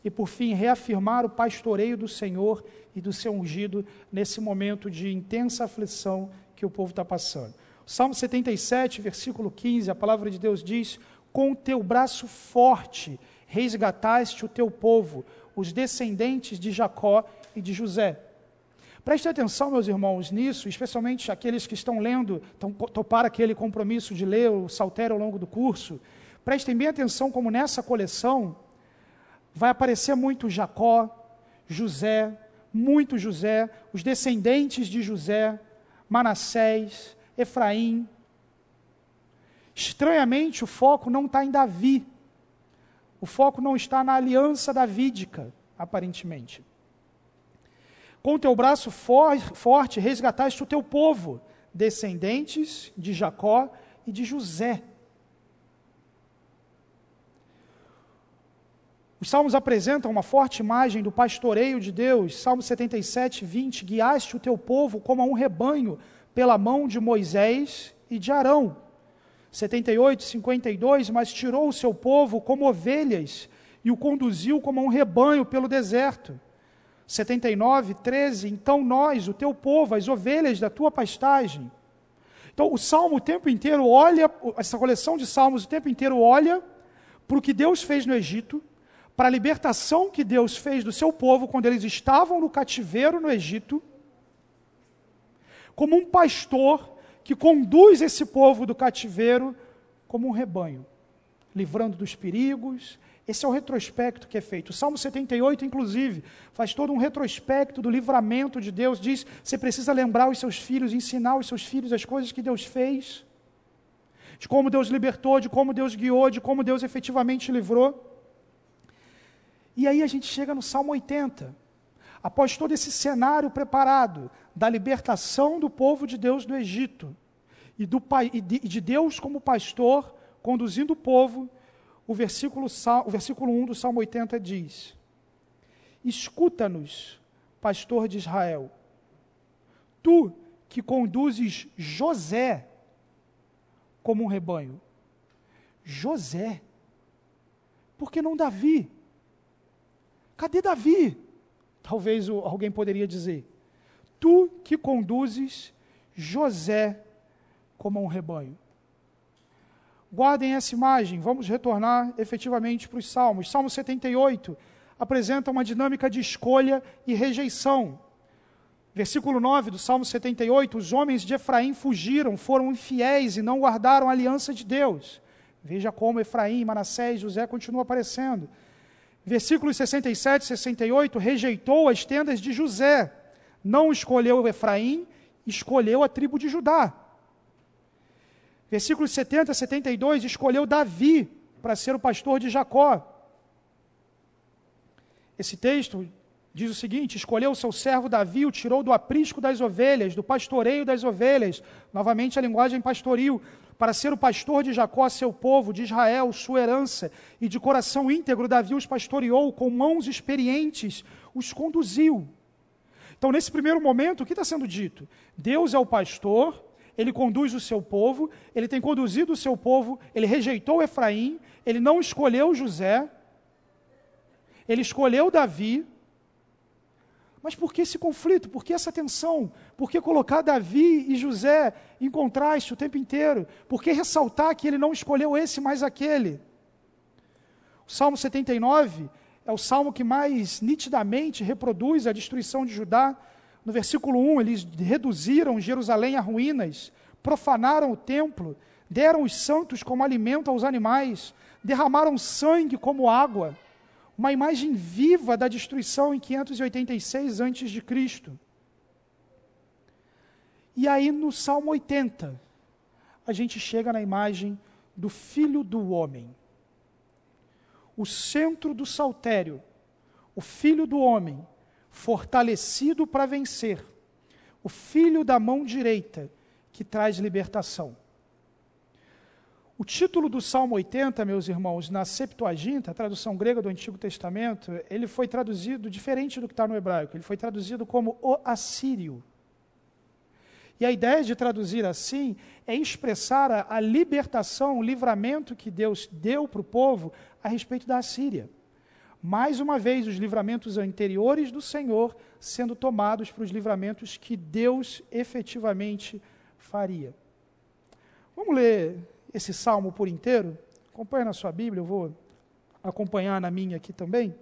E, 0.04 0.10
por 0.10 0.28
fim, 0.28 0.54
reafirmar 0.54 1.26
o 1.26 1.30
pastoreio 1.30 1.98
do 1.98 2.08
Senhor 2.08 2.64
e 2.94 3.00
do 3.00 3.14
seu 3.14 3.34
ungido 3.34 3.86
nesse 4.12 4.42
momento 4.42 4.92
de 4.92 5.10
intensa 5.10 5.64
aflição 5.64 6.30
que 6.58 6.66
o 6.66 6.70
povo 6.70 6.92
está 6.92 7.06
passando. 7.06 7.54
Salmo 7.86 8.14
77, 8.14 9.02
versículo 9.02 9.50
15, 9.50 9.90
a 9.90 9.96
palavra 9.96 10.30
de 10.30 10.38
Deus 10.38 10.62
diz: 10.62 11.00
Com 11.32 11.54
o 11.54 11.56
teu 11.56 11.82
braço 11.82 12.28
forte 12.28 13.18
resgataste 13.48 14.46
o 14.46 14.50
teu 14.50 14.70
povo, 14.70 15.26
os 15.56 15.74
descendentes 15.74 16.60
de 16.60 16.72
Jacó 16.72 17.24
e 17.56 17.62
de 17.62 17.74
José. 17.74 18.20
Preste 19.10 19.28
atenção, 19.28 19.72
meus 19.72 19.88
irmãos, 19.88 20.30
nisso, 20.30 20.70
especialmente 20.70 21.32
aqueles 21.32 21.66
que 21.66 21.74
estão 21.74 21.98
lendo, 21.98 22.44
estão 22.54 22.72
topar 22.72 23.26
aquele 23.26 23.56
compromisso 23.56 24.14
de 24.14 24.24
ler 24.24 24.52
o 24.52 24.70
Saltério 24.70 25.16
ao 25.16 25.20
longo 25.20 25.40
do 25.40 25.48
curso. 25.48 26.00
Prestem 26.46 26.78
bem 26.78 26.90
atenção 26.90 27.32
como 27.32 27.50
nessa 27.50 27.82
coleção 27.82 28.56
vai 29.52 29.72
aparecer 29.72 30.14
muito 30.14 30.48
Jacó, 30.48 31.10
José, 31.68 32.38
muito 32.72 33.18
José, 33.18 33.68
os 33.92 34.04
descendentes 34.04 34.86
de 34.86 35.02
José, 35.02 35.60
Manassés, 36.08 37.18
Efraim. 37.36 38.08
Estranhamente, 39.74 40.64
o 40.64 40.68
foco 40.68 41.10
não 41.10 41.26
está 41.26 41.44
em 41.44 41.50
Davi. 41.50 42.06
O 43.20 43.26
foco 43.26 43.60
não 43.60 43.76
está 43.76 44.04
na 44.04 44.14
aliança 44.14 44.72
davídica, 44.72 45.52
aparentemente. 45.80 46.64
Com 48.22 48.36
o 48.36 48.40
teu 48.40 48.56
braço 48.56 48.92
for, 48.92 49.38
forte 49.40 50.00
resgataste 50.00 50.62
o 50.62 50.66
teu 50.66 50.84
povo, 50.84 51.42
descendentes 51.74 52.92
de 52.98 53.14
Jacó 53.14 53.72
e 54.06 54.12
de 54.12 54.26
José. 54.26 54.84
Os 59.22 59.30
salmos 59.30 59.54
apresentam 59.54 60.10
uma 60.10 60.24
forte 60.24 60.62
imagem 60.62 61.04
do 61.04 61.12
pastoreio 61.12 61.80
de 61.80 61.92
Deus. 61.92 62.38
Salmo 62.38 62.62
77, 62.62 63.44
20: 63.44 63.84
Guiaste 63.84 64.36
o 64.36 64.40
teu 64.40 64.58
povo 64.58 65.00
como 65.00 65.22
a 65.22 65.26
um 65.26 65.34
rebanho 65.34 66.00
pela 66.34 66.58
mão 66.58 66.88
de 66.88 67.00
Moisés 67.00 67.94
e 68.10 68.18
de 68.18 68.32
Arão. 68.32 68.78
78, 69.52 70.24
52: 70.24 71.10
Mas 71.10 71.34
tirou 71.34 71.68
o 71.68 71.74
seu 71.74 71.94
povo 71.94 72.40
como 72.40 72.68
ovelhas 72.68 73.50
e 73.84 73.92
o 73.92 73.98
conduziu 73.98 74.62
como 74.62 74.80
a 74.80 74.84
um 74.84 74.88
rebanho 74.88 75.46
pelo 75.46 75.68
deserto. 75.68 76.40
79, 77.10 77.96
13, 77.96 78.50
então 78.50 78.84
nós, 78.84 79.28
o 79.28 79.34
teu 79.34 79.52
povo, 79.52 79.96
as 79.96 80.08
ovelhas 80.08 80.60
da 80.60 80.70
tua 80.70 80.92
pastagem. 80.92 81.72
Então 82.54 82.72
o 82.72 82.78
salmo 82.78 83.16
o 83.16 83.20
tempo 83.20 83.50
inteiro 83.50 83.88
olha, 83.88 84.30
essa 84.56 84.78
coleção 84.78 85.18
de 85.18 85.26
salmos 85.26 85.64
o 85.64 85.68
tempo 85.68 85.90
inteiro 85.90 86.20
olha 86.20 86.62
para 87.28 87.36
o 87.36 87.42
que 87.42 87.52
Deus 87.52 87.82
fez 87.82 88.06
no 88.06 88.14
Egito, 88.14 88.62
para 89.18 89.28
a 89.28 89.32
libertação 89.32 90.12
que 90.12 90.24
Deus 90.24 90.56
fez 90.56 90.84
do 90.84 90.92
seu 90.92 91.12
povo 91.12 91.48
quando 91.48 91.66
eles 91.66 91.84
estavam 91.84 92.40
no 92.40 92.48
cativeiro 92.48 93.20
no 93.20 93.32
Egito, 93.32 93.82
como 95.76 95.96
um 95.96 96.06
pastor 96.06 96.96
que 97.24 97.36
conduz 97.36 98.04
esse 98.04 98.24
povo 98.24 98.68
do 98.68 98.76
cativeiro 98.76 99.56
como 100.08 100.28
um 100.28 100.32
rebanho, 100.32 100.86
livrando 101.56 101.98
dos 101.98 102.14
perigos, 102.14 103.00
esse 103.30 103.46
é 103.46 103.48
o 103.48 103.52
retrospecto 103.52 104.28
que 104.28 104.40
é 104.40 104.42
feito. 104.42 104.72
O 104.72 104.74
Salmo 104.74 104.98
78, 104.98 105.64
inclusive, 105.64 106.24
faz 106.52 106.74
todo 106.74 106.92
um 106.92 106.98
retrospecto 106.98 107.80
do 107.80 107.88
livramento 107.88 108.60
de 108.60 108.72
Deus. 108.72 109.00
Diz: 109.00 109.24
você 109.44 109.56
precisa 109.56 109.94
lembrar 109.94 110.28
os 110.28 110.40
seus 110.40 110.58
filhos, 110.58 110.94
ensinar 110.94 111.36
os 111.36 111.46
seus 111.48 111.64
filhos 111.64 111.94
as 111.94 112.04
coisas 112.04 112.32
que 112.32 112.42
Deus 112.42 112.66
fez, 112.66 113.24
de 114.40 114.48
como 114.48 114.72
Deus 114.72 114.88
libertou, 114.88 115.40
de 115.40 115.48
como 115.48 115.76
Deus 115.76 115.94
guiou, 115.94 116.32
de 116.32 116.42
como 116.42 116.64
Deus 116.64 116.82
efetivamente 116.82 117.52
livrou. 117.52 117.90
E 119.78 119.88
aí 119.88 120.02
a 120.02 120.08
gente 120.08 120.26
chega 120.26 120.56
no 120.56 120.64
Salmo 120.64 120.92
80. 120.94 121.56
Após 122.24 122.58
todo 122.58 122.72
esse 122.72 122.92
cenário 122.92 123.52
preparado 123.52 124.32
da 124.56 124.68
libertação 124.68 125.60
do 125.60 125.70
povo 125.70 126.08
de 126.08 126.18
Deus 126.18 126.48
do 126.48 126.56
Egito 126.56 127.16
e, 127.78 127.86
do, 127.86 128.02
e 128.34 128.42
de 128.42 128.82
Deus 128.82 129.20
como 129.20 129.40
pastor 129.40 130.16
conduzindo 130.42 130.94
o 130.94 130.96
povo 130.96 131.48
o 132.10 132.14
versículo, 132.16 132.66
o 133.06 133.10
versículo 133.12 133.52
1 133.52 133.66
do 133.68 133.76
Salmo 133.76 134.00
80 134.00 134.40
diz: 134.40 134.98
Escuta-nos, 136.04 137.22
pastor 137.62 138.08
de 138.08 138.18
Israel, 138.18 138.72
tu 140.02 140.34
que 140.68 140.82
conduzes 140.82 141.68
José 141.78 142.68
como 144.02 144.24
um 144.24 144.28
rebanho. 144.28 144.82
José. 145.84 146.64
Por 147.96 148.12
que 148.12 148.24
não 148.24 148.36
Davi? 148.36 148.90
Cadê 150.36 150.64
Davi? 150.64 151.16
Talvez 151.84 152.28
alguém 152.28 152.72
poderia 152.72 153.06
dizer. 153.06 153.46
Tu 154.20 154.50
que 154.64 154.76
conduzes 154.76 155.72
José 156.16 157.04
como 157.78 158.02
um 158.02 158.08
rebanho. 158.08 158.58
Guardem 160.12 160.56
essa 160.56 160.74
imagem, 160.74 161.20
vamos 161.20 161.48
retornar 161.48 162.12
efetivamente 162.18 162.90
para 162.90 162.98
os 162.98 163.10
Salmos. 163.10 163.50
Salmo 163.50 163.70
78 163.70 164.58
apresenta 165.00 165.52
uma 165.52 165.64
dinâmica 165.64 166.10
de 166.10 166.20
escolha 166.20 166.82
e 167.06 167.14
rejeição. 167.14 168.00
Versículo 168.94 169.40
9 169.40 169.70
do 169.70 169.78
Salmo 169.78 170.04
78: 170.04 170.78
Os 170.78 170.92
homens 170.92 171.22
de 171.22 171.36
Efraim 171.36 171.76
fugiram, 171.76 172.36
foram 172.36 172.72
infiéis 172.72 173.38
e 173.38 173.42
não 173.44 173.60
guardaram 173.60 174.10
a 174.10 174.12
aliança 174.12 174.52
de 174.52 174.66
Deus. 174.66 175.22
Veja 175.64 175.92
como 175.92 176.20
Efraim, 176.20 176.66
Manassés, 176.66 177.22
José 177.22 177.46
continuam 177.46 177.82
aparecendo. 177.82 178.50
Versículos 179.24 179.78
67 179.78 180.42
e 180.42 180.46
68: 180.48 181.20
Rejeitou 181.20 181.88
as 181.88 182.04
tendas 182.04 182.42
de 182.42 182.52
José, 182.52 183.14
não 183.64 183.92
escolheu 183.92 184.48
Efraim, 184.48 185.08
escolheu 185.46 186.04
a 186.04 186.10
tribo 186.10 186.40
de 186.40 186.50
Judá. 186.50 186.94
Versículos 188.70 189.12
70 189.12 189.52
a 189.52 189.56
72: 189.56 190.24
Escolheu 190.24 190.66
Davi 190.66 191.30
para 191.62 191.76
ser 191.76 191.96
o 191.96 192.00
pastor 192.00 192.40
de 192.40 192.50
Jacó. 192.50 193.06
Esse 195.38 195.56
texto 195.58 196.08
diz 196.54 196.70
o 196.70 196.76
seguinte: 196.76 197.16
escolheu 197.16 197.52
o 197.52 197.56
seu 197.56 197.72
servo 197.72 198.10
Davi, 198.10 198.46
o 198.46 198.52
tirou 198.52 198.84
do 198.84 198.94
aprisco 198.94 199.42
das 199.42 199.62
ovelhas, 199.62 200.16
do 200.16 200.24
pastoreio 200.24 200.86
das 200.86 201.04
ovelhas, 201.04 201.64
novamente 201.94 202.38
a 202.38 202.42
linguagem 202.42 202.82
pastoril, 202.82 203.42
para 203.78 203.94
ser 203.94 204.12
o 204.12 204.18
pastor 204.18 204.64
de 204.64 204.74
Jacó, 204.74 205.08
seu 205.08 205.32
povo, 205.32 205.72
de 205.72 205.84
Israel, 205.84 206.34
sua 206.34 206.62
herança, 206.62 207.12
e 207.40 207.48
de 207.48 207.60
coração 207.60 208.12
íntegro, 208.12 208.48
Davi 208.48 208.76
os 208.76 208.86
pastoreou, 208.86 209.54
com 209.54 209.70
mãos 209.70 210.06
experientes, 210.06 211.04
os 211.34 211.54
conduziu. 211.54 212.28
Então, 213.18 213.32
nesse 213.32 213.52
primeiro 213.52 213.82
momento, 213.82 214.22
o 214.22 214.26
que 214.26 214.34
está 214.34 214.44
sendo 214.44 214.68
dito? 214.68 215.08
Deus 215.38 215.74
é 215.74 215.80
o 215.80 215.86
pastor, 215.86 216.62
ele 217.00 217.14
conduz 217.14 217.54
o 217.54 217.62
seu 217.62 217.82
povo, 217.82 218.30
ele 218.54 218.68
tem 218.68 218.82
conduzido 218.82 219.32
o 219.32 219.42
seu 219.44 219.56
povo, 219.56 219.98
ele 220.14 220.26
rejeitou 220.26 220.84
Efraim, 220.84 221.40
ele 221.66 221.80
não 221.80 222.02
escolheu 222.02 222.54
José, 222.54 223.10
ele 224.68 224.82
escolheu 224.82 225.32
Davi, 225.32 225.88
mas 227.42 227.56
por 227.56 227.72
que 227.72 227.84
esse 227.84 227.98
conflito? 227.98 228.50
Por 228.50 228.66
que 228.66 228.74
essa 228.74 228.92
tensão? 228.92 229.50
Por 229.78 229.90
que 229.90 230.02
colocar 230.02 230.42
Davi 230.42 231.06
e 231.08 231.16
José 231.16 231.74
em 232.02 232.12
contraste 232.12 232.74
o 232.74 232.76
tempo 232.76 232.98
inteiro? 232.98 233.48
Por 233.70 233.82
que 233.82 233.94
ressaltar 233.94 234.54
que 234.58 234.68
ele 234.68 234.78
não 234.78 234.92
escolheu 234.92 235.38
esse 235.38 235.62
mais 235.62 235.82
aquele? 235.82 236.42
O 237.88 237.92
Salmo 237.92 238.18
79 238.18 239.10
é 239.46 239.52
o 239.54 239.58
salmo 239.58 239.94
que 239.94 240.04
mais 240.04 240.60
nitidamente 240.60 241.46
reproduz 241.46 242.06
a 242.06 242.12
destruição 242.12 242.66
de 242.66 242.74
Judá. 242.74 243.18
No 243.70 243.74
versículo 243.74 244.20
1, 244.20 244.42
eles 244.42 244.68
reduziram 244.80 245.60
Jerusalém 245.60 246.16
a 246.16 246.22
ruínas, 246.22 246.92
profanaram 247.22 247.92
o 247.92 247.96
templo, 247.96 248.58
deram 248.90 249.22
os 249.22 249.36
santos 249.36 249.84
como 249.84 250.04
alimento 250.04 250.50
aos 250.50 250.64
animais, 250.64 251.36
derramaram 251.64 252.18
sangue 252.18 252.80
como 252.80 253.08
água 253.08 253.56
uma 254.18 254.32
imagem 254.32 254.74
viva 254.74 255.38
da 255.38 255.48
destruição 255.48 256.16
em 256.16 256.20
586 256.20 257.42
a.C. 257.42 258.32
E 260.76 260.88
aí 260.88 261.12
no 261.12 261.32
Salmo 261.32 261.70
80, 261.70 262.42
a 263.28 263.32
gente 263.32 263.60
chega 263.60 263.94
na 263.94 264.02
imagem 264.02 264.60
do 264.98 265.10
Filho 265.10 265.64
do 265.64 265.92
Homem. 265.92 266.36
O 267.96 268.04
centro 268.04 268.74
do 268.74 268.84
saltério, 268.84 269.62
o 270.36 270.42
Filho 270.42 270.88
do 270.88 270.98
Homem, 270.98 271.46
fortalecido 271.90 273.06
para 273.08 273.26
vencer, 273.26 273.86
o 274.64 274.70
Filho 274.70 275.24
da 275.24 275.40
mão 275.40 275.64
direita, 275.64 276.32
que 276.72 276.84
traz 276.84 277.18
libertação. 277.18 277.96
O 279.78 279.86
título 279.86 280.28
do 280.28 280.42
Salmo 280.42 280.76
80, 280.76 281.24
meus 281.24 281.48
irmãos, 281.48 281.90
na 281.90 282.04
Septuaginta, 282.04 282.92
a 282.92 282.94
tradução 282.94 283.38
grega 283.38 283.62
do 283.62 283.70
Antigo 283.70 283.98
Testamento, 283.98 284.78
ele 284.90 285.08
foi 285.08 285.26
traduzido 285.26 285.90
diferente 285.90 286.42
do 286.42 286.50
que 286.50 286.54
está 286.54 286.68
no 286.68 286.76
hebraico. 286.76 287.16
Ele 287.16 287.24
foi 287.24 287.38
traduzido 287.38 287.86
como 287.86 288.18
o 288.22 288.38
Assírio. 288.44 289.24
E 290.78 290.86
a 290.86 290.92
ideia 290.92 291.24
de 291.24 291.34
traduzir 291.34 291.86
assim 291.86 292.36
é 292.68 292.76
expressar 292.76 293.68
a, 293.70 293.80
libertação, 293.80 294.80
o 294.80 294.84
livramento 294.84 295.56
que 295.56 295.72
Deus 295.72 296.10
deu 296.12 296.46
para 296.46 296.60
o 296.60 296.64
povo 296.64 297.14
a 297.42 297.48
respeito 297.48 297.88
da 297.88 298.00
Assíria. 298.00 298.50
Mais 299.22 299.60
uma 299.60 299.78
vez, 299.78 300.08
os 300.08 300.16
livramentos 300.16 300.78
anteriores 300.78 301.52
do 301.52 301.62
Senhor 301.62 302.16
sendo 302.40 302.74
tomados 302.74 303.32
para 303.32 303.44
os 303.44 303.52
livramentos 303.52 304.16
que 304.16 304.38
Deus 304.38 305.02
efetivamente 305.12 306.22
faria. 306.58 307.14
Vamos 308.36 308.56
ler 308.56 308.98
esse 309.34 309.54
salmo 309.54 309.92
por 309.92 310.08
inteiro? 310.08 310.58
Acompanhe 310.94 311.26
na 311.26 311.34
sua 311.34 311.52
Bíblia, 311.52 311.82
eu 311.82 311.86
vou 311.86 312.16
acompanhar 312.82 313.42
na 313.42 313.52
minha 313.52 313.76
aqui 313.76 313.92
também, 313.92 314.34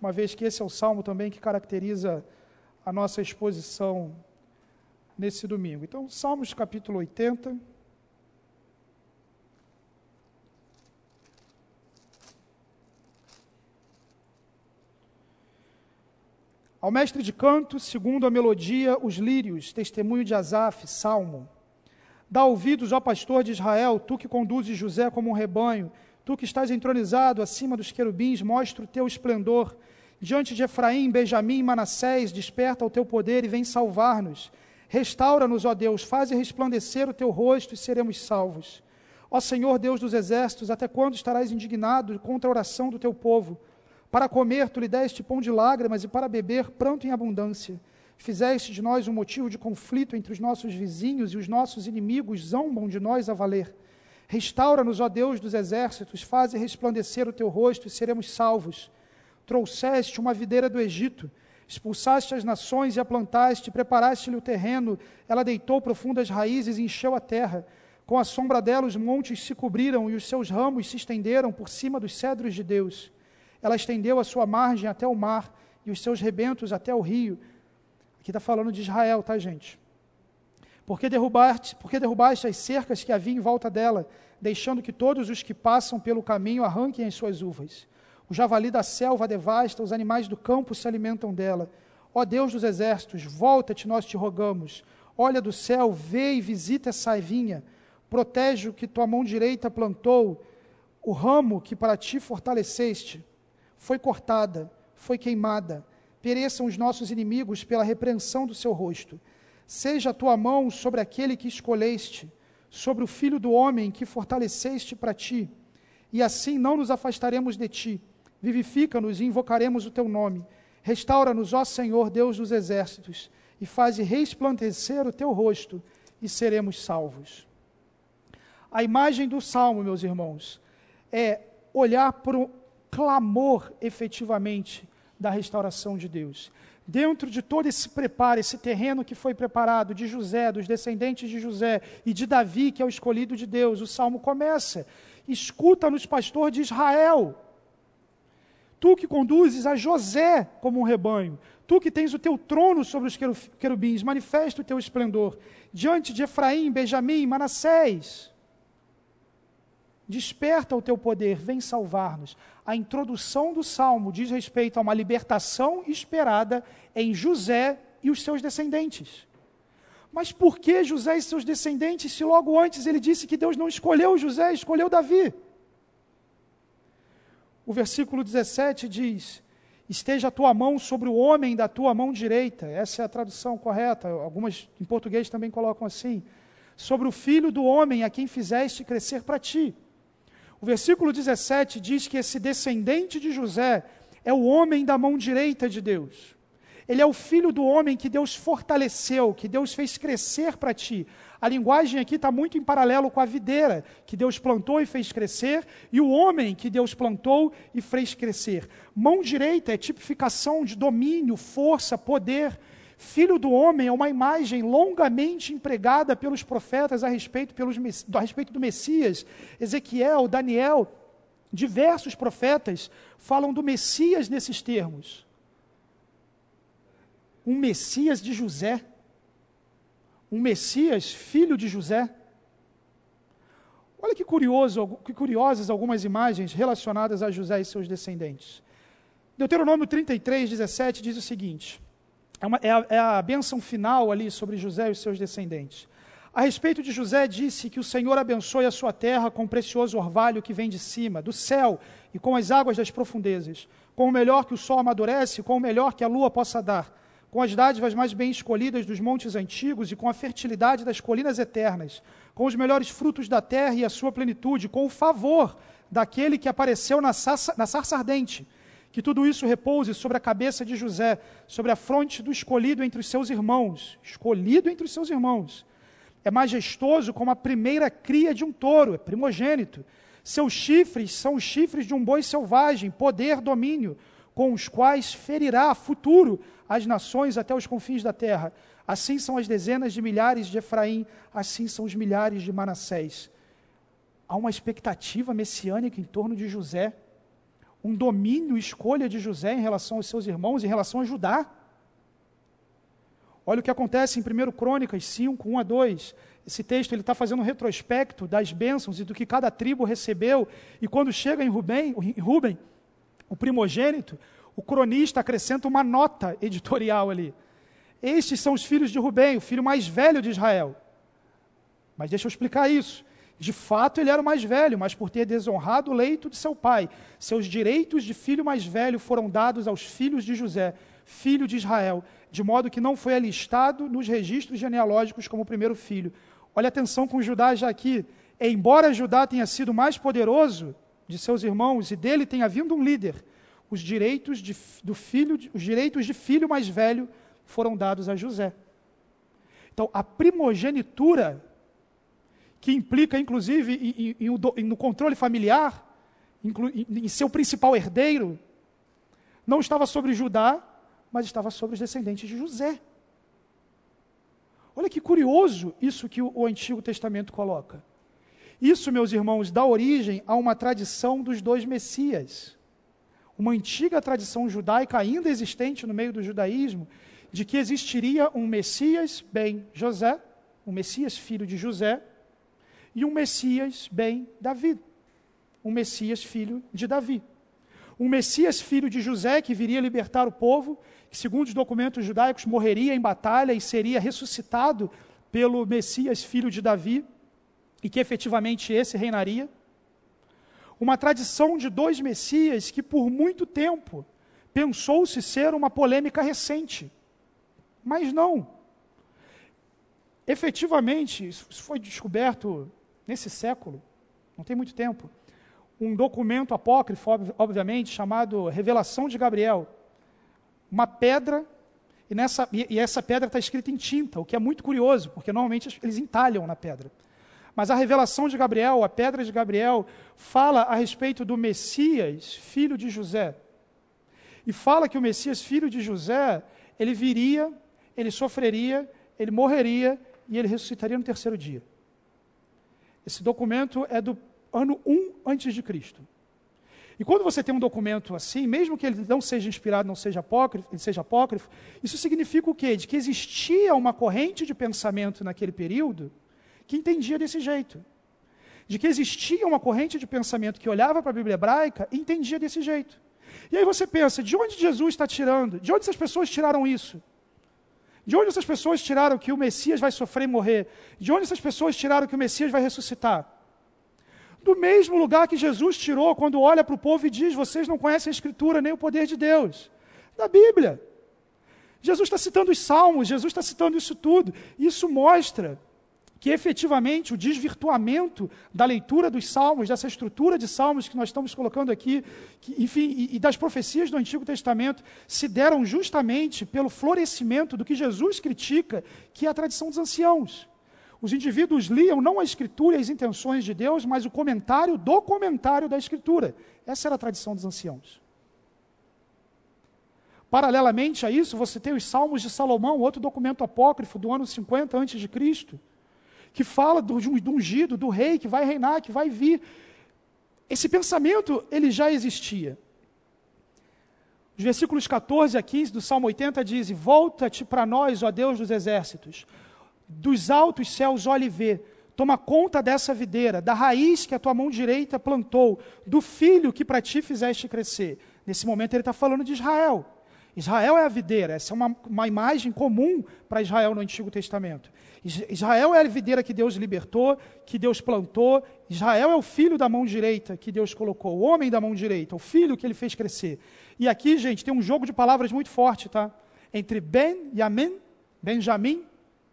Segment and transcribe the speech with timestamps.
[0.00, 2.24] uma vez que esse é o salmo também que caracteriza
[2.86, 4.14] a nossa exposição
[5.18, 5.84] nesse domingo.
[5.84, 7.56] Então, Salmos capítulo 80.
[16.84, 21.48] Ao mestre de canto, segundo a melodia, os lírios, testemunho de Asaf, salmo.
[22.30, 25.90] Dá ouvidos, ó pastor de Israel, tu que conduzes José como um rebanho,
[26.26, 29.74] tu que estás entronizado acima dos querubins, mostra o teu esplendor.
[30.20, 34.52] Diante de Efraim, Benjamim e Manassés, desperta o teu poder e vem salvar-nos.
[34.86, 38.82] Restaura-nos, ó Deus, faze resplandecer o teu rosto e seremos salvos.
[39.30, 43.58] Ó Senhor Deus dos exércitos, até quando estarás indignado contra a oração do teu povo?
[44.14, 47.80] Para comer, tu lhe deste pão de lágrimas e para beber, pranto em abundância.
[48.16, 52.40] Fizeste de nós um motivo de conflito entre os nossos vizinhos e os nossos inimigos
[52.40, 53.74] zombam de nós a valer.
[54.28, 58.88] Restaura-nos, ó Deus dos exércitos, faze resplandecer o teu rosto e seremos salvos.
[59.44, 61.28] Trouxeste uma videira do Egito,
[61.66, 64.96] expulsaste as nações e a plantaste, preparaste-lhe o terreno,
[65.28, 67.66] ela deitou profundas raízes e encheu a terra.
[68.06, 71.68] Com a sombra dela os montes se cobriram e os seus ramos se estenderam por
[71.68, 73.12] cima dos cedros de Deus.
[73.64, 75.52] Ela estendeu a sua margem até o mar
[75.84, 77.36] e os seus rebentos até o rio
[78.24, 79.78] Aqui está falando de Israel, tá, gente?
[80.86, 84.08] Porque derrubaste, porque derrubaste as cercas que havia em volta dela,
[84.40, 87.86] deixando que todos os que passam pelo caminho arranquem as suas uvas.
[88.26, 91.70] O javali da selva devasta, os animais do campo se alimentam dela.
[92.14, 94.82] Ó Deus dos exércitos, volta-te, nós te rogamos.
[95.18, 97.62] Olha do céu, vê e visita essa vinha.
[98.08, 100.42] Protege o que tua mão direita plantou,
[101.02, 103.22] o ramo que para ti fortaleceste.
[103.86, 104.60] Foi cortada,
[104.94, 105.84] foi queimada
[106.24, 109.20] pereçam os nossos inimigos pela repreensão do seu rosto.
[109.66, 112.32] Seja a tua mão sobre aquele que escolheste,
[112.70, 115.50] sobre o filho do homem que fortaleceste para ti,
[116.10, 118.00] e assim não nos afastaremos de ti.
[118.40, 120.42] Vivifica-nos e invocaremos o teu nome.
[120.82, 123.30] Restaura-nos, ó Senhor, Deus dos exércitos,
[123.60, 125.82] e faze resplandecer o teu rosto,
[126.22, 127.46] e seremos salvos.
[128.72, 130.58] A imagem do salmo, meus irmãos,
[131.12, 131.42] é
[131.74, 132.48] olhar para
[132.94, 134.88] clamor efetivamente
[135.18, 136.52] da restauração de Deus.
[136.86, 141.40] Dentro de todo esse preparo, esse terreno que foi preparado de José, dos descendentes de
[141.40, 144.86] José e de Davi, que é o escolhido de Deus, o salmo começa:
[145.26, 147.40] Escuta-nos, pastor de Israel.
[148.78, 153.08] tu que conduzes a José como um rebanho, tu que tens o teu trono sobre
[153.08, 153.16] os
[153.58, 155.38] querubins, manifesta o teu esplendor
[155.72, 158.33] diante de Efraim, Benjamim, Manassés.
[160.06, 162.36] Desperta o teu poder, vem salvar-nos.
[162.64, 166.62] A introdução do salmo diz respeito a uma libertação esperada
[166.94, 169.26] em José e os seus descendentes.
[170.12, 173.66] Mas por que José e seus descendentes, se logo antes ele disse que Deus não
[173.66, 175.34] escolheu José, escolheu Davi?
[177.66, 179.42] O versículo 17 diz:
[179.88, 182.66] Esteja a tua mão sobre o homem da tua mão direita.
[182.66, 184.08] Essa é a tradução correta.
[184.08, 186.22] Algumas em português também colocam assim.
[186.76, 189.74] Sobre o filho do homem a quem fizeste crescer para ti.
[190.60, 193.84] O versículo 17 diz que esse descendente de José
[194.24, 196.34] é o homem da mão direita de Deus.
[196.86, 201.06] Ele é o filho do homem que Deus fortaleceu, que Deus fez crescer para ti.
[201.40, 205.10] A linguagem aqui está muito em paralelo com a videira, que Deus plantou e fez
[205.10, 208.68] crescer, e o homem que Deus plantou e fez crescer.
[208.94, 212.58] Mão direita é tipificação de domínio, força, poder.
[212.96, 217.76] Filho do homem é uma imagem longamente empregada pelos profetas a respeito, pelos,
[218.14, 219.26] a respeito do Messias.
[219.60, 220.90] Ezequiel, Daniel,
[221.52, 225.26] diversos profetas falam do Messias nesses termos.
[227.46, 228.84] Um Messias de José.
[230.30, 232.08] Um Messias, filho de José.
[234.00, 238.62] Olha que curioso, que curiosas algumas imagens relacionadas a José e seus descendentes.
[239.36, 241.80] Deuteronômio 33, 17 diz o seguinte:
[242.44, 245.88] é, uma, é, a, é a bênção final ali sobre José e seus descendentes.
[246.32, 249.96] A respeito de José, disse que o Senhor abençoe a sua terra com o precioso
[249.96, 251.80] orvalho que vem de cima, do céu,
[252.12, 253.66] e com as águas das profundezas,
[253.96, 256.92] com o melhor que o sol amadurece, com o melhor que a lua possa dar,
[257.30, 261.38] com as dádivas mais bem escolhidas dos montes antigos e com a fertilidade das colinas
[261.38, 262.02] eternas,
[262.34, 265.56] com os melhores frutos da terra e a sua plenitude, com o favor
[265.90, 268.46] daquele que apareceu na sarça, na sarça ardente
[268.94, 271.18] que tudo isso repouse sobre a cabeça de José,
[271.48, 273.98] sobre a fronte do escolhido entre os seus irmãos.
[274.00, 275.66] Escolhido entre os seus irmãos.
[276.24, 279.84] É majestoso como a primeira cria de um touro, é primogênito.
[280.22, 283.98] Seus chifres são os chifres de um boi selvagem, poder, domínio,
[284.32, 286.38] com os quais ferirá futuro
[286.68, 288.52] as nações até os confins da terra.
[288.86, 293.28] Assim são as dezenas de milhares de Efraim, assim são os milhares de Manassés.
[294.28, 296.92] Há uma expectativa messiânica em torno de José
[297.84, 301.46] um domínio, escolha de José em relação aos seus irmãos, em relação a Judá.
[303.44, 306.14] Olha o que acontece em 1 Crônicas 5, 1 a 2.
[306.46, 310.48] Esse texto ele está fazendo um retrospecto das bênçãos e do que cada tribo recebeu.
[310.80, 312.58] E quando chega em Rubem, em Rubem,
[313.28, 314.18] o primogênito,
[314.56, 317.34] o cronista acrescenta uma nota editorial ali.
[318.02, 320.74] Estes são os filhos de Rubem, o filho mais velho de Israel.
[321.98, 323.04] Mas deixa eu explicar isso.
[323.38, 326.54] De fato, ele era o mais velho, mas por ter desonrado o leito de seu
[326.54, 330.74] pai, seus direitos de filho mais velho foram dados aos filhos de José,
[331.04, 336.12] filho de Israel, de modo que não foi alistado nos registros genealógicos como primeiro filho.
[336.54, 338.04] Olha atenção com Judá já aqui.
[338.40, 340.74] Embora Judá tenha sido mais poderoso
[341.06, 343.24] de seus irmãos e dele tenha vindo um líder,
[343.68, 347.08] os direitos de, do filho, os direitos de filho mais velho
[347.44, 348.52] foram dados a José.
[349.72, 351.44] Então, a primogenitura
[352.64, 355.86] que implica, inclusive, em, em, em, no controle familiar,
[356.42, 358.38] inclu, em, seu principal herdeiro,
[359.46, 360.66] não estava sobre Judá,
[361.12, 362.80] mas estava sobre os descendentes de José.
[364.74, 367.84] Olha que curioso isso que o, o Antigo Testamento coloca.
[368.58, 372.56] Isso, meus irmãos, dá origem a uma tradição dos dois Messias.
[373.36, 376.88] Uma antiga tradição judaica ainda existente no meio do judaísmo,
[377.30, 380.18] de que existiria um Messias, bem, José,
[380.66, 382.02] um Messias filho de José,
[382.94, 384.78] e um Messias bem Davi,
[385.64, 387.22] um Messias filho de Davi.
[387.98, 390.78] Um Messias filho de José que viria libertar o povo,
[391.10, 394.90] que segundo os documentos judaicos morreria em batalha e seria ressuscitado
[395.30, 397.04] pelo Messias filho de Davi,
[397.82, 399.48] e que efetivamente esse reinaria.
[400.80, 404.04] Uma tradição de dois Messias que por muito tempo
[404.52, 406.90] pensou-se ser uma polêmica recente.
[407.84, 408.46] Mas não.
[410.26, 412.70] Efetivamente, isso foi descoberto
[413.06, 413.82] nesse século,
[414.36, 415.10] não tem muito tempo,
[415.80, 419.68] um documento apócrifo, obviamente, chamado Revelação de Gabriel.
[420.70, 421.44] Uma pedra,
[422.08, 425.32] e, nessa, e, essa pedra está escrita em tinta, o que é muito curioso, porque
[425.32, 426.90] normalmente eles entalham na pedra.
[427.56, 429.86] Mas a revelação de Gabriel, a pedra de Gabriel,
[430.16, 433.36] fala a respeito do Messias, filho de José.
[434.46, 436.42] E fala que o Messias, filho de José,
[436.78, 437.52] ele viria,
[437.96, 439.98] ele sofreria, ele morreria
[440.28, 441.62] e ele ressuscitaria no terceiro dia.
[443.06, 444.16] Esse documento é do
[444.52, 446.00] ano 1 antes de Cristo.
[446.98, 450.20] E quando você tem um documento assim, mesmo que ele não seja inspirado, não seja
[450.20, 451.48] apócrifo, ele seja apócrifo,
[451.82, 452.76] isso significa o quê?
[452.76, 456.12] De que existia uma corrente de pensamento naquele período
[456.66, 457.84] que entendia desse jeito.
[458.68, 462.38] De que existia uma corrente de pensamento que olhava para a Bíblia hebraica e entendia
[462.38, 463.00] desse jeito.
[463.50, 465.58] E aí você pensa, de onde Jesus está tirando?
[465.58, 467.02] De onde essas pessoas tiraram isso?
[468.06, 470.66] De onde essas pessoas tiraram que o Messias vai sofrer e morrer?
[470.98, 473.26] De onde essas pessoas tiraram que o Messias vai ressuscitar?
[474.42, 477.78] Do mesmo lugar que Jesus tirou quando olha para o povo e diz: Vocês não
[477.78, 479.70] conhecem a Escritura nem o poder de Deus.
[480.16, 480.80] Da Bíblia.
[481.80, 484.34] Jesus está citando os Salmos, Jesus está citando isso tudo.
[484.58, 485.58] Isso mostra
[486.24, 491.34] que efetivamente o desvirtuamento da leitura dos salmos, dessa estrutura de salmos que nós estamos
[491.34, 492.02] colocando aqui,
[492.40, 497.64] que, enfim, e, e, das profecias do Antigo Testamento, se deram justamente pelo florescimento do
[497.64, 500.48] que Jesus critica, que é a tradição dos anciãos.
[500.98, 505.02] Os indivíduos liam não a Escritura e as intenções de Deus, mas o comentário do
[505.02, 506.34] comentário da Escritura.
[506.66, 508.00] Essa era a tradição dos anciãos.
[510.30, 514.80] Paralelamente a isso, você tem os Salmos de Salomão, outro documento apócrifo do ano 50
[514.80, 515.60] a.C.,
[516.34, 519.40] que fala do, do ungido, do rei que vai reinar, que vai vir.
[520.50, 522.58] Esse pensamento, ele já existia.
[524.36, 528.50] Os versículos 14 a 15 do Salmo 80 dizem: Volta-te para nós, ó Deus dos
[528.50, 529.26] exércitos,
[529.88, 531.60] dos altos céus olhe e vê,
[531.94, 536.64] toma conta dessa videira, da raiz que a tua mão direita plantou, do filho que
[536.64, 537.96] para ti fizeste crescer.
[538.26, 539.86] Nesse momento ele está falando de Israel.
[540.36, 544.68] Israel é a videira, essa é uma, uma imagem comum para Israel no Antigo Testamento.
[545.04, 548.42] Israel é a videira que Deus libertou, que Deus plantou.
[548.70, 552.16] Israel é o filho da mão direita que Deus colocou, o homem da mão direita,
[552.16, 553.38] o filho que ele fez crescer.
[553.78, 556.10] E aqui, gente, tem um jogo de palavras muito forte, tá?
[556.52, 557.76] Entre Ben e Amen,
[558.22, 558.82] Benjamim,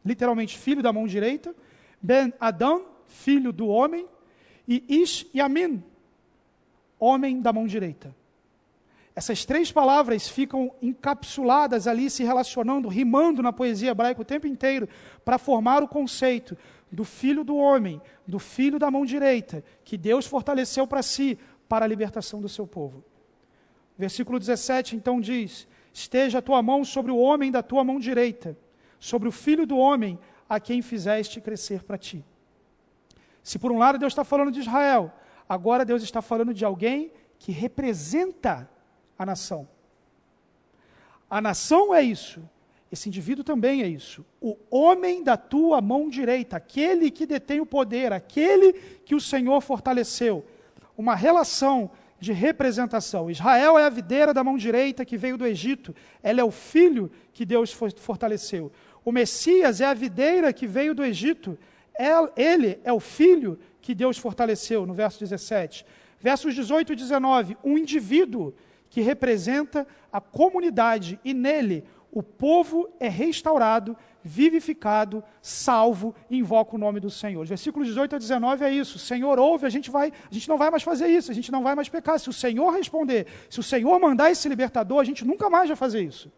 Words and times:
literalmente 0.04 0.58
filho 0.58 0.84
da 0.84 0.92
mão 0.92 1.08
direita, 1.08 1.56
Ben 2.02 2.34
Adão, 2.38 2.86
filho 3.06 3.54
do 3.54 3.68
homem, 3.68 4.06
e 4.68 4.84
Ish 5.02 5.28
e 5.34 5.40
Amin, 5.40 5.82
homem 7.00 7.42
da 7.42 7.54
mão 7.54 7.66
direita. 7.66 8.14
Essas 9.16 9.44
três 9.44 9.72
palavras 9.72 10.28
ficam 10.28 10.74
encapsuladas 10.82 11.86
ali, 11.86 12.10
se 12.10 12.24
relacionando, 12.24 12.88
rimando 12.88 13.44
na 13.44 13.52
poesia 13.52 13.92
hebraica 13.92 14.22
o 14.22 14.26
tempo 14.26 14.48
inteiro, 14.48 14.88
para 15.26 15.38
formar 15.38 15.84
o 15.84 15.88
conceito 15.88 16.58
do 16.90 17.04
filho 17.04 17.44
do 17.44 17.56
homem, 17.56 18.02
do 18.26 18.40
filho 18.40 18.80
da 18.80 18.90
mão 18.90 19.06
direita, 19.06 19.64
que 19.84 19.98
Deus 19.98 20.26
fortaleceu 20.26 20.88
para 20.88 21.02
si, 21.02 21.38
para 21.68 21.86
a 21.86 21.88
libertação 21.88 22.40
do 22.42 22.48
seu 22.48 22.66
povo. 22.66 23.04
Versículo 23.98 24.40
17 24.40 24.96
então 24.96 25.20
diz: 25.20 25.68
Esteja 25.94 26.40
a 26.40 26.42
tua 26.42 26.62
mão 26.62 26.84
sobre 26.86 27.12
o 27.12 27.18
homem 27.18 27.52
da 27.52 27.62
tua 27.62 27.84
mão 27.84 28.00
direita, 28.00 28.58
sobre 29.00 29.28
o 29.28 29.32
filho 29.32 29.66
do 29.66 29.78
homem 29.78 30.18
a 30.48 30.60
quem 30.60 30.82
fizeste 30.82 31.42
crescer 31.42 31.84
para 31.84 31.98
ti. 31.98 32.26
Se 33.44 33.60
por 33.60 33.72
um 33.72 33.78
lado 33.78 33.98
Deus 33.98 34.14
está 34.14 34.24
falando 34.24 34.52
de 34.52 34.60
Israel, 34.62 35.12
agora 35.48 35.84
Deus 35.84 36.02
está 36.02 36.22
falando 36.22 36.54
de 36.54 36.64
alguém 36.64 37.12
que 37.38 37.52
representa 37.52 38.70
a 39.22 39.26
nação. 39.26 39.68
A 41.30 41.40
nação 41.40 41.94
é 41.94 42.02
isso. 42.02 42.42
Esse 42.92 43.08
indivíduo 43.08 43.44
também 43.44 43.84
é 43.84 43.88
isso. 43.88 44.26
O 44.42 44.58
homem 44.72 45.24
da 45.24 45.38
tua 45.38 45.80
mão 45.80 46.10
direita, 46.10 46.58
aquele 46.58 47.12
que 47.12 47.28
detém 47.28 47.62
o 47.62 47.66
poder, 47.66 48.12
aquele 48.12 48.74
que 49.06 49.14
o 49.14 49.22
Senhor 49.22 49.62
fortaleceu. 49.62 50.44
Uma 50.98 51.14
relação 51.14 51.92
de 52.20 52.34
representação. 52.34 53.30
Israel 53.30 53.78
é 53.78 53.86
a 53.86 53.90
videira 53.90 54.34
da 54.34 54.44
mão 54.44 54.58
direita 54.58 55.06
que 55.06 55.18
veio 55.18 55.38
do 55.38 55.46
Egito. 55.46 55.96
Ela 56.24 56.42
é 56.42 56.44
o 56.44 56.52
filho 56.52 57.12
que 57.32 57.46
Deus 57.46 57.72
fortaleceu. 57.72 58.72
O 59.06 59.12
Messias 59.12 59.82
é 59.82 59.86
a 59.86 59.94
videira 59.94 60.52
que 60.52 60.66
veio 60.66 60.96
do 60.96 61.04
Egito. 61.04 61.58
Ele 62.36 62.80
é 62.84 62.92
o 62.92 63.00
filho 63.00 63.60
que 63.82 63.94
Deus 63.94 64.18
fortaleceu, 64.18 64.84
no 64.88 64.96
verso 64.96 65.20
17. 65.20 65.86
Versos 66.20 66.56
18 66.56 66.94
e 66.94 66.96
19. 66.96 67.58
Um 67.64 67.78
indivíduo 67.78 68.54
que 68.92 69.02
representa 69.02 69.88
a 70.12 70.20
comunidade, 70.20 71.20
e 71.24 71.34
nele 71.34 71.86
o 72.12 72.22
povo 72.22 72.90
é 73.00 73.08
restaurado, 73.08 73.96
vivificado, 74.22 75.24
salvo 75.42 76.14
e 76.30 76.38
invoca 76.38 76.76
o 76.76 76.78
nome 76.78 77.00
do 77.00 77.10
Senhor. 77.10 77.46
Versículos 77.46 77.88
18 77.88 78.18
a 78.18 78.20
19 78.20 78.66
é 78.66 78.70
isso. 78.70 79.00
Senhor 79.00 79.40
ouve, 79.40 79.66
a 79.66 79.70
gente 79.70 79.90
vai, 79.90 80.12
a 80.30 80.34
gente 80.34 80.50
não 80.50 80.58
vai 80.58 80.70
mais 80.70 80.84
fazer 80.84 81.08
isso, 81.08 81.32
a 81.32 81.34
gente 81.34 81.54
não 81.54 81.64
vai 81.64 81.74
mais 81.74 81.88
pecar. 81.88 82.20
Se 82.20 82.28
o 82.28 82.34
Senhor 82.34 82.70
responder, 82.72 83.28
se 83.50 83.62
o 83.62 83.64
Senhor 83.64 83.98
mandar 83.98 84.30
esse 84.30 84.48
libertador, 84.50 85.00
a 85.00 85.06
gente 85.06 85.24
nunca 85.24 85.50
mais 85.50 85.70
vai 85.70 85.78
fazer 85.78 86.02
isso. 86.02 86.30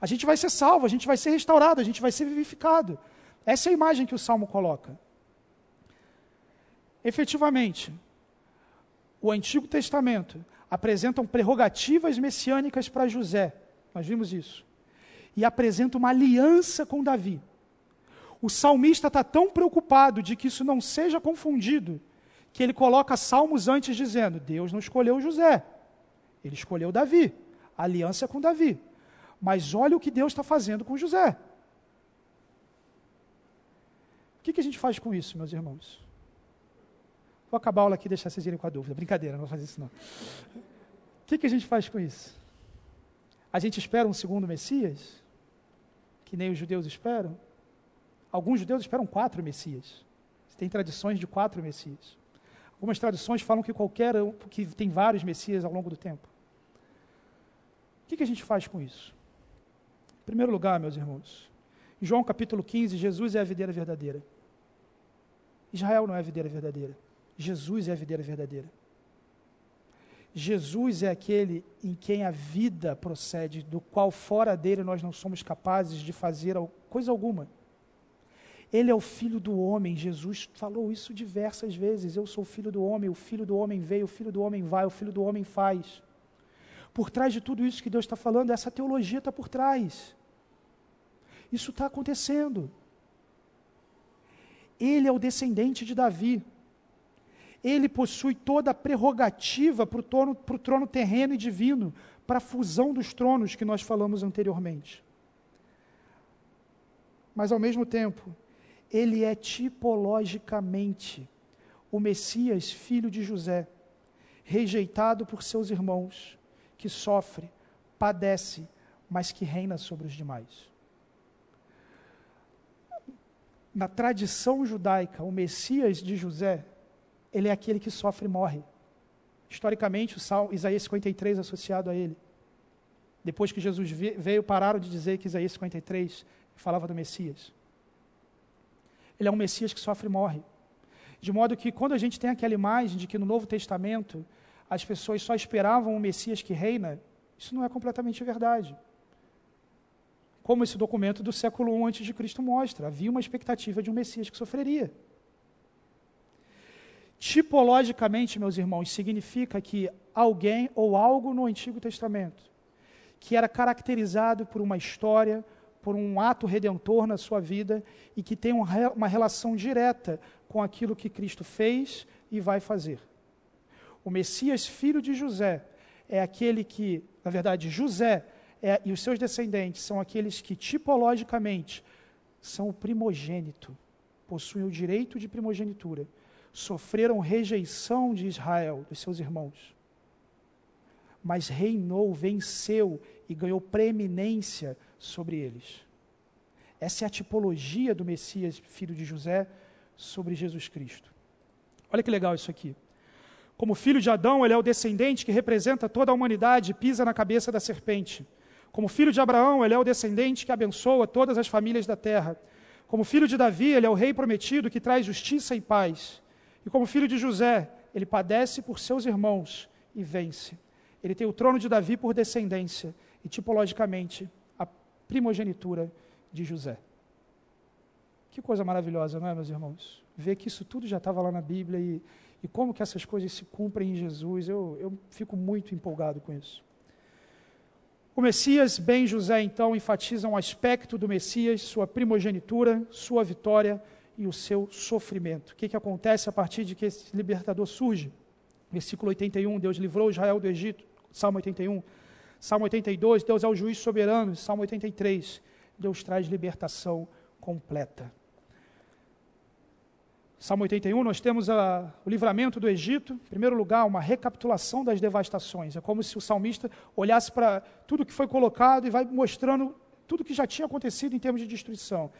A 0.00 0.06
gente 0.06 0.26
vai 0.26 0.36
ser 0.36 0.50
salvo, 0.50 0.84
a 0.84 0.88
gente 0.88 1.06
vai 1.06 1.16
ser 1.16 1.30
restaurado, 1.30 1.80
a 1.80 1.84
gente 1.84 2.02
vai 2.02 2.10
ser 2.10 2.24
vivificado. 2.24 2.98
Essa 3.46 3.68
é 3.68 3.70
a 3.70 3.72
imagem 3.72 4.04
que 4.04 4.16
o 4.16 4.18
salmo 4.18 4.48
coloca. 4.48 4.98
Efetivamente, 7.04 7.94
o 9.20 9.30
Antigo 9.30 9.68
Testamento 9.68 10.44
apresentam 10.72 11.26
prerrogativas 11.26 12.18
messiânicas 12.18 12.88
para 12.88 13.06
José. 13.06 13.54
Nós 13.94 14.06
vimos 14.06 14.32
isso. 14.32 14.64
E 15.36 15.44
apresenta 15.44 15.98
uma 15.98 16.08
aliança 16.08 16.86
com 16.86 17.04
Davi. 17.04 17.42
O 18.40 18.48
salmista 18.48 19.08
está 19.08 19.22
tão 19.22 19.50
preocupado 19.50 20.22
de 20.22 20.34
que 20.34 20.48
isso 20.48 20.64
não 20.64 20.80
seja 20.80 21.20
confundido, 21.20 22.00
que 22.54 22.62
ele 22.62 22.72
coloca 22.72 23.18
salmos 23.18 23.68
antes 23.68 23.94
dizendo: 23.94 24.40
Deus 24.40 24.72
não 24.72 24.78
escolheu 24.78 25.20
José, 25.20 25.62
ele 26.42 26.54
escolheu 26.54 26.90
Davi. 26.90 27.34
Aliança 27.76 28.26
com 28.26 28.40
Davi. 28.40 28.80
Mas 29.40 29.74
olha 29.74 29.94
o 29.94 30.00
que 30.00 30.10
Deus 30.10 30.32
está 30.32 30.42
fazendo 30.42 30.86
com 30.86 30.96
José. 30.96 31.36
O 34.38 34.42
que, 34.42 34.54
que 34.54 34.60
a 34.60 34.64
gente 34.64 34.78
faz 34.78 34.98
com 34.98 35.14
isso, 35.14 35.36
meus 35.36 35.52
irmãos? 35.52 36.02
Vou 37.52 37.58
acabar 37.58 37.82
a 37.82 37.84
aula 37.84 37.96
aqui 37.96 38.06
e 38.06 38.08
deixar 38.08 38.30
vocês 38.30 38.46
irem 38.46 38.58
com 38.58 38.66
a 38.66 38.70
dúvida. 38.70 38.94
Brincadeira, 38.94 39.36
não 39.36 39.40
vou 39.40 39.48
fazer 39.48 39.64
isso 39.64 39.78
não. 39.78 39.88
O 40.56 41.26
que, 41.26 41.36
que 41.36 41.44
a 41.44 41.50
gente 41.50 41.66
faz 41.66 41.86
com 41.86 42.00
isso? 42.00 42.34
A 43.52 43.58
gente 43.58 43.78
espera 43.78 44.08
um 44.08 44.14
segundo 44.14 44.48
Messias? 44.48 45.22
Que 46.24 46.34
nem 46.34 46.50
os 46.50 46.56
judeus 46.56 46.86
esperam? 46.86 47.38
Alguns 48.32 48.60
judeus 48.60 48.80
esperam 48.80 49.06
quatro 49.06 49.42
Messias. 49.42 50.02
Tem 50.56 50.66
tradições 50.66 51.18
de 51.18 51.26
quatro 51.26 51.62
Messias. 51.62 52.16
Algumas 52.72 52.98
tradições 52.98 53.42
falam 53.42 53.62
que 53.62 53.74
qualquer 53.74 54.14
que 54.48 54.64
tem 54.64 54.88
vários 54.88 55.22
Messias 55.22 55.62
ao 55.62 55.70
longo 55.70 55.90
do 55.90 55.96
tempo. 55.96 56.26
O 58.04 58.08
que, 58.08 58.16
que 58.16 58.22
a 58.22 58.26
gente 58.26 58.42
faz 58.42 58.66
com 58.66 58.80
isso? 58.80 59.14
Em 60.22 60.24
primeiro 60.24 60.50
lugar, 60.50 60.80
meus 60.80 60.96
irmãos, 60.96 61.50
em 62.00 62.06
João 62.06 62.24
capítulo 62.24 62.64
15, 62.64 62.96
Jesus 62.96 63.34
é 63.34 63.40
a 63.40 63.44
videira 63.44 63.72
verdadeira. 63.72 64.22
Israel 65.70 66.06
não 66.06 66.14
é 66.14 66.20
a 66.20 66.22
videira 66.22 66.48
verdadeira. 66.48 66.96
Jesus 67.36 67.88
é 67.88 67.92
a 67.92 67.96
videira 67.96 68.22
verdadeira. 68.22 68.70
Jesus 70.34 71.02
é 71.02 71.10
aquele 71.10 71.64
em 71.84 71.94
quem 71.94 72.24
a 72.24 72.30
vida 72.30 72.96
procede, 72.96 73.62
do 73.62 73.80
qual 73.80 74.10
fora 74.10 74.56
dele 74.56 74.82
nós 74.82 75.02
não 75.02 75.12
somos 75.12 75.42
capazes 75.42 75.98
de 76.00 76.12
fazer 76.12 76.56
coisa 76.88 77.10
alguma. 77.10 77.48
Ele 78.72 78.90
é 78.90 78.94
o 78.94 79.00
filho 79.00 79.38
do 79.38 79.58
homem, 79.60 79.94
Jesus 79.94 80.48
falou 80.54 80.90
isso 80.90 81.12
diversas 81.12 81.74
vezes. 81.74 82.16
Eu 82.16 82.26
sou 82.26 82.42
o 82.42 82.46
filho 82.46 82.72
do 82.72 82.82
homem, 82.82 83.10
o 83.10 83.14
filho 83.14 83.44
do 83.44 83.54
homem 83.54 83.80
veio, 83.80 84.06
o 84.06 84.08
filho 84.08 84.32
do 84.32 84.40
homem 84.40 84.62
vai, 84.62 84.86
o 84.86 84.90
filho 84.90 85.12
do 85.12 85.22
homem 85.22 85.44
faz. 85.44 86.02
Por 86.94 87.10
trás 87.10 87.34
de 87.34 87.40
tudo 87.40 87.66
isso 87.66 87.82
que 87.82 87.90
Deus 87.90 88.06
está 88.06 88.16
falando, 88.16 88.50
essa 88.50 88.70
teologia 88.70 89.18
está 89.18 89.30
por 89.30 89.46
trás. 89.46 90.16
Isso 91.52 91.70
está 91.70 91.84
acontecendo. 91.84 92.70
Ele 94.80 95.06
é 95.06 95.12
o 95.12 95.18
descendente 95.18 95.84
de 95.84 95.94
Davi. 95.94 96.42
Ele 97.62 97.88
possui 97.88 98.34
toda 98.34 98.72
a 98.72 98.74
prerrogativa 98.74 99.86
para 99.86 100.00
o 100.00 100.02
trono, 100.02 100.34
trono 100.34 100.86
terreno 100.86 101.34
e 101.34 101.36
divino, 101.36 101.94
para 102.26 102.38
a 102.38 102.40
fusão 102.40 102.92
dos 102.92 103.14
tronos 103.14 103.54
que 103.54 103.64
nós 103.64 103.82
falamos 103.82 104.22
anteriormente. 104.22 105.04
Mas, 107.34 107.52
ao 107.52 107.58
mesmo 107.58 107.86
tempo, 107.86 108.34
ele 108.90 109.24
é 109.24 109.34
tipologicamente 109.34 111.28
o 111.90 112.00
Messias, 112.00 112.70
filho 112.70 113.10
de 113.10 113.22
José, 113.22 113.68
rejeitado 114.44 115.24
por 115.24 115.42
seus 115.42 115.70
irmãos, 115.70 116.38
que 116.76 116.88
sofre, 116.88 117.50
padece, 117.98 118.66
mas 119.08 119.30
que 119.30 119.44
reina 119.44 119.78
sobre 119.78 120.06
os 120.06 120.12
demais. 120.12 120.70
Na 123.74 123.88
tradição 123.88 124.66
judaica, 124.66 125.22
o 125.22 125.30
Messias 125.30 125.98
de 125.98 126.16
José 126.16 126.64
ele 127.32 127.48
é 127.48 127.52
aquele 127.52 127.80
que 127.80 127.90
sofre 127.90 128.26
e 128.26 128.28
morre. 128.28 128.62
Historicamente, 129.48 130.16
o 130.16 130.20
Salmo, 130.20 130.52
Isaías 130.52 130.82
53 130.82 131.38
associado 131.38 131.90
a 131.90 131.94
ele. 131.94 132.16
Depois 133.24 133.52
que 133.52 133.60
Jesus 133.60 133.90
veio, 133.90 134.42
pararam 134.42 134.80
de 134.80 134.90
dizer 134.90 135.18
que 135.18 135.26
Isaías 135.26 135.52
53 135.52 136.26
falava 136.56 136.86
do 136.86 136.94
Messias. 136.94 137.52
Ele 139.18 139.28
é 139.28 139.32
um 139.32 139.36
Messias 139.36 139.72
que 139.72 139.80
sofre 139.80 140.08
e 140.08 140.10
morre. 140.10 140.42
De 141.20 141.30
modo 141.30 141.56
que, 141.56 141.70
quando 141.70 141.92
a 141.92 141.98
gente 141.98 142.18
tem 142.18 142.30
aquela 142.30 142.54
imagem 142.54 142.96
de 142.96 143.06
que 143.06 143.18
no 143.18 143.24
Novo 143.24 143.46
Testamento 143.46 144.26
as 144.68 144.84
pessoas 144.84 145.22
só 145.22 145.34
esperavam 145.34 145.94
um 145.94 146.00
Messias 146.00 146.42
que 146.42 146.52
reina, 146.52 147.00
isso 147.38 147.54
não 147.54 147.64
é 147.64 147.68
completamente 147.68 148.24
verdade. 148.24 148.76
Como 150.42 150.64
esse 150.64 150.76
documento 150.76 151.22
do 151.22 151.32
século 151.32 151.88
I 151.88 152.12
Cristo 152.12 152.42
mostra, 152.42 152.88
havia 152.88 153.10
uma 153.10 153.20
expectativa 153.20 153.82
de 153.82 153.90
um 153.90 153.92
Messias 153.92 154.28
que 154.28 154.36
sofreria. 154.36 154.90
Tipologicamente, 157.22 158.40
meus 158.40 158.58
irmãos, 158.58 158.90
significa 158.90 159.60
que 159.60 159.88
alguém 160.12 160.68
ou 160.74 160.96
algo 160.96 161.32
no 161.32 161.46
Antigo 161.46 161.78
Testamento 161.78 162.50
que 163.20 163.36
era 163.36 163.48
caracterizado 163.48 164.44
por 164.44 164.60
uma 164.60 164.76
história, 164.76 165.44
por 165.80 165.94
um 165.94 166.20
ato 166.20 166.48
redentor 166.48 167.06
na 167.06 167.16
sua 167.16 167.40
vida 167.40 167.84
e 168.16 168.24
que 168.24 168.34
tem 168.34 168.52
uma 168.52 169.06
relação 169.06 169.54
direta 169.54 170.20
com 170.48 170.60
aquilo 170.60 170.96
que 170.96 171.08
Cristo 171.08 171.44
fez 171.44 172.08
e 172.28 172.40
vai 172.40 172.58
fazer. 172.58 172.98
O 174.04 174.10
Messias, 174.10 174.66
filho 174.66 175.00
de 175.00 175.14
José, 175.14 175.64
é 176.08 176.20
aquele 176.20 176.64
que, 176.64 177.04
na 177.24 177.30
verdade, 177.30 177.70
José 177.70 178.26
é, 178.60 178.82
e 178.84 178.90
os 178.90 179.00
seus 179.00 179.16
descendentes 179.16 179.82
são 179.82 180.00
aqueles 180.00 180.40
que 180.40 180.56
tipologicamente 180.56 181.84
são 182.40 182.68
o 182.68 182.72
primogênito, 182.72 183.78
possuem 184.26 184.64
o 184.64 184.70
direito 184.72 185.20
de 185.20 185.28
primogenitura 185.28 186.04
sofreram 186.52 187.18
rejeição 187.18 188.14
de 188.14 188.26
Israel, 188.26 188.84
dos 188.88 188.98
seus 188.98 189.18
irmãos. 189.18 189.74
Mas 191.22 191.48
reinou, 191.48 192.12
venceu 192.12 193.00
e 193.28 193.34
ganhou 193.34 193.60
preeminência 193.60 194.76
sobre 194.98 195.36
eles. 195.36 195.80
Essa 196.80 197.04
é 197.04 197.06
a 197.06 197.10
tipologia 197.10 197.94
do 197.94 198.04
Messias, 198.04 198.58
filho 198.58 198.94
de 198.94 199.04
José, 199.04 199.48
sobre 199.96 200.34
Jesus 200.34 200.68
Cristo. 200.68 201.12
Olha 201.90 202.02
que 202.02 202.10
legal 202.10 202.34
isso 202.34 202.50
aqui. 202.50 202.74
Como 203.56 203.74
filho 203.74 204.00
de 204.00 204.10
Adão, 204.10 204.44
ele 204.44 204.54
é 204.54 204.56
o 204.56 204.62
descendente 204.62 205.24
que 205.24 205.30
representa 205.30 205.88
toda 205.88 206.10
a 206.10 206.14
humanidade 206.14 206.72
e 206.72 206.74
pisa 206.74 207.04
na 207.04 207.14
cabeça 207.14 207.52
da 207.52 207.60
serpente. 207.60 208.26
Como 208.72 208.88
filho 208.88 209.12
de 209.12 209.20
Abraão, 209.20 209.64
ele 209.64 209.74
é 209.74 209.78
o 209.78 209.84
descendente 209.84 210.46
que 210.46 210.52
abençoa 210.52 211.06
todas 211.06 211.36
as 211.36 211.46
famílias 211.46 211.86
da 211.86 211.94
terra. 211.94 212.36
Como 212.88 213.04
filho 213.04 213.28
de 213.28 213.36
Davi, 213.36 213.70
ele 213.72 213.86
é 213.86 213.90
o 213.90 213.94
rei 213.94 214.14
prometido 214.14 214.70
que 214.70 214.80
traz 214.80 215.04
justiça 215.04 215.54
e 215.54 215.60
paz. 215.60 216.21
E 216.64 216.70
como 216.70 216.86
filho 216.86 217.08
de 217.08 217.18
José, 217.18 217.70
ele 217.94 218.06
padece 218.06 218.62
por 218.62 218.78
seus 218.78 219.06
irmãos 219.06 219.68
e 219.94 220.02
vence. 220.02 220.58
Ele 221.02 221.14
tem 221.14 221.26
o 221.26 221.32
trono 221.32 221.58
de 221.58 221.68
Davi 221.68 221.96
por 221.96 222.14
descendência 222.14 222.94
e, 223.24 223.28
tipologicamente, 223.28 224.30
a 224.58 224.66
primogenitura 225.06 225.92
de 226.32 226.44
José. 226.44 226.78
Que 228.30 228.40
coisa 228.40 228.64
maravilhosa, 228.64 229.20
não 229.20 229.26
é, 229.26 229.34
meus 229.34 229.50
irmãos? 229.50 230.02
Ver 230.16 230.36
que 230.36 230.48
isso 230.48 230.64
tudo 230.64 230.86
já 230.86 230.98
estava 230.98 231.20
lá 231.20 231.32
na 231.32 231.40
Bíblia 231.40 231.78
e, 231.78 232.02
e 232.42 232.48
como 232.48 232.72
que 232.72 232.82
essas 232.82 233.04
coisas 233.04 233.32
se 233.32 233.44
cumprem 233.44 233.90
em 233.90 233.94
Jesus, 233.96 234.48
eu, 234.48 234.78
eu 234.80 234.98
fico 235.10 235.36
muito 235.36 235.74
empolgado 235.74 236.20
com 236.20 236.32
isso. 236.32 236.64
O 238.14 238.20
Messias, 238.20 238.78
bem 238.78 239.06
José, 239.06 239.42
então, 239.42 239.74
enfatiza 239.74 240.28
um 240.28 240.36
aspecto 240.36 240.96
do 240.96 241.08
Messias, 241.08 241.62
sua 241.62 241.86
primogenitura, 241.86 242.86
sua 242.90 243.24
vitória 243.24 243.82
e 244.16 244.26
o 244.26 244.32
seu 244.32 244.68
sofrimento. 244.70 245.50
O 245.50 245.56
que, 245.56 245.68
que 245.68 245.76
acontece 245.76 246.28
a 246.28 246.32
partir 246.32 246.64
de 246.64 246.74
que 246.74 246.86
esse 246.86 247.14
libertador 247.16 247.66
surge? 247.66 248.12
Versículo 248.70 249.10
81, 249.10 249.58
Deus 249.58 249.76
livrou 249.76 250.10
Israel 250.10 250.40
do 250.40 250.46
Egito. 250.46 250.84
Salmo 251.10 251.38
81. 251.38 251.82
Salmo 252.40 252.64
82, 252.64 253.22
Deus 253.22 253.44
é 253.44 253.48
o 253.48 253.54
juiz 253.54 253.78
soberano. 253.78 254.34
Salmo 254.34 254.62
83, 254.62 255.42
Deus 255.78 256.02
traz 256.02 256.26
libertação 256.26 257.06
completa. 257.40 258.12
Salmo 260.38 260.64
81, 260.64 261.04
nós 261.04 261.20
temos 261.20 261.48
a, 261.48 261.88
o 262.04 262.10
livramento 262.10 262.58
do 262.58 262.68
Egito. 262.68 263.12
Em 263.12 263.30
primeiro 263.30 263.54
lugar, 263.54 263.86
uma 263.86 264.00
recapitulação 264.00 264.82
das 264.82 265.00
devastações. 265.00 265.76
É 265.76 265.80
como 265.80 266.02
se 266.02 266.18
o 266.18 266.20
salmista 266.20 266.68
olhasse 266.96 267.30
para 267.30 267.60
tudo 267.86 268.04
que 268.04 268.12
foi 268.12 268.26
colocado 268.26 268.84
e 268.84 268.90
vai 268.90 269.04
mostrando 269.04 269.72
tudo 270.08 270.24
que 270.24 270.34
já 270.34 270.44
tinha 270.44 270.66
acontecido 270.66 271.14
em 271.14 271.18
termos 271.20 271.40
de 271.40 271.46
destruição. 271.46 272.10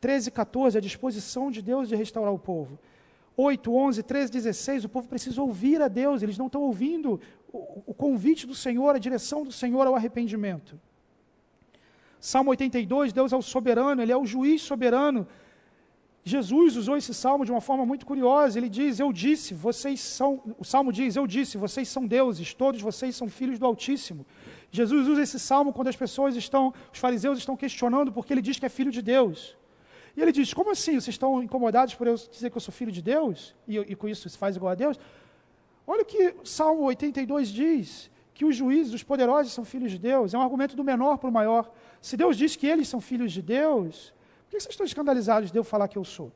13, 0.00 0.30
14, 0.30 0.78
a 0.78 0.80
disposição 0.80 1.50
de 1.50 1.62
Deus 1.62 1.88
de 1.88 1.96
restaurar 1.96 2.32
o 2.32 2.38
povo. 2.38 2.78
8, 3.36 3.74
11, 3.74 4.02
13, 4.02 4.32
16, 4.32 4.84
o 4.84 4.88
povo 4.88 5.08
precisa 5.08 5.42
ouvir 5.42 5.82
a 5.82 5.88
Deus, 5.88 6.22
eles 6.22 6.38
não 6.38 6.46
estão 6.46 6.62
ouvindo 6.62 7.20
o, 7.52 7.82
o 7.86 7.94
convite 7.94 8.46
do 8.46 8.54
Senhor, 8.54 8.94
a 8.94 8.98
direção 8.98 9.44
do 9.44 9.52
Senhor 9.52 9.86
ao 9.86 9.94
arrependimento. 9.94 10.80
Salmo 12.18 12.50
82, 12.50 13.12
Deus 13.12 13.32
é 13.32 13.36
o 13.36 13.42
soberano, 13.42 14.02
Ele 14.02 14.12
é 14.12 14.16
o 14.16 14.24
juiz 14.24 14.62
soberano. 14.62 15.26
Jesus 16.24 16.76
usou 16.76 16.96
esse 16.96 17.14
salmo 17.14 17.44
de 17.44 17.52
uma 17.52 17.60
forma 17.60 17.86
muito 17.86 18.04
curiosa. 18.04 18.58
Ele 18.58 18.68
diz: 18.68 18.98
Eu 18.98 19.12
disse, 19.12 19.54
vocês 19.54 20.00
são. 20.00 20.42
O 20.58 20.64
salmo 20.64 20.92
diz: 20.92 21.14
Eu 21.14 21.24
disse, 21.24 21.56
vocês 21.56 21.88
são 21.88 22.04
deuses, 22.04 22.52
todos 22.52 22.80
vocês 22.80 23.14
são 23.14 23.28
filhos 23.28 23.60
do 23.60 23.66
Altíssimo. 23.66 24.26
Jesus 24.72 25.06
usa 25.06 25.22
esse 25.22 25.38
salmo 25.38 25.72
quando 25.72 25.86
as 25.86 25.94
pessoas 25.94 26.34
estão, 26.34 26.74
os 26.92 26.98
fariseus 26.98 27.38
estão 27.38 27.56
questionando 27.56 28.10
porque 28.10 28.32
ele 28.32 28.42
diz 28.42 28.58
que 28.58 28.66
é 28.66 28.68
filho 28.68 28.90
de 28.90 29.02
Deus. 29.02 29.56
E 30.16 30.22
ele 30.22 30.32
diz: 30.32 30.54
Como 30.54 30.70
assim? 30.70 30.92
Vocês 30.92 31.08
estão 31.08 31.42
incomodados 31.42 31.94
por 31.94 32.06
eu 32.06 32.14
dizer 32.14 32.50
que 32.50 32.56
eu 32.56 32.60
sou 32.60 32.72
filho 32.72 32.90
de 32.90 33.02
Deus? 33.02 33.54
E, 33.68 33.76
e 33.78 33.94
com 33.94 34.08
isso 34.08 34.28
se 34.28 34.38
faz 34.38 34.56
igual 34.56 34.72
a 34.72 34.74
Deus? 34.74 34.98
Olha 35.86 36.02
o 36.02 36.06
que 36.06 36.34
Salmo 36.42 36.82
82 36.84 37.48
diz: 37.48 38.10
que 38.36 38.44
os 38.44 38.54
juízes, 38.54 38.92
os 38.92 39.02
poderosos, 39.02 39.52
são 39.52 39.64
filhos 39.64 39.90
de 39.90 39.98
Deus. 39.98 40.34
É 40.34 40.38
um 40.38 40.42
argumento 40.42 40.76
do 40.76 40.84
menor 40.84 41.16
para 41.16 41.30
o 41.30 41.32
maior. 41.32 41.72
Se 42.02 42.16
Deus 42.16 42.36
diz 42.36 42.54
que 42.54 42.66
eles 42.66 42.86
são 42.86 43.00
filhos 43.00 43.32
de 43.32 43.40
Deus, 43.40 44.12
por 44.44 44.50
que 44.50 44.60
vocês 44.60 44.72
estão 44.74 44.84
escandalizados 44.84 45.50
de 45.50 45.58
eu 45.58 45.64
falar 45.64 45.88
que 45.88 45.96
eu 45.96 46.04
sou? 46.04 46.30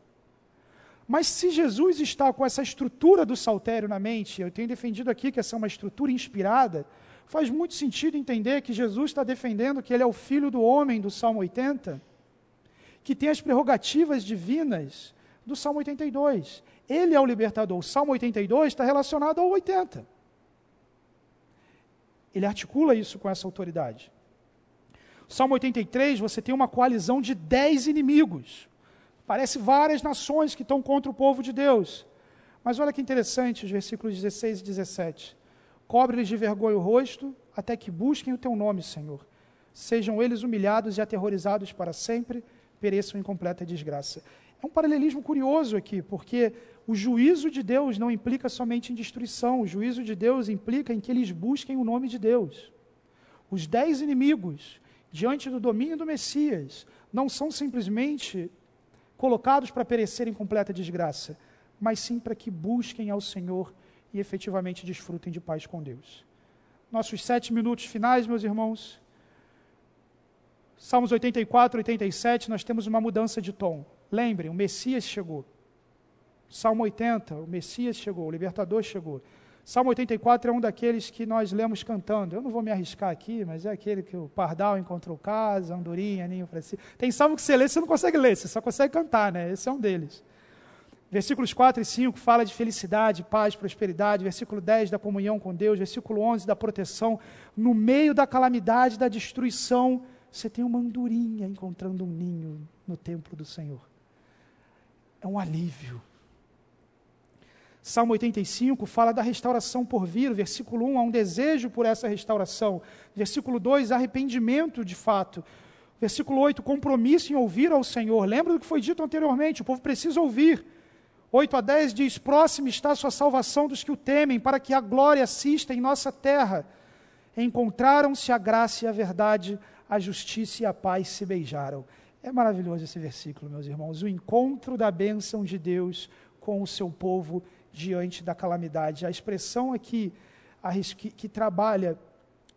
Mas 1.07 1.27
se 1.27 1.51
Jesus 1.51 2.01
está 2.01 2.33
com 2.33 2.47
essa 2.47 2.63
estrutura 2.63 3.27
do 3.27 3.37
saltério 3.37 3.89
na 3.89 3.99
mente, 3.99 4.41
eu 4.41 4.51
tenho 4.51 4.69
defendido 4.69 5.11
aqui 5.11 5.31
que 5.31 5.41
essa 5.41 5.57
é 5.57 5.59
uma 5.59 5.67
estrutura 5.67 6.11
inspirada, 6.11 6.87
faz 7.27 7.51
muito 7.51 7.75
sentido 7.75 8.17
entender 8.17 8.63
que 8.63 8.73
Jesus 8.73 9.11
está 9.11 9.23
defendendo 9.23 9.83
que 9.83 9.93
ele 9.93 10.03
é 10.03 10.07
o 10.07 10.13
filho 10.13 10.51
do 10.51 10.63
homem 10.63 11.01
do 11.01 11.11
Salmo 11.11 11.41
80 11.41 12.01
que 13.03 13.15
tem 13.15 13.29
as 13.29 13.41
prerrogativas 13.41 14.25
divinas 14.25 15.15
do 15.45 15.57
Salmo 15.57 15.79
82. 15.79 16.63
Ele 16.89 17.15
é 17.15 17.21
o 17.21 17.27
libertador. 17.27 17.79
O 17.79 17.83
Salmo 17.83 18.13
82 18.13 18.69
está 18.69 18.85
relacionado 18.85 19.41
ao 19.41 19.49
80. 19.49 20.07
Ele 22.35 22.47
articula 22.47 22.95
isso 22.95 23.19
com 23.19 23.29
essa 23.29 23.47
autoridade. 23.47 24.11
Salmo 25.29 25.55
83, 25.55 26.19
você 26.19 26.43
tem 26.43 26.55
uma 26.55 26.67
coalizão 26.67 27.21
de 27.21 27.35
dez 27.35 27.87
inimigos. 27.87 28.69
Parece 29.27 29.59
várias 29.59 30.03
nações 30.03 30.55
que 30.57 30.63
estão 30.63 30.83
contra 30.83 31.11
o 31.11 31.15
povo 31.15 31.43
de 31.43 31.53
Deus. 31.53 32.05
Mas 32.65 32.79
olha 32.79 32.93
que 32.93 33.01
interessante 33.01 33.65
os 33.65 33.71
versículos 33.71 34.17
16 34.17 34.61
e 34.61 34.65
17. 34.65 35.37
Cobre-lhes 35.87 36.29
de 36.29 36.37
vergonha 36.37 36.77
o 36.77 36.81
rosto, 36.81 37.35
até 37.57 37.77
que 37.77 37.91
busquem 37.91 38.35
o 38.35 38.39
teu 38.39 38.55
nome, 38.55 38.83
Senhor. 38.83 39.25
Sejam 39.73 40.21
eles 40.21 40.43
humilhados 40.43 40.99
e 40.99 41.01
aterrorizados 41.01 41.73
para 41.73 41.93
sempre 41.93 42.45
pereçam 42.81 43.21
em 43.21 43.23
completa 43.23 43.65
desgraça. 43.65 44.23
É 44.63 44.67
um 44.67 44.71
paralelismo 44.71 45.23
curioso 45.23 45.77
aqui, 45.77 46.03
porque 46.03 46.53
o 46.87 46.95
juízo 46.95 47.51
de 47.51 47.63
Deus 47.63 47.99
não 47.99 48.11
implica 48.11 48.49
somente 48.49 48.93
em 48.93 48.95
destruição, 48.95 49.61
o 49.61 49.67
juízo 49.67 50.03
de 50.03 50.15
Deus 50.15 50.49
implica 50.49 50.93
em 50.93 51.01
que 51.01 51.11
eles 51.11 51.31
busquem 51.31 51.77
o 51.77 51.85
nome 51.85 52.09
de 52.09 52.19
Deus. 52.19 52.73
Os 53.51 53.67
dez 53.67 54.01
inimigos, 54.01 54.81
diante 55.11 55.49
do 55.49 55.59
domínio 55.59 55.97
do 55.97 56.07
Messias, 56.07 56.87
não 57.13 57.29
são 57.29 57.51
simplesmente 57.51 58.51
colocados 59.17 59.71
para 59.71 59.85
perecer 59.85 60.29
em 60.29 60.33
completa 60.33 60.73
desgraça, 60.73 61.39
mas 61.81 61.99
sim 61.99 62.19
para 62.19 62.35
que 62.35 62.51
busquem 62.51 63.11
ao 63.11 63.21
Senhor 63.21 63.73
e 64.13 64.19
efetivamente 64.19 64.87
desfrutem 64.87 65.33
de 65.33 65.41
paz 65.41 65.67
com 65.67 65.83
Deus. 65.83 66.25
Nossos 66.91 67.25
sete 67.25 67.53
minutos 67.53 67.85
finais, 67.85 68.27
meus 68.27 68.45
irmãos, 68.45 69.01
Salmos 70.83 71.13
84, 71.13 71.79
87, 71.79 72.49
nós 72.49 72.65
temos 72.65 72.87
uma 72.87 73.03
mudança 73.03 73.41
de 73.43 73.53
tom. 73.53 73.85
Lembrem, 74.11 74.49
o 74.49 74.55
Messias 74.55 75.05
chegou. 75.05 75.45
Salmo 76.49 76.85
80, 76.85 77.35
o 77.35 77.47
Messias 77.47 77.97
chegou, 77.97 78.27
o 78.27 78.31
libertador 78.31 78.83
chegou. 78.83 79.23
Salmo 79.63 79.91
84 79.91 80.51
é 80.51 80.55
um 80.55 80.59
daqueles 80.59 81.11
que 81.11 81.27
nós 81.27 81.53
lemos 81.53 81.83
cantando. 81.83 82.35
Eu 82.35 82.41
não 82.41 82.51
vou 82.51 82.63
me 82.63 82.71
arriscar 82.71 83.11
aqui, 83.11 83.45
mas 83.45 83.67
é 83.67 83.71
aquele 83.71 84.03
que 84.03 84.17
o 84.17 84.31
pardal 84.31 84.79
encontrou 84.79 85.19
casa, 85.19 85.75
andorinha, 85.75 86.27
ninho 86.27 86.47
para 86.47 86.63
si. 86.63 86.79
Tem 86.97 87.11
salmo 87.11 87.37
que 87.37 87.43
você 87.43 87.59
lê, 87.59 87.69
você 87.69 87.79
não 87.79 87.87
consegue 87.87 88.17
ler, 88.17 88.35
você 88.35 88.49
só 88.49 88.63
consegue 88.63 88.91
cantar, 88.91 89.31
né? 89.31 89.53
Esse 89.53 89.69
é 89.69 89.73
um 89.73 89.79
deles. 89.79 90.25
Versículos 91.11 91.53
4 91.53 91.83
e 91.83 91.85
5 91.85 92.19
fala 92.19 92.43
de 92.43 92.55
felicidade, 92.55 93.23
paz, 93.23 93.55
prosperidade. 93.55 94.25
Versículo 94.25 94.63
10 94.63 94.89
da 94.89 94.99
comunhão 94.99 95.39
com 95.39 95.55
Deus. 95.55 95.79
Versículo 95.79 96.23
11 96.23 96.47
da 96.47 96.57
proteção. 96.57 97.21
No 97.55 97.75
meio 97.75 98.15
da 98.15 98.27
calamidade, 98.27 98.99
da 98.99 99.09
destruição, 99.09 100.03
você 100.31 100.49
tem 100.49 100.65
uma 100.65 100.79
andorinha 100.79 101.47
encontrando 101.47 102.05
um 102.05 102.11
ninho 102.11 102.69
no 102.87 102.97
templo 102.97 103.37
do 103.37 103.45
Senhor. 103.45 103.81
É 105.21 105.27
um 105.27 105.39
alívio. 105.39 106.01
Salmo 107.83 108.13
85 108.13 108.85
fala 108.87 109.13
da 109.13 109.23
restauração 109.23 109.85
por 109.85 110.07
vir, 110.07 110.33
versículo 110.35 110.87
1, 110.87 110.99
há 110.99 111.03
um 111.03 111.11
desejo 111.11 111.71
por 111.71 111.87
essa 111.87 112.07
restauração. 112.07 112.83
Versículo 113.17 113.59
2, 113.59 113.91
arrependimento 113.91 114.85
de 114.85 114.95
fato. 114.95 115.43
Versículo 116.01 116.41
8, 116.41 116.63
compromisso 116.63 117.33
em 117.33 117.37
ouvir 117.37 117.73
ao 117.73 117.83
Senhor. 117.83 118.25
Lembra 118.27 118.53
do 118.53 118.61
que 118.61 118.67
foi 118.67 118.81
dito 118.81 119.03
anteriormente, 119.03 119.63
o 119.63 119.65
povo 119.65 119.81
precisa 119.81 120.21
ouvir. 120.21 120.65
8 121.33 121.57
a 121.57 121.61
10 121.61 121.95
diz: 121.95 122.19
Próximo 122.19 122.69
está 122.69 122.91
a 122.91 122.97
sua 122.97 123.11
salvação 123.11 123.69
dos 123.69 123.85
que 123.85 123.93
o 123.93 123.97
temem, 123.97 124.41
para 124.41 124.59
que 124.59 124.75
a 124.75 124.81
glória 124.81 125.23
assista 125.23 125.73
em 125.73 125.81
nossa 125.81 126.11
terra. 126.11 126.67
Encontraram-se 127.37 128.33
a 128.33 128.39
graça 128.39 128.85
e 128.85 128.89
a 128.89 128.93
verdade, 128.93 129.59
a 129.91 129.99
justiça 129.99 130.63
e 130.63 130.67
a 130.67 130.73
paz 130.73 131.09
se 131.09 131.27
beijaram. 131.27 131.85
É 132.23 132.31
maravilhoso 132.31 132.85
esse 132.85 132.99
versículo, 132.99 133.51
meus 133.51 133.67
irmãos. 133.67 134.03
O 134.03 134.09
encontro 134.09 134.79
da 134.79 134.89
bênção 134.91 135.45
de 135.45 135.59
Deus 135.59 136.09
com 136.39 136.63
o 136.63 136.67
seu 136.67 136.89
povo 136.89 137.43
diante 137.73 138.23
da 138.23 138.35
calamidade. 138.35 139.05
A 139.05 139.11
expressão 139.11 139.73
aqui 139.73 140.13
que, 140.97 141.11
que 141.11 141.29
trabalha 141.29 141.99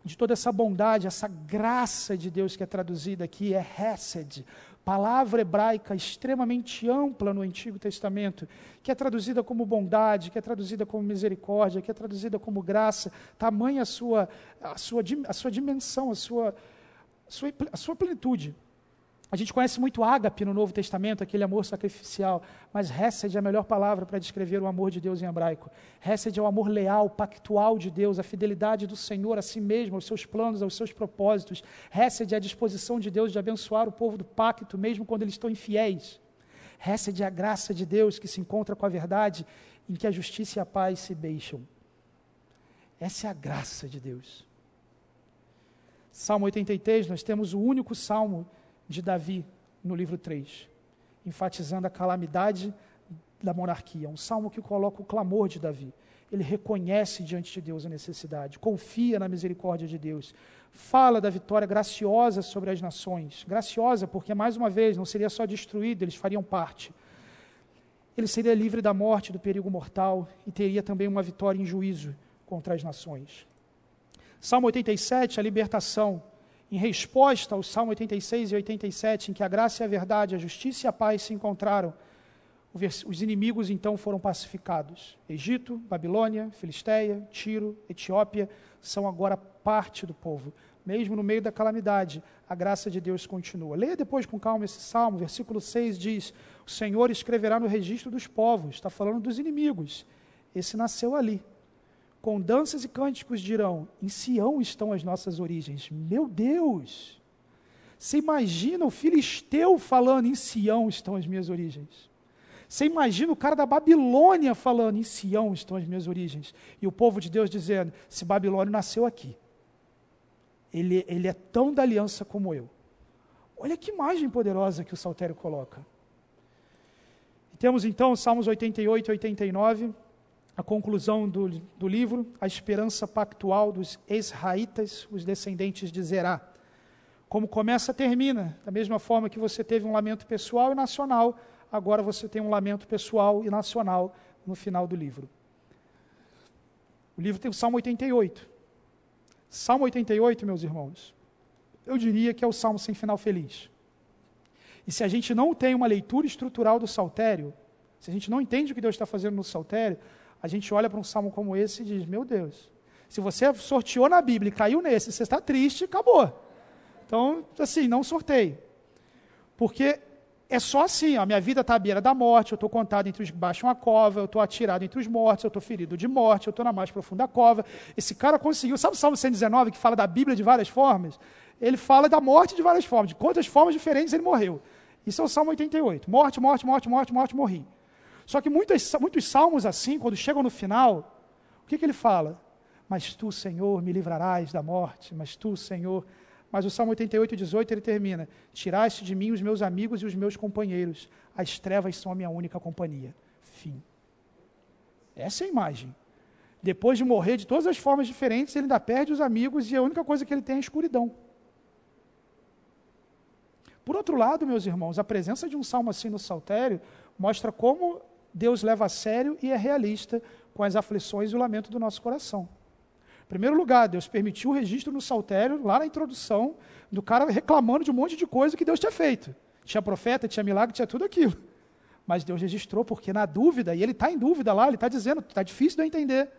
de 0.04 0.16
toda 0.16 0.34
essa 0.34 0.52
bondade, 0.52 1.06
essa 1.06 1.26
graça 1.26 2.16
de 2.16 2.30
Deus 2.30 2.54
que 2.54 2.62
é 2.62 2.66
traduzida 2.66 3.24
aqui 3.24 3.54
é 3.54 3.66
Hesed, 3.78 4.44
palavra 4.84 5.40
hebraica 5.40 5.94
extremamente 5.94 6.88
ampla 6.88 7.32
no 7.32 7.40
Antigo 7.40 7.78
Testamento, 7.78 8.46
que 8.82 8.92
é 8.92 8.94
traduzida 8.94 9.42
como 9.42 9.64
bondade, 9.64 10.30
que 10.30 10.38
é 10.38 10.42
traduzida 10.42 10.84
como 10.84 11.02
misericórdia, 11.02 11.80
que 11.80 11.90
é 11.90 11.94
traduzida 11.94 12.38
como 12.38 12.62
graça, 12.62 13.10
tamanha 13.38 13.80
a 13.82 13.86
sua, 13.86 14.28
a 14.60 14.76
sua, 14.76 15.02
a 15.26 15.32
sua 15.32 15.50
dimensão, 15.50 16.10
a 16.10 16.14
sua, 16.14 16.48
a 16.50 16.54
sua, 17.34 17.52
a 17.72 17.76
sua 17.76 17.96
plenitude. 17.96 18.54
A 19.34 19.36
gente 19.36 19.52
conhece 19.52 19.80
muito 19.80 20.04
ágape 20.04 20.44
no 20.44 20.54
Novo 20.54 20.72
Testamento, 20.72 21.22
aquele 21.22 21.42
amor 21.42 21.64
sacrificial, 21.64 22.40
mas 22.72 22.88
Hesed 22.88 23.34
é 23.34 23.38
a 23.38 23.42
melhor 23.42 23.64
palavra 23.64 24.06
para 24.06 24.18
descrever 24.18 24.62
o 24.62 24.66
amor 24.66 24.92
de 24.92 25.00
Deus 25.00 25.20
em 25.20 25.26
hebraico. 25.26 25.70
Hesed 26.06 26.38
é 26.38 26.42
o 26.42 26.46
amor 26.46 26.68
leal, 26.68 27.10
pactual 27.10 27.76
de 27.76 27.90
Deus, 27.90 28.20
a 28.20 28.22
fidelidade 28.22 28.86
do 28.86 28.94
Senhor 28.94 29.36
a 29.36 29.42
si 29.42 29.60
mesmo, 29.60 29.96
aos 29.96 30.06
seus 30.06 30.24
planos, 30.24 30.62
aos 30.62 30.76
seus 30.76 30.92
propósitos. 30.92 31.64
Hesed 31.92 32.32
é 32.32 32.36
a 32.36 32.40
disposição 32.40 33.00
de 33.00 33.10
Deus 33.10 33.32
de 33.32 33.38
abençoar 33.38 33.88
o 33.88 33.92
povo 33.92 34.16
do 34.16 34.24
pacto, 34.24 34.78
mesmo 34.78 35.04
quando 35.04 35.22
eles 35.22 35.34
estão 35.34 35.50
infiéis. 35.50 36.20
Hesed 36.86 37.20
é 37.20 37.26
a 37.26 37.30
graça 37.30 37.74
de 37.74 37.84
Deus 37.84 38.20
que 38.20 38.28
se 38.28 38.40
encontra 38.40 38.76
com 38.76 38.86
a 38.86 38.88
verdade, 38.88 39.44
em 39.88 39.94
que 39.94 40.06
a 40.06 40.12
justiça 40.12 40.58
e 40.58 40.60
a 40.60 40.66
paz 40.66 41.00
se 41.00 41.14
beijam. 41.14 41.60
Essa 43.00 43.26
é 43.26 43.30
a 43.30 43.34
graça 43.34 43.88
de 43.88 43.98
Deus. 43.98 44.46
Salmo 46.14 46.44
83, 46.44 47.08
nós 47.08 47.24
temos 47.24 47.54
o 47.54 47.60
único 47.60 47.92
salmo 47.92 48.46
de 48.88 49.02
Davi 49.02 49.44
no 49.82 49.96
livro 49.96 50.16
3, 50.16 50.68
enfatizando 51.26 51.88
a 51.88 51.90
calamidade 51.90 52.72
da 53.42 53.52
monarquia. 53.52 54.08
Um 54.08 54.16
salmo 54.16 54.48
que 54.48 54.62
coloca 54.62 55.02
o 55.02 55.04
clamor 55.04 55.48
de 55.48 55.58
Davi. 55.58 55.92
Ele 56.30 56.44
reconhece 56.44 57.24
diante 57.24 57.52
de 57.54 57.60
Deus 57.60 57.84
a 57.84 57.88
necessidade, 57.88 58.60
confia 58.60 59.18
na 59.18 59.26
misericórdia 59.26 59.88
de 59.88 59.98
Deus, 59.98 60.32
fala 60.70 61.20
da 61.20 61.28
vitória 61.28 61.66
graciosa 61.66 62.42
sobre 62.42 62.70
as 62.70 62.80
nações. 62.80 63.44
Graciosa 63.48 64.06
porque, 64.06 64.32
mais 64.34 64.56
uma 64.56 64.70
vez, 64.70 64.96
não 64.96 65.04
seria 65.04 65.28
só 65.28 65.44
destruído, 65.44 66.04
eles 66.04 66.14
fariam 66.14 66.44
parte. 66.44 66.94
Ele 68.16 68.28
seria 68.28 68.54
livre 68.54 68.80
da 68.80 68.94
morte, 68.94 69.32
do 69.32 69.40
perigo 69.40 69.68
mortal 69.68 70.28
e 70.46 70.52
teria 70.52 70.80
também 70.80 71.08
uma 71.08 71.24
vitória 71.24 71.60
em 71.60 71.66
juízo 71.66 72.14
contra 72.46 72.72
as 72.72 72.84
nações. 72.84 73.48
Salmo 74.44 74.66
87, 74.66 75.40
a 75.40 75.42
libertação 75.42 76.22
em 76.70 76.76
resposta 76.76 77.54
ao 77.54 77.62
Salmo 77.62 77.92
86 77.92 78.52
e 78.52 78.54
87, 78.56 79.30
em 79.30 79.34
que 79.34 79.42
a 79.42 79.48
graça 79.48 79.82
e 79.82 79.84
a 79.86 79.88
verdade, 79.88 80.34
a 80.34 80.38
justiça 80.38 80.86
e 80.86 80.88
a 80.88 80.92
paz 80.92 81.22
se 81.22 81.32
encontraram, 81.32 81.94
os 83.06 83.22
inimigos 83.22 83.70
então 83.70 83.96
foram 83.96 84.20
pacificados. 84.20 85.16
Egito, 85.26 85.78
Babilônia, 85.78 86.50
Filisteia, 86.50 87.26
Tiro, 87.30 87.74
Etiópia 87.88 88.46
são 88.82 89.08
agora 89.08 89.34
parte 89.38 90.04
do 90.04 90.12
povo. 90.12 90.52
Mesmo 90.84 91.16
no 91.16 91.22
meio 91.22 91.40
da 91.40 91.50
calamidade, 91.50 92.22
a 92.46 92.54
graça 92.54 92.90
de 92.90 93.00
Deus 93.00 93.26
continua. 93.26 93.74
Leia 93.74 93.96
depois 93.96 94.26
com 94.26 94.38
calma 94.38 94.66
esse 94.66 94.80
salmo. 94.82 95.16
Versículo 95.16 95.58
6 95.58 95.98
diz: 95.98 96.34
O 96.66 96.70
Senhor 96.70 97.10
escreverá 97.10 97.58
no 97.58 97.66
registro 97.66 98.10
dos 98.10 98.26
povos. 98.26 98.74
Está 98.74 98.90
falando 98.90 99.20
dos 99.20 99.38
inimigos. 99.38 100.04
Esse 100.54 100.76
nasceu 100.76 101.16
ali 101.16 101.42
com 102.24 102.40
danças 102.40 102.84
e 102.84 102.88
cânticos 102.88 103.38
dirão: 103.38 103.86
Em 104.00 104.08
Sião 104.08 104.58
estão 104.58 104.94
as 104.94 105.04
nossas 105.04 105.40
origens. 105.40 105.90
Meu 105.90 106.26
Deus! 106.26 107.20
Você 107.98 108.16
imagina 108.16 108.82
o 108.86 108.90
filisteu 108.90 109.78
falando: 109.78 110.24
Em 110.24 110.34
Sião 110.34 110.88
estão 110.88 111.16
as 111.16 111.26
minhas 111.26 111.50
origens. 111.50 112.08
Você 112.66 112.86
imagina 112.86 113.30
o 113.30 113.36
cara 113.36 113.54
da 113.54 113.66
Babilônia 113.66 114.54
falando: 114.54 114.96
Em 114.96 115.02
Sião 115.02 115.52
estão 115.52 115.76
as 115.76 115.86
minhas 115.86 116.08
origens. 116.08 116.54
E 116.80 116.86
o 116.86 116.92
povo 116.92 117.20
de 117.20 117.30
Deus 117.30 117.50
dizendo: 117.50 117.92
Esse 118.10 118.24
Babilônio 118.24 118.72
nasceu 118.72 119.04
aqui. 119.04 119.36
Ele, 120.72 121.04
ele 121.06 121.28
é 121.28 121.34
tão 121.34 121.74
da 121.74 121.82
aliança 121.82 122.24
como 122.24 122.54
eu. 122.54 122.70
Olha 123.54 123.76
que 123.76 123.90
imagem 123.90 124.30
poderosa 124.30 124.82
que 124.82 124.94
o 124.94 124.96
Saltério 124.96 125.34
coloca. 125.34 125.84
E 127.52 127.56
temos 127.58 127.84
então 127.84 128.16
Salmos 128.16 128.46
88 128.46 129.10
e 129.10 129.12
89 129.12 129.94
a 130.56 130.62
conclusão 130.62 131.28
do, 131.28 131.48
do 131.48 131.88
livro, 131.88 132.32
a 132.40 132.46
esperança 132.46 133.08
pactual 133.08 133.72
dos 133.72 133.98
israelitas, 134.08 135.08
os 135.10 135.24
descendentes 135.24 135.90
de 135.90 136.02
Zerá. 136.02 136.40
Como 137.28 137.48
começa, 137.48 137.92
termina. 137.92 138.58
Da 138.64 138.70
mesma 138.70 138.98
forma 138.98 139.28
que 139.28 139.38
você 139.38 139.64
teve 139.64 139.84
um 139.84 139.92
lamento 139.92 140.26
pessoal 140.26 140.70
e 140.70 140.74
nacional, 140.74 141.36
agora 141.70 142.02
você 142.02 142.28
tem 142.28 142.40
um 142.40 142.50
lamento 142.50 142.86
pessoal 142.86 143.44
e 143.44 143.50
nacional 143.50 144.14
no 144.46 144.54
final 144.54 144.86
do 144.86 144.94
livro. 144.94 145.28
O 147.16 147.20
livro 147.20 147.40
tem 147.40 147.50
o 147.50 147.54
Salmo 147.54 147.76
88. 147.76 148.48
Salmo 149.48 149.84
88, 149.84 150.46
meus 150.46 150.62
irmãos, 150.62 151.14
eu 151.86 151.96
diria 151.96 152.34
que 152.34 152.44
é 152.44 152.48
o 152.48 152.52
salmo 152.52 152.78
sem 152.78 152.94
final 152.94 153.16
feliz. 153.16 153.70
E 154.86 154.92
se 154.92 155.04
a 155.04 155.08
gente 155.08 155.34
não 155.34 155.54
tem 155.54 155.74
uma 155.74 155.86
leitura 155.86 156.26
estrutural 156.26 156.78
do 156.78 156.86
saltério, 156.86 157.54
se 158.00 158.10
a 158.10 158.12
gente 158.12 158.30
não 158.30 158.40
entende 158.40 158.72
o 158.72 158.74
que 158.74 158.80
Deus 158.80 158.94
está 158.94 159.06
fazendo 159.06 159.36
no 159.36 159.44
saltério, 159.44 159.98
a 160.44 160.46
gente 160.46 160.74
olha 160.74 160.90
para 160.90 161.00
um 161.00 161.02
salmo 161.02 161.30
como 161.30 161.56
esse 161.56 161.80
e 161.80 161.86
diz: 161.86 162.04
Meu 162.04 162.22
Deus, 162.22 162.70
se 163.08 163.18
você 163.18 163.50
sorteou 163.54 164.10
na 164.10 164.20
Bíblia 164.20 164.50
e 164.50 164.52
caiu 164.52 164.82
nesse, 164.82 165.10
você 165.10 165.22
está 165.22 165.40
triste, 165.40 165.84
acabou. 165.84 166.30
Então, 167.06 167.46
assim, 167.58 167.88
não 167.88 168.02
sorteie. 168.02 168.58
Porque 169.56 169.98
é 170.50 170.58
só 170.58 170.84
assim, 170.84 171.16
a 171.16 171.24
minha 171.24 171.40
vida 171.40 171.62
está 171.62 171.76
à 171.76 171.78
beira 171.78 171.98
da 171.98 172.12
morte, 172.12 172.52
eu 172.52 172.56
estou 172.56 172.68
contado 172.68 173.06
entre 173.06 173.22
os 173.22 173.30
baixo 173.30 173.64
uma 173.64 173.74
cova, 173.74 174.20
eu 174.20 174.26
estou 174.26 174.42
atirado 174.42 174.84
entre 174.84 175.00
os 175.00 175.06
mortos, 175.06 175.44
eu 175.44 175.48
estou 175.48 175.62
ferido 175.62 175.96
de 175.96 176.06
morte, 176.06 176.48
eu 176.48 176.50
estou 176.50 176.62
na 176.62 176.74
mais 176.74 176.90
profunda 176.90 177.26
cova. 177.26 177.64
Esse 177.96 178.14
cara 178.14 178.38
conseguiu, 178.38 178.76
sabe 178.76 178.96
o 178.96 178.98
Salmo 178.98 179.16
119 179.16 179.70
que 179.70 179.78
fala 179.78 179.96
da 179.96 180.06
Bíblia 180.06 180.36
de 180.36 180.42
várias 180.42 180.68
formas? 180.68 181.18
Ele 181.58 181.78
fala 181.78 182.06
da 182.06 182.20
morte 182.20 182.54
de 182.54 182.60
várias 182.60 182.84
formas, 182.84 183.08
de 183.08 183.14
quantas 183.14 183.46
formas 183.46 183.72
diferentes 183.72 184.12
ele 184.12 184.22
morreu. 184.22 184.60
Isso 185.06 185.22
é 185.22 185.24
o 185.24 185.28
Salmo 185.28 185.52
88. 185.52 186.10
Morte, 186.10 186.38
morte, 186.38 186.66
morte, 186.66 186.86
morte, 186.86 187.14
morte, 187.14 187.34
morri. 187.34 187.64
Só 188.26 188.40
que 188.40 188.48
muitos, 188.48 188.94
muitos 189.00 189.26
salmos 189.26 189.66
assim, 189.66 189.98
quando 189.98 190.16
chegam 190.16 190.42
no 190.42 190.50
final, 190.50 191.22
o 191.62 191.66
que, 191.66 191.78
que 191.78 191.84
ele 191.84 191.92
fala? 191.92 192.40
Mas 192.88 193.14
tu, 193.14 193.32
Senhor, 193.32 193.82
me 193.82 193.92
livrarás 193.92 194.52
da 194.52 194.62
morte, 194.62 195.14
mas 195.14 195.36
tu, 195.36 195.56
Senhor. 195.56 196.04
Mas 196.50 196.64
o 196.64 196.70
Salmo 196.70 196.90
88, 196.90 197.36
18, 197.36 197.72
ele 197.72 197.80
termina: 197.80 198.28
Tiraste 198.52 199.04
de 199.04 199.14
mim 199.14 199.30
os 199.30 199.42
meus 199.42 199.62
amigos 199.62 200.02
e 200.02 200.06
os 200.06 200.14
meus 200.14 200.36
companheiros, 200.36 201.08
as 201.36 201.58
trevas 201.58 201.96
são 201.96 202.12
a 202.12 202.14
minha 202.14 202.30
única 202.30 202.60
companhia. 202.60 203.14
Fim. 203.42 203.82
Essa 205.16 205.44
é 205.44 205.46
a 205.46 205.50
imagem. 205.50 205.94
Depois 206.62 206.96
de 206.96 207.04
morrer 207.04 207.36
de 207.36 207.46
todas 207.46 207.66
as 207.66 207.76
formas 207.76 208.06
diferentes, 208.06 208.54
ele 208.56 208.64
ainda 208.64 208.80
perde 208.80 209.12
os 209.12 209.20
amigos 209.20 209.70
e 209.70 209.76
a 209.76 209.82
única 209.82 210.02
coisa 210.02 210.24
que 210.24 210.32
ele 210.32 210.42
tem 210.42 210.54
é 210.54 210.56
a 210.56 210.60
escuridão. 210.60 211.14
Por 213.84 213.96
outro 213.96 214.16
lado, 214.16 214.46
meus 214.46 214.64
irmãos, 214.64 214.98
a 214.98 215.04
presença 215.04 215.46
de 215.48 215.56
um 215.56 215.62
salmo 215.62 215.90
assim 215.90 216.08
no 216.08 216.18
saltério 216.18 216.80
mostra 217.18 217.52
como 217.52 218.00
Deus 218.34 218.64
leva 218.64 218.86
a 218.86 218.88
sério 218.88 219.38
e 219.40 219.52
é 219.52 219.56
realista 219.56 220.20
com 220.52 220.64
as 220.64 220.74
aflições 220.74 221.30
e 221.30 221.36
o 221.36 221.38
lamento 221.38 221.70
do 221.70 221.78
nosso 221.78 222.02
coração. 222.02 222.48
Em 223.24 223.28
primeiro 223.28 223.56
lugar, 223.56 223.88
Deus 223.88 224.08
permitiu 224.08 224.50
o 224.50 224.52
registro 224.52 224.92
no 224.92 225.00
saltério, 225.00 225.62
lá 225.62 225.78
na 225.78 225.86
introdução, 225.86 226.56
do 226.90 227.00
cara 227.00 227.30
reclamando 227.30 227.84
de 227.84 227.90
um 227.90 227.94
monte 227.94 228.16
de 228.16 228.26
coisa 228.26 228.56
que 228.56 228.64
Deus 228.64 228.80
tinha 228.80 228.92
feito. 228.92 229.34
Tinha 229.64 229.80
profeta, 229.80 230.28
tinha 230.28 230.42
milagre, 230.42 230.74
tinha 230.74 230.86
tudo 230.86 231.04
aquilo. 231.04 231.34
Mas 232.06 232.22
Deus 232.22 232.40
registrou, 232.40 232.84
porque 232.84 233.12
na 233.12 233.24
dúvida, 233.24 233.74
e 233.74 233.82
ele 233.82 233.92
está 233.92 234.10
em 234.10 234.18
dúvida 234.18 234.52
lá, 234.52 234.66
ele 234.66 234.76
está 234.76 234.88
dizendo, 234.88 235.20
está 235.20 235.42
difícil 235.42 235.76
de 235.76 235.82
eu 235.82 235.86
entender. 235.86 236.30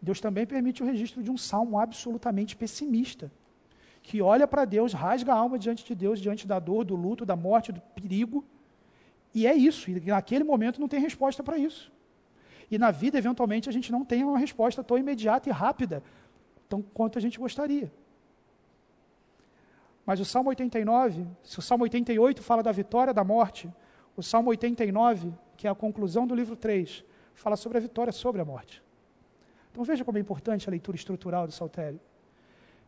Deus 0.00 0.20
também 0.20 0.46
permite 0.46 0.82
o 0.82 0.86
registro 0.86 1.22
de 1.22 1.30
um 1.30 1.36
salmo 1.36 1.78
absolutamente 1.78 2.56
pessimista, 2.56 3.30
que 4.02 4.22
olha 4.22 4.48
para 4.48 4.64
Deus, 4.64 4.92
rasga 4.92 5.32
a 5.32 5.36
alma 5.36 5.58
diante 5.58 5.84
de 5.84 5.94
Deus, 5.94 6.18
diante 6.18 6.46
da 6.46 6.58
dor, 6.58 6.84
do 6.84 6.96
luto, 6.96 7.26
da 7.26 7.36
morte, 7.36 7.70
do 7.70 7.80
perigo, 7.80 8.44
e 9.34 9.46
é 9.46 9.54
isso, 9.54 9.90
e 9.90 10.00
naquele 10.00 10.44
momento 10.44 10.80
não 10.80 10.88
tem 10.88 11.00
resposta 11.00 11.42
para 11.42 11.56
isso. 11.56 11.90
E 12.70 12.78
na 12.78 12.90
vida, 12.90 13.18
eventualmente, 13.18 13.68
a 13.68 13.72
gente 13.72 13.90
não 13.92 14.04
tem 14.04 14.24
uma 14.24 14.38
resposta 14.38 14.82
tão 14.82 14.96
imediata 14.96 15.48
e 15.48 15.52
rápida 15.52 16.02
tão 16.68 16.80
quanto 16.80 17.18
a 17.18 17.20
gente 17.20 17.38
gostaria. 17.38 17.92
Mas 20.04 20.20
o 20.20 20.24
Salmo 20.24 20.48
89, 20.48 21.26
se 21.42 21.58
o 21.58 21.62
Salmo 21.62 21.84
88 21.84 22.42
fala 22.42 22.62
da 22.62 22.72
vitória 22.72 23.12
da 23.12 23.22
morte, 23.22 23.70
o 24.16 24.22
Salmo 24.22 24.50
89, 24.50 25.32
que 25.56 25.66
é 25.66 25.70
a 25.70 25.74
conclusão 25.74 26.26
do 26.26 26.34
livro 26.34 26.56
3, 26.56 27.04
fala 27.34 27.56
sobre 27.56 27.78
a 27.78 27.80
vitória 27.80 28.12
sobre 28.12 28.40
a 28.40 28.44
morte. 28.44 28.82
Então 29.70 29.84
veja 29.84 30.04
como 30.04 30.18
é 30.18 30.20
importante 30.20 30.68
a 30.68 30.70
leitura 30.70 30.96
estrutural 30.96 31.46
do 31.46 31.52
Saltério. 31.52 32.00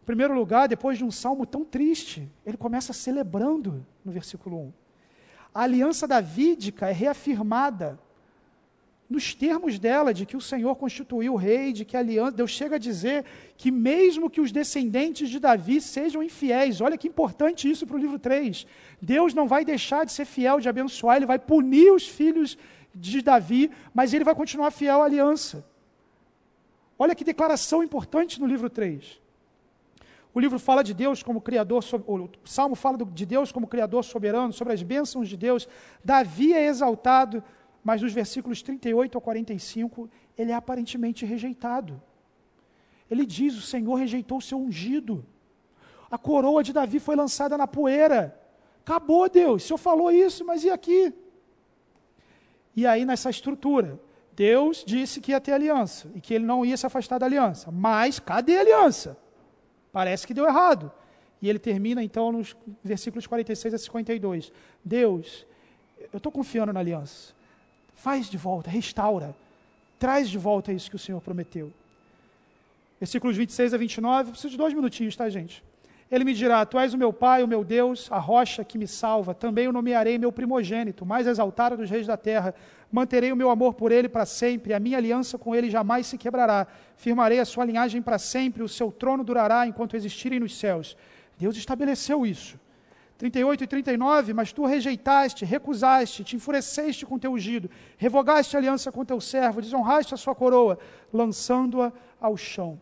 Em 0.03 0.05
primeiro 0.05 0.35
lugar, 0.35 0.69
depois 0.69 0.99
de 0.99 1.05
um 1.05 1.11
salmo 1.11 1.47
tão 1.47 1.65
triste, 1.65 2.31
ele 2.45 2.59
começa 2.59 2.93
celebrando 2.93 3.87
no 4.05 4.13
versículo 4.13 4.59
1. 4.59 4.73
A 5.55 5.63
aliança 5.63 6.07
davídica 6.09 6.89
é 6.89 6.93
reafirmada 6.93 7.99
nos 9.09 9.35
termos 9.35 9.79
dela, 9.79 10.13
de 10.13 10.27
que 10.27 10.37
o 10.37 10.41
Senhor 10.41 10.75
constituiu 10.77 11.35
o 11.35 11.37
rei, 11.37 11.73
de 11.73 11.85
que 11.85 11.97
a 11.97 12.01
aliança. 12.01 12.33
Deus 12.33 12.51
chega 12.51 12.77
a 12.77 12.79
dizer 12.79 13.25
que, 13.57 13.71
mesmo 13.71 14.29
que 14.29 14.41
os 14.41 14.51
descendentes 14.51 15.29
de 15.29 15.39
Davi 15.39 15.81
sejam 15.81 16.23
infiéis, 16.23 16.81
olha 16.81 16.99
que 16.99 17.07
importante 17.07 17.71
isso 17.71 17.87
para 17.87 17.97
o 17.97 18.01
livro 18.01 18.19
3. 18.19 18.67
Deus 19.01 19.33
não 19.33 19.47
vai 19.47 19.65
deixar 19.65 20.05
de 20.05 20.13
ser 20.13 20.25
fiel, 20.25 20.59
de 20.59 20.69
abençoar, 20.69 21.17
ele 21.17 21.27
vai 21.27 21.39
punir 21.39 21.93
os 21.93 22.09
filhos 22.09 22.59
de 22.95 23.23
Davi, 23.23 23.71
mas 23.93 24.13
ele 24.13 24.25
vai 24.25 24.35
continuar 24.35 24.71
fiel 24.71 25.03
à 25.03 25.05
aliança. 25.05 25.65
Olha 26.99 27.15
que 27.15 27.25
declaração 27.25 27.83
importante 27.83 28.41
no 28.41 28.47
livro 28.47 28.71
3. 28.71 29.21
O 30.35 30.41
livro 30.41 30.59
fala 30.59 30.83
de 30.83 30.93
Deus 30.93 31.23
como 31.23 31.41
Criador, 31.41 31.85
o 32.09 32.31
Salmo 32.45 32.75
fala 32.75 32.99
de 32.99 33.25
Deus 33.25 33.53
como 33.53 33.69
Criador 33.69 34.03
soberano, 34.03 34.53
sobre 34.53 34.73
as 34.73 34.83
bênçãos 34.83 35.29
de 35.29 35.37
Deus. 35.37 35.69
Davi 36.05 36.53
é 36.53 36.67
exaltado, 36.67 37.43
mas 37.85 38.03
nos 38.03 38.13
versículos 38.13 38.61
38 38.61 39.17
a 39.17 39.21
45, 39.21 40.11
ele 40.37 40.51
é 40.51 40.55
aparentemente 40.55 41.25
rejeitado. 41.25 42.03
Ele 43.09 43.25
diz: 43.25 43.57
O 43.57 43.63
Senhor 43.63 43.95
rejeitou 43.95 44.39
o 44.39 44.43
seu 44.43 44.59
ungido. 44.59 45.25
A 46.11 46.19
coroa 46.19 46.65
de 46.65 46.73
Davi 46.73 46.99
foi 46.99 47.15
lançada 47.15 47.57
na 47.57 47.69
poeira. 47.69 48.37
Acabou, 48.81 49.29
Deus. 49.29 49.63
O 49.63 49.67
Senhor 49.69 49.79
falou 49.79 50.11
isso, 50.11 50.45
mas 50.45 50.65
e 50.65 50.71
aqui? 50.71 51.15
E 52.75 52.85
aí, 52.87 53.05
nessa 53.05 53.31
estrutura, 53.31 54.01
Deus 54.33 54.83
disse 54.85 55.21
que 55.21 55.31
ia 55.31 55.41
ter 55.41 55.53
aliança 55.53 56.11
e 56.13 56.21
que 56.21 56.35
ele 56.35 56.45
não 56.45 56.67
ia 56.67 56.77
se 56.77 56.87
afastar 56.87 57.19
da 57.19 57.27
aliança. 57.27 57.71
Mas 57.71 58.19
cadê 58.19 58.57
a 58.57 58.61
aliança? 58.61 59.24
Parece 59.95 60.27
que 60.27 60.35
deu 60.35 60.45
errado. 60.45 60.91
E 61.41 61.49
ele 61.49 61.61
termina 61.61 62.03
então 62.03 62.33
nos 62.33 62.57
versículos 62.83 63.29
46 63.29 63.75
a 63.75 63.79
52. 63.79 64.53
Deus, 64.85 65.47
eu 66.13 66.17
estou 66.17 66.33
confiando 66.33 66.73
na 66.73 66.81
aliança. 66.81 67.33
Faz 67.95 68.29
de 68.29 68.37
volta, 68.37 68.69
restaura. 68.69 69.37
Traz 69.97 70.29
de 70.29 70.37
volta 70.37 70.73
isso 70.73 70.91
que 70.91 70.97
o 70.97 70.99
Senhor 70.99 71.21
prometeu. 71.21 71.73
Versículos 72.99 73.37
26 73.37 73.73
a 73.73 73.77
29. 73.77 74.33
Preciso 74.33 74.51
de 74.51 74.59
dois 74.59 74.75
minutinhos, 74.75 75.15
tá, 75.15 75.31
gente? 75.31 75.63
Ele 76.15 76.25
me 76.25 76.33
dirá: 76.33 76.65
Tu 76.65 76.79
és 76.79 76.95
o 76.95 76.99
meu 76.99 77.13
Pai, 77.13 77.43
o 77.43 77.49
meu 77.49 77.65
Deus, 77.65 78.09
a 78.13 78.19
rocha 78.19 78.63
que 78.63 78.79
me 78.79 78.87
salva. 78.87 79.35
Também 79.35 79.67
o 79.67 79.73
nomearei 79.73 80.17
meu 80.17 80.31
primogênito, 80.31 81.05
mais 81.05 81.27
exaltado 81.27 81.77
dos 81.77 81.91
reis 81.91 82.07
da 82.07 82.17
terra. 82.17 82.55
Manterei 82.93 83.33
o 83.33 83.37
meu 83.37 83.51
amor 83.51 83.75
por 83.75 83.91
ele 83.91 84.09
para 84.09 84.25
sempre, 84.25 84.73
a 84.73 84.79
minha 84.79 84.97
aliança 84.97 85.37
com 85.37 85.57
ele 85.57 85.69
jamais 85.69 86.07
se 86.07 86.17
quebrará. 86.17 86.69
Firmarei 86.97 87.41
a 87.41 87.45
sua 87.45 87.65
linhagem 87.65 88.01
para 88.01 88.17
sempre, 88.17 88.63
o 88.63 88.69
seu 88.69 88.93
trono 88.93 89.25
durará 89.25 89.67
enquanto 89.67 89.97
existirem 89.97 90.39
nos 90.39 90.57
céus. 90.57 90.97
Deus 91.37 91.57
estabeleceu 91.57 92.25
isso. 92.25 92.61
38 93.19 93.65
e 93.65 93.67
39, 93.67 94.35
mas 94.35 94.53
tu 94.53 94.65
rejeitaste, 94.65 95.45
recusaste, 95.45 96.23
te 96.23 96.37
enfureceste 96.37 97.05
com 97.05 97.19
teu 97.19 97.33
ungido, 97.33 97.69
revogaste 97.97 98.55
a 98.55 98.61
aliança 98.61 98.93
com 98.93 99.05
teu 99.05 99.21
servo, 99.21 99.61
desonraste 99.61 100.15
a 100.15 100.17
sua 100.17 100.35
coroa, 100.35 100.79
lançando-a 101.13 101.93
ao 102.21 102.37
chão. 102.37 102.81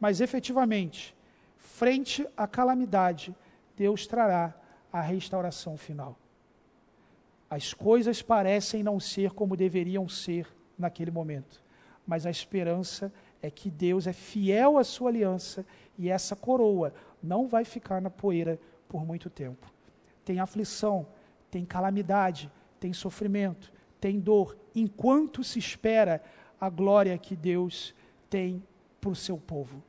Mas 0.00 0.20
efetivamente, 0.20 1.16
frente 1.78 2.26
à 2.36 2.44
calamidade, 2.48 3.32
Deus 3.76 4.04
trará 4.04 4.52
a 4.92 5.00
restauração 5.00 5.76
final. 5.76 6.18
As 7.48 7.72
coisas 7.72 8.20
parecem 8.20 8.82
não 8.82 8.98
ser 8.98 9.30
como 9.30 9.56
deveriam 9.56 10.08
ser 10.08 10.48
naquele 10.76 11.12
momento, 11.12 11.62
mas 12.04 12.26
a 12.26 12.30
esperança 12.30 13.12
é 13.40 13.48
que 13.48 13.70
Deus 13.70 14.08
é 14.08 14.12
fiel 14.12 14.76
à 14.76 14.82
sua 14.82 15.10
aliança 15.10 15.64
e 15.96 16.08
essa 16.08 16.34
coroa 16.34 16.92
não 17.22 17.46
vai 17.46 17.64
ficar 17.64 18.02
na 18.02 18.10
poeira 18.10 18.58
por 18.88 19.06
muito 19.06 19.30
tempo. 19.30 19.72
Tem 20.24 20.40
aflição, 20.40 21.06
tem 21.48 21.64
calamidade, 21.64 22.50
tem 22.80 22.92
sofrimento, 22.92 23.72
tem 24.00 24.18
dor, 24.18 24.58
enquanto 24.74 25.44
se 25.44 25.60
espera 25.60 26.20
a 26.60 26.68
glória 26.68 27.16
que 27.16 27.36
Deus 27.36 27.94
tem 28.28 28.60
para 29.00 29.10
o 29.10 29.14
seu 29.14 29.38
povo. 29.38 29.80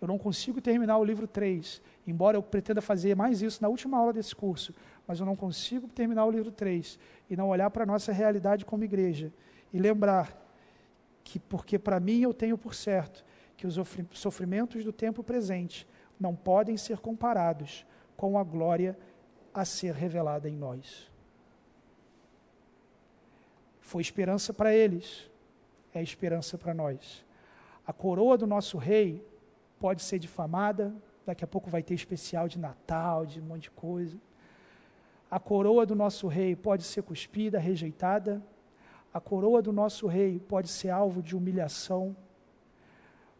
Eu 0.00 0.08
não 0.08 0.18
consigo 0.18 0.60
terminar 0.60 0.96
o 0.96 1.04
livro 1.04 1.26
3, 1.26 1.82
embora 2.06 2.36
eu 2.36 2.42
pretenda 2.42 2.80
fazer 2.80 3.14
mais 3.14 3.42
isso 3.42 3.60
na 3.60 3.68
última 3.68 3.98
aula 3.98 4.12
desse 4.12 4.34
curso, 4.34 4.74
mas 5.06 5.20
eu 5.20 5.26
não 5.26 5.36
consigo 5.36 5.86
terminar 5.88 6.24
o 6.24 6.30
livro 6.30 6.50
3 6.50 6.98
e 7.28 7.36
não 7.36 7.48
olhar 7.48 7.70
para 7.70 7.82
a 7.82 7.86
nossa 7.86 8.10
realidade 8.10 8.64
como 8.64 8.84
igreja 8.84 9.32
e 9.72 9.78
lembrar 9.78 10.34
que, 11.22 11.38
porque 11.38 11.78
para 11.78 12.00
mim 12.00 12.22
eu 12.22 12.32
tenho 12.32 12.56
por 12.56 12.74
certo 12.74 13.24
que 13.56 13.66
os 13.66 13.78
sofrimentos 14.12 14.84
do 14.84 14.92
tempo 14.92 15.22
presente 15.22 15.86
não 16.18 16.34
podem 16.34 16.76
ser 16.76 16.98
comparados 16.98 17.84
com 18.16 18.38
a 18.38 18.42
glória 18.42 18.98
a 19.52 19.64
ser 19.64 19.94
revelada 19.94 20.48
em 20.48 20.56
nós. 20.56 21.10
Foi 23.80 24.00
esperança 24.00 24.54
para 24.54 24.74
eles, 24.74 25.28
é 25.92 26.02
esperança 26.02 26.56
para 26.56 26.72
nós. 26.72 27.24
A 27.86 27.92
coroa 27.92 28.38
do 28.38 28.46
nosso 28.46 28.78
rei 28.78 29.26
pode 29.80 30.02
ser 30.02 30.18
difamada, 30.18 30.94
daqui 31.24 31.42
a 31.42 31.48
pouco 31.48 31.70
vai 31.70 31.82
ter 31.82 31.94
especial 31.94 32.46
de 32.46 32.58
Natal, 32.58 33.24
de 33.24 33.40
um 33.40 33.44
monte 33.44 33.62
de 33.62 33.70
coisa. 33.70 34.16
A 35.30 35.40
coroa 35.40 35.86
do 35.86 35.94
nosso 35.94 36.28
rei 36.28 36.54
pode 36.54 36.82
ser 36.84 37.02
cuspida, 37.02 37.58
rejeitada. 37.58 38.42
A 39.12 39.20
coroa 39.20 39.62
do 39.62 39.72
nosso 39.72 40.06
rei 40.06 40.38
pode 40.38 40.68
ser 40.68 40.90
alvo 40.90 41.22
de 41.22 41.34
humilhação. 41.34 42.14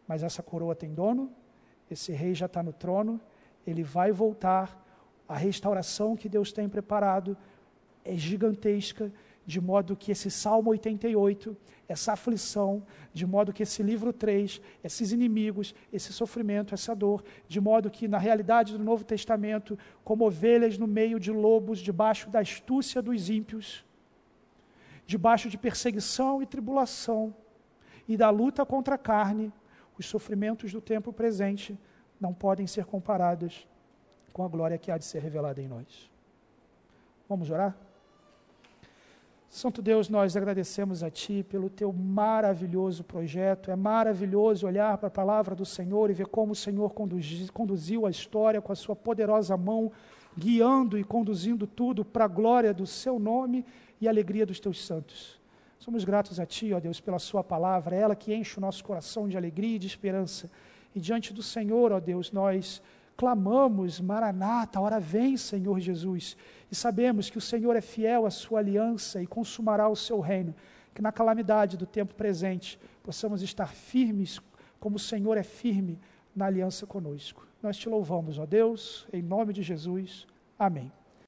Mas 0.07 0.23
essa 0.23 0.41
coroa 0.41 0.75
tem 0.75 0.93
dono, 0.93 1.31
esse 1.89 2.11
rei 2.11 2.33
já 2.33 2.47
está 2.47 2.63
no 2.63 2.73
trono, 2.73 3.21
ele 3.65 3.83
vai 3.83 4.11
voltar. 4.11 4.77
A 5.27 5.37
restauração 5.37 6.15
que 6.15 6.27
Deus 6.27 6.51
tem 6.51 6.67
preparado 6.67 7.37
é 8.03 8.15
gigantesca 8.15 9.11
de 9.45 9.59
modo 9.59 9.95
que 9.95 10.11
esse 10.11 10.29
Salmo 10.29 10.69
88, 10.71 11.55
essa 11.87 12.13
aflição, 12.13 12.83
de 13.13 13.25
modo 13.25 13.51
que 13.51 13.63
esse 13.63 13.81
livro 13.81 14.13
3, 14.13 14.61
esses 14.83 15.11
inimigos, 15.11 15.73
esse 15.91 16.13
sofrimento, 16.13 16.73
essa 16.73 16.95
dor, 16.95 17.23
de 17.47 17.59
modo 17.59 17.89
que 17.89 18.07
na 18.07 18.17
realidade 18.17 18.77
do 18.77 18.83
Novo 18.83 19.03
Testamento, 19.03 19.77
como 20.03 20.25
ovelhas 20.25 20.77
no 20.77 20.87
meio 20.87 21.19
de 21.19 21.31
lobos, 21.31 21.79
debaixo 21.79 22.29
da 22.29 22.39
astúcia 22.39 23.01
dos 23.01 23.29
ímpios, 23.29 23.85
debaixo 25.05 25.49
de 25.49 25.57
perseguição 25.57 26.41
e 26.41 26.45
tribulação 26.45 27.35
e 28.07 28.15
da 28.15 28.29
luta 28.29 28.65
contra 28.65 28.95
a 28.95 28.97
carne, 28.97 29.51
os 29.97 30.05
sofrimentos 30.05 30.71
do 30.71 30.81
tempo 30.81 31.11
presente 31.11 31.77
não 32.19 32.33
podem 32.33 32.67
ser 32.67 32.85
comparados 32.85 33.67
com 34.31 34.43
a 34.43 34.47
glória 34.47 34.77
que 34.77 34.91
há 34.91 34.97
de 34.97 35.05
ser 35.05 35.21
revelada 35.21 35.61
em 35.61 35.67
nós. 35.67 36.09
Vamos 37.27 37.49
orar? 37.49 37.75
Santo 39.53 39.81
Deus, 39.81 40.07
nós 40.07 40.37
agradecemos 40.37 41.03
a 41.03 41.09
Ti 41.09 41.43
pelo 41.43 41.69
Teu 41.69 41.91
maravilhoso 41.91 43.03
projeto. 43.03 43.69
É 43.69 43.75
maravilhoso 43.75 44.65
olhar 44.65 44.97
para 44.97 45.09
a 45.09 45.11
palavra 45.11 45.53
do 45.53 45.65
Senhor 45.65 46.09
e 46.09 46.13
ver 46.13 46.27
como 46.27 46.53
o 46.53 46.55
Senhor 46.55 46.93
conduziu 47.51 48.05
a 48.05 48.09
história 48.09 48.61
com 48.61 48.71
a 48.71 48.75
Sua 48.75 48.95
poderosa 48.95 49.57
mão, 49.57 49.91
guiando 50.37 50.97
e 50.97 51.03
conduzindo 51.03 51.67
tudo 51.67 52.05
para 52.05 52.23
a 52.23 52.29
glória 52.29 52.73
do 52.73 52.87
Seu 52.87 53.19
nome 53.19 53.65
e 53.99 54.07
alegria 54.07 54.45
dos 54.45 54.57
Teus 54.57 54.85
santos. 54.85 55.37
Somos 55.77 56.05
gratos 56.05 56.39
a 56.39 56.45
Ti, 56.45 56.71
ó 56.71 56.79
Deus, 56.79 57.01
pela 57.01 57.19
Sua 57.19 57.43
palavra, 57.43 57.93
é 57.93 57.99
ela 57.99 58.15
que 58.15 58.33
enche 58.33 58.57
o 58.57 58.61
nosso 58.61 58.81
coração 58.85 59.27
de 59.27 59.35
alegria 59.35 59.75
e 59.75 59.79
de 59.79 59.87
esperança. 59.87 60.49
E 60.95 60.99
diante 61.01 61.33
do 61.33 61.43
Senhor, 61.43 61.91
ó 61.91 61.99
Deus, 61.99 62.31
nós 62.31 62.81
clamamos, 63.17 63.99
Maranata, 63.99 64.79
hora 64.79 64.99
vem, 64.99 65.35
Senhor 65.35 65.77
Jesus, 65.79 66.37
e 66.71 66.75
sabemos 66.75 67.29
que 67.29 67.37
o 67.37 67.41
Senhor 67.41 67.75
é 67.75 67.81
fiel 67.81 68.25
à 68.25 68.31
sua 68.31 68.59
aliança 68.59 69.21
e 69.21 69.27
consumará 69.27 69.89
o 69.89 69.95
seu 69.95 70.21
reino, 70.21 70.55
que 70.95 71.01
na 71.01 71.11
calamidade 71.11 71.77
do 71.77 71.85
tempo 71.85 72.15
presente 72.15 72.79
possamos 73.03 73.41
estar 73.41 73.73
firmes 73.73 74.39
como 74.79 74.95
o 74.95 74.99
Senhor 74.99 75.37
é 75.37 75.43
firme 75.43 75.99
na 76.33 76.45
aliança 76.45 76.87
conosco. 76.87 77.45
Nós 77.61 77.77
te 77.77 77.89
louvamos, 77.89 78.39
ó 78.39 78.45
Deus, 78.45 79.05
em 79.11 79.21
nome 79.21 79.51
de 79.53 79.61
Jesus. 79.61 80.25
Amém. 80.57 80.91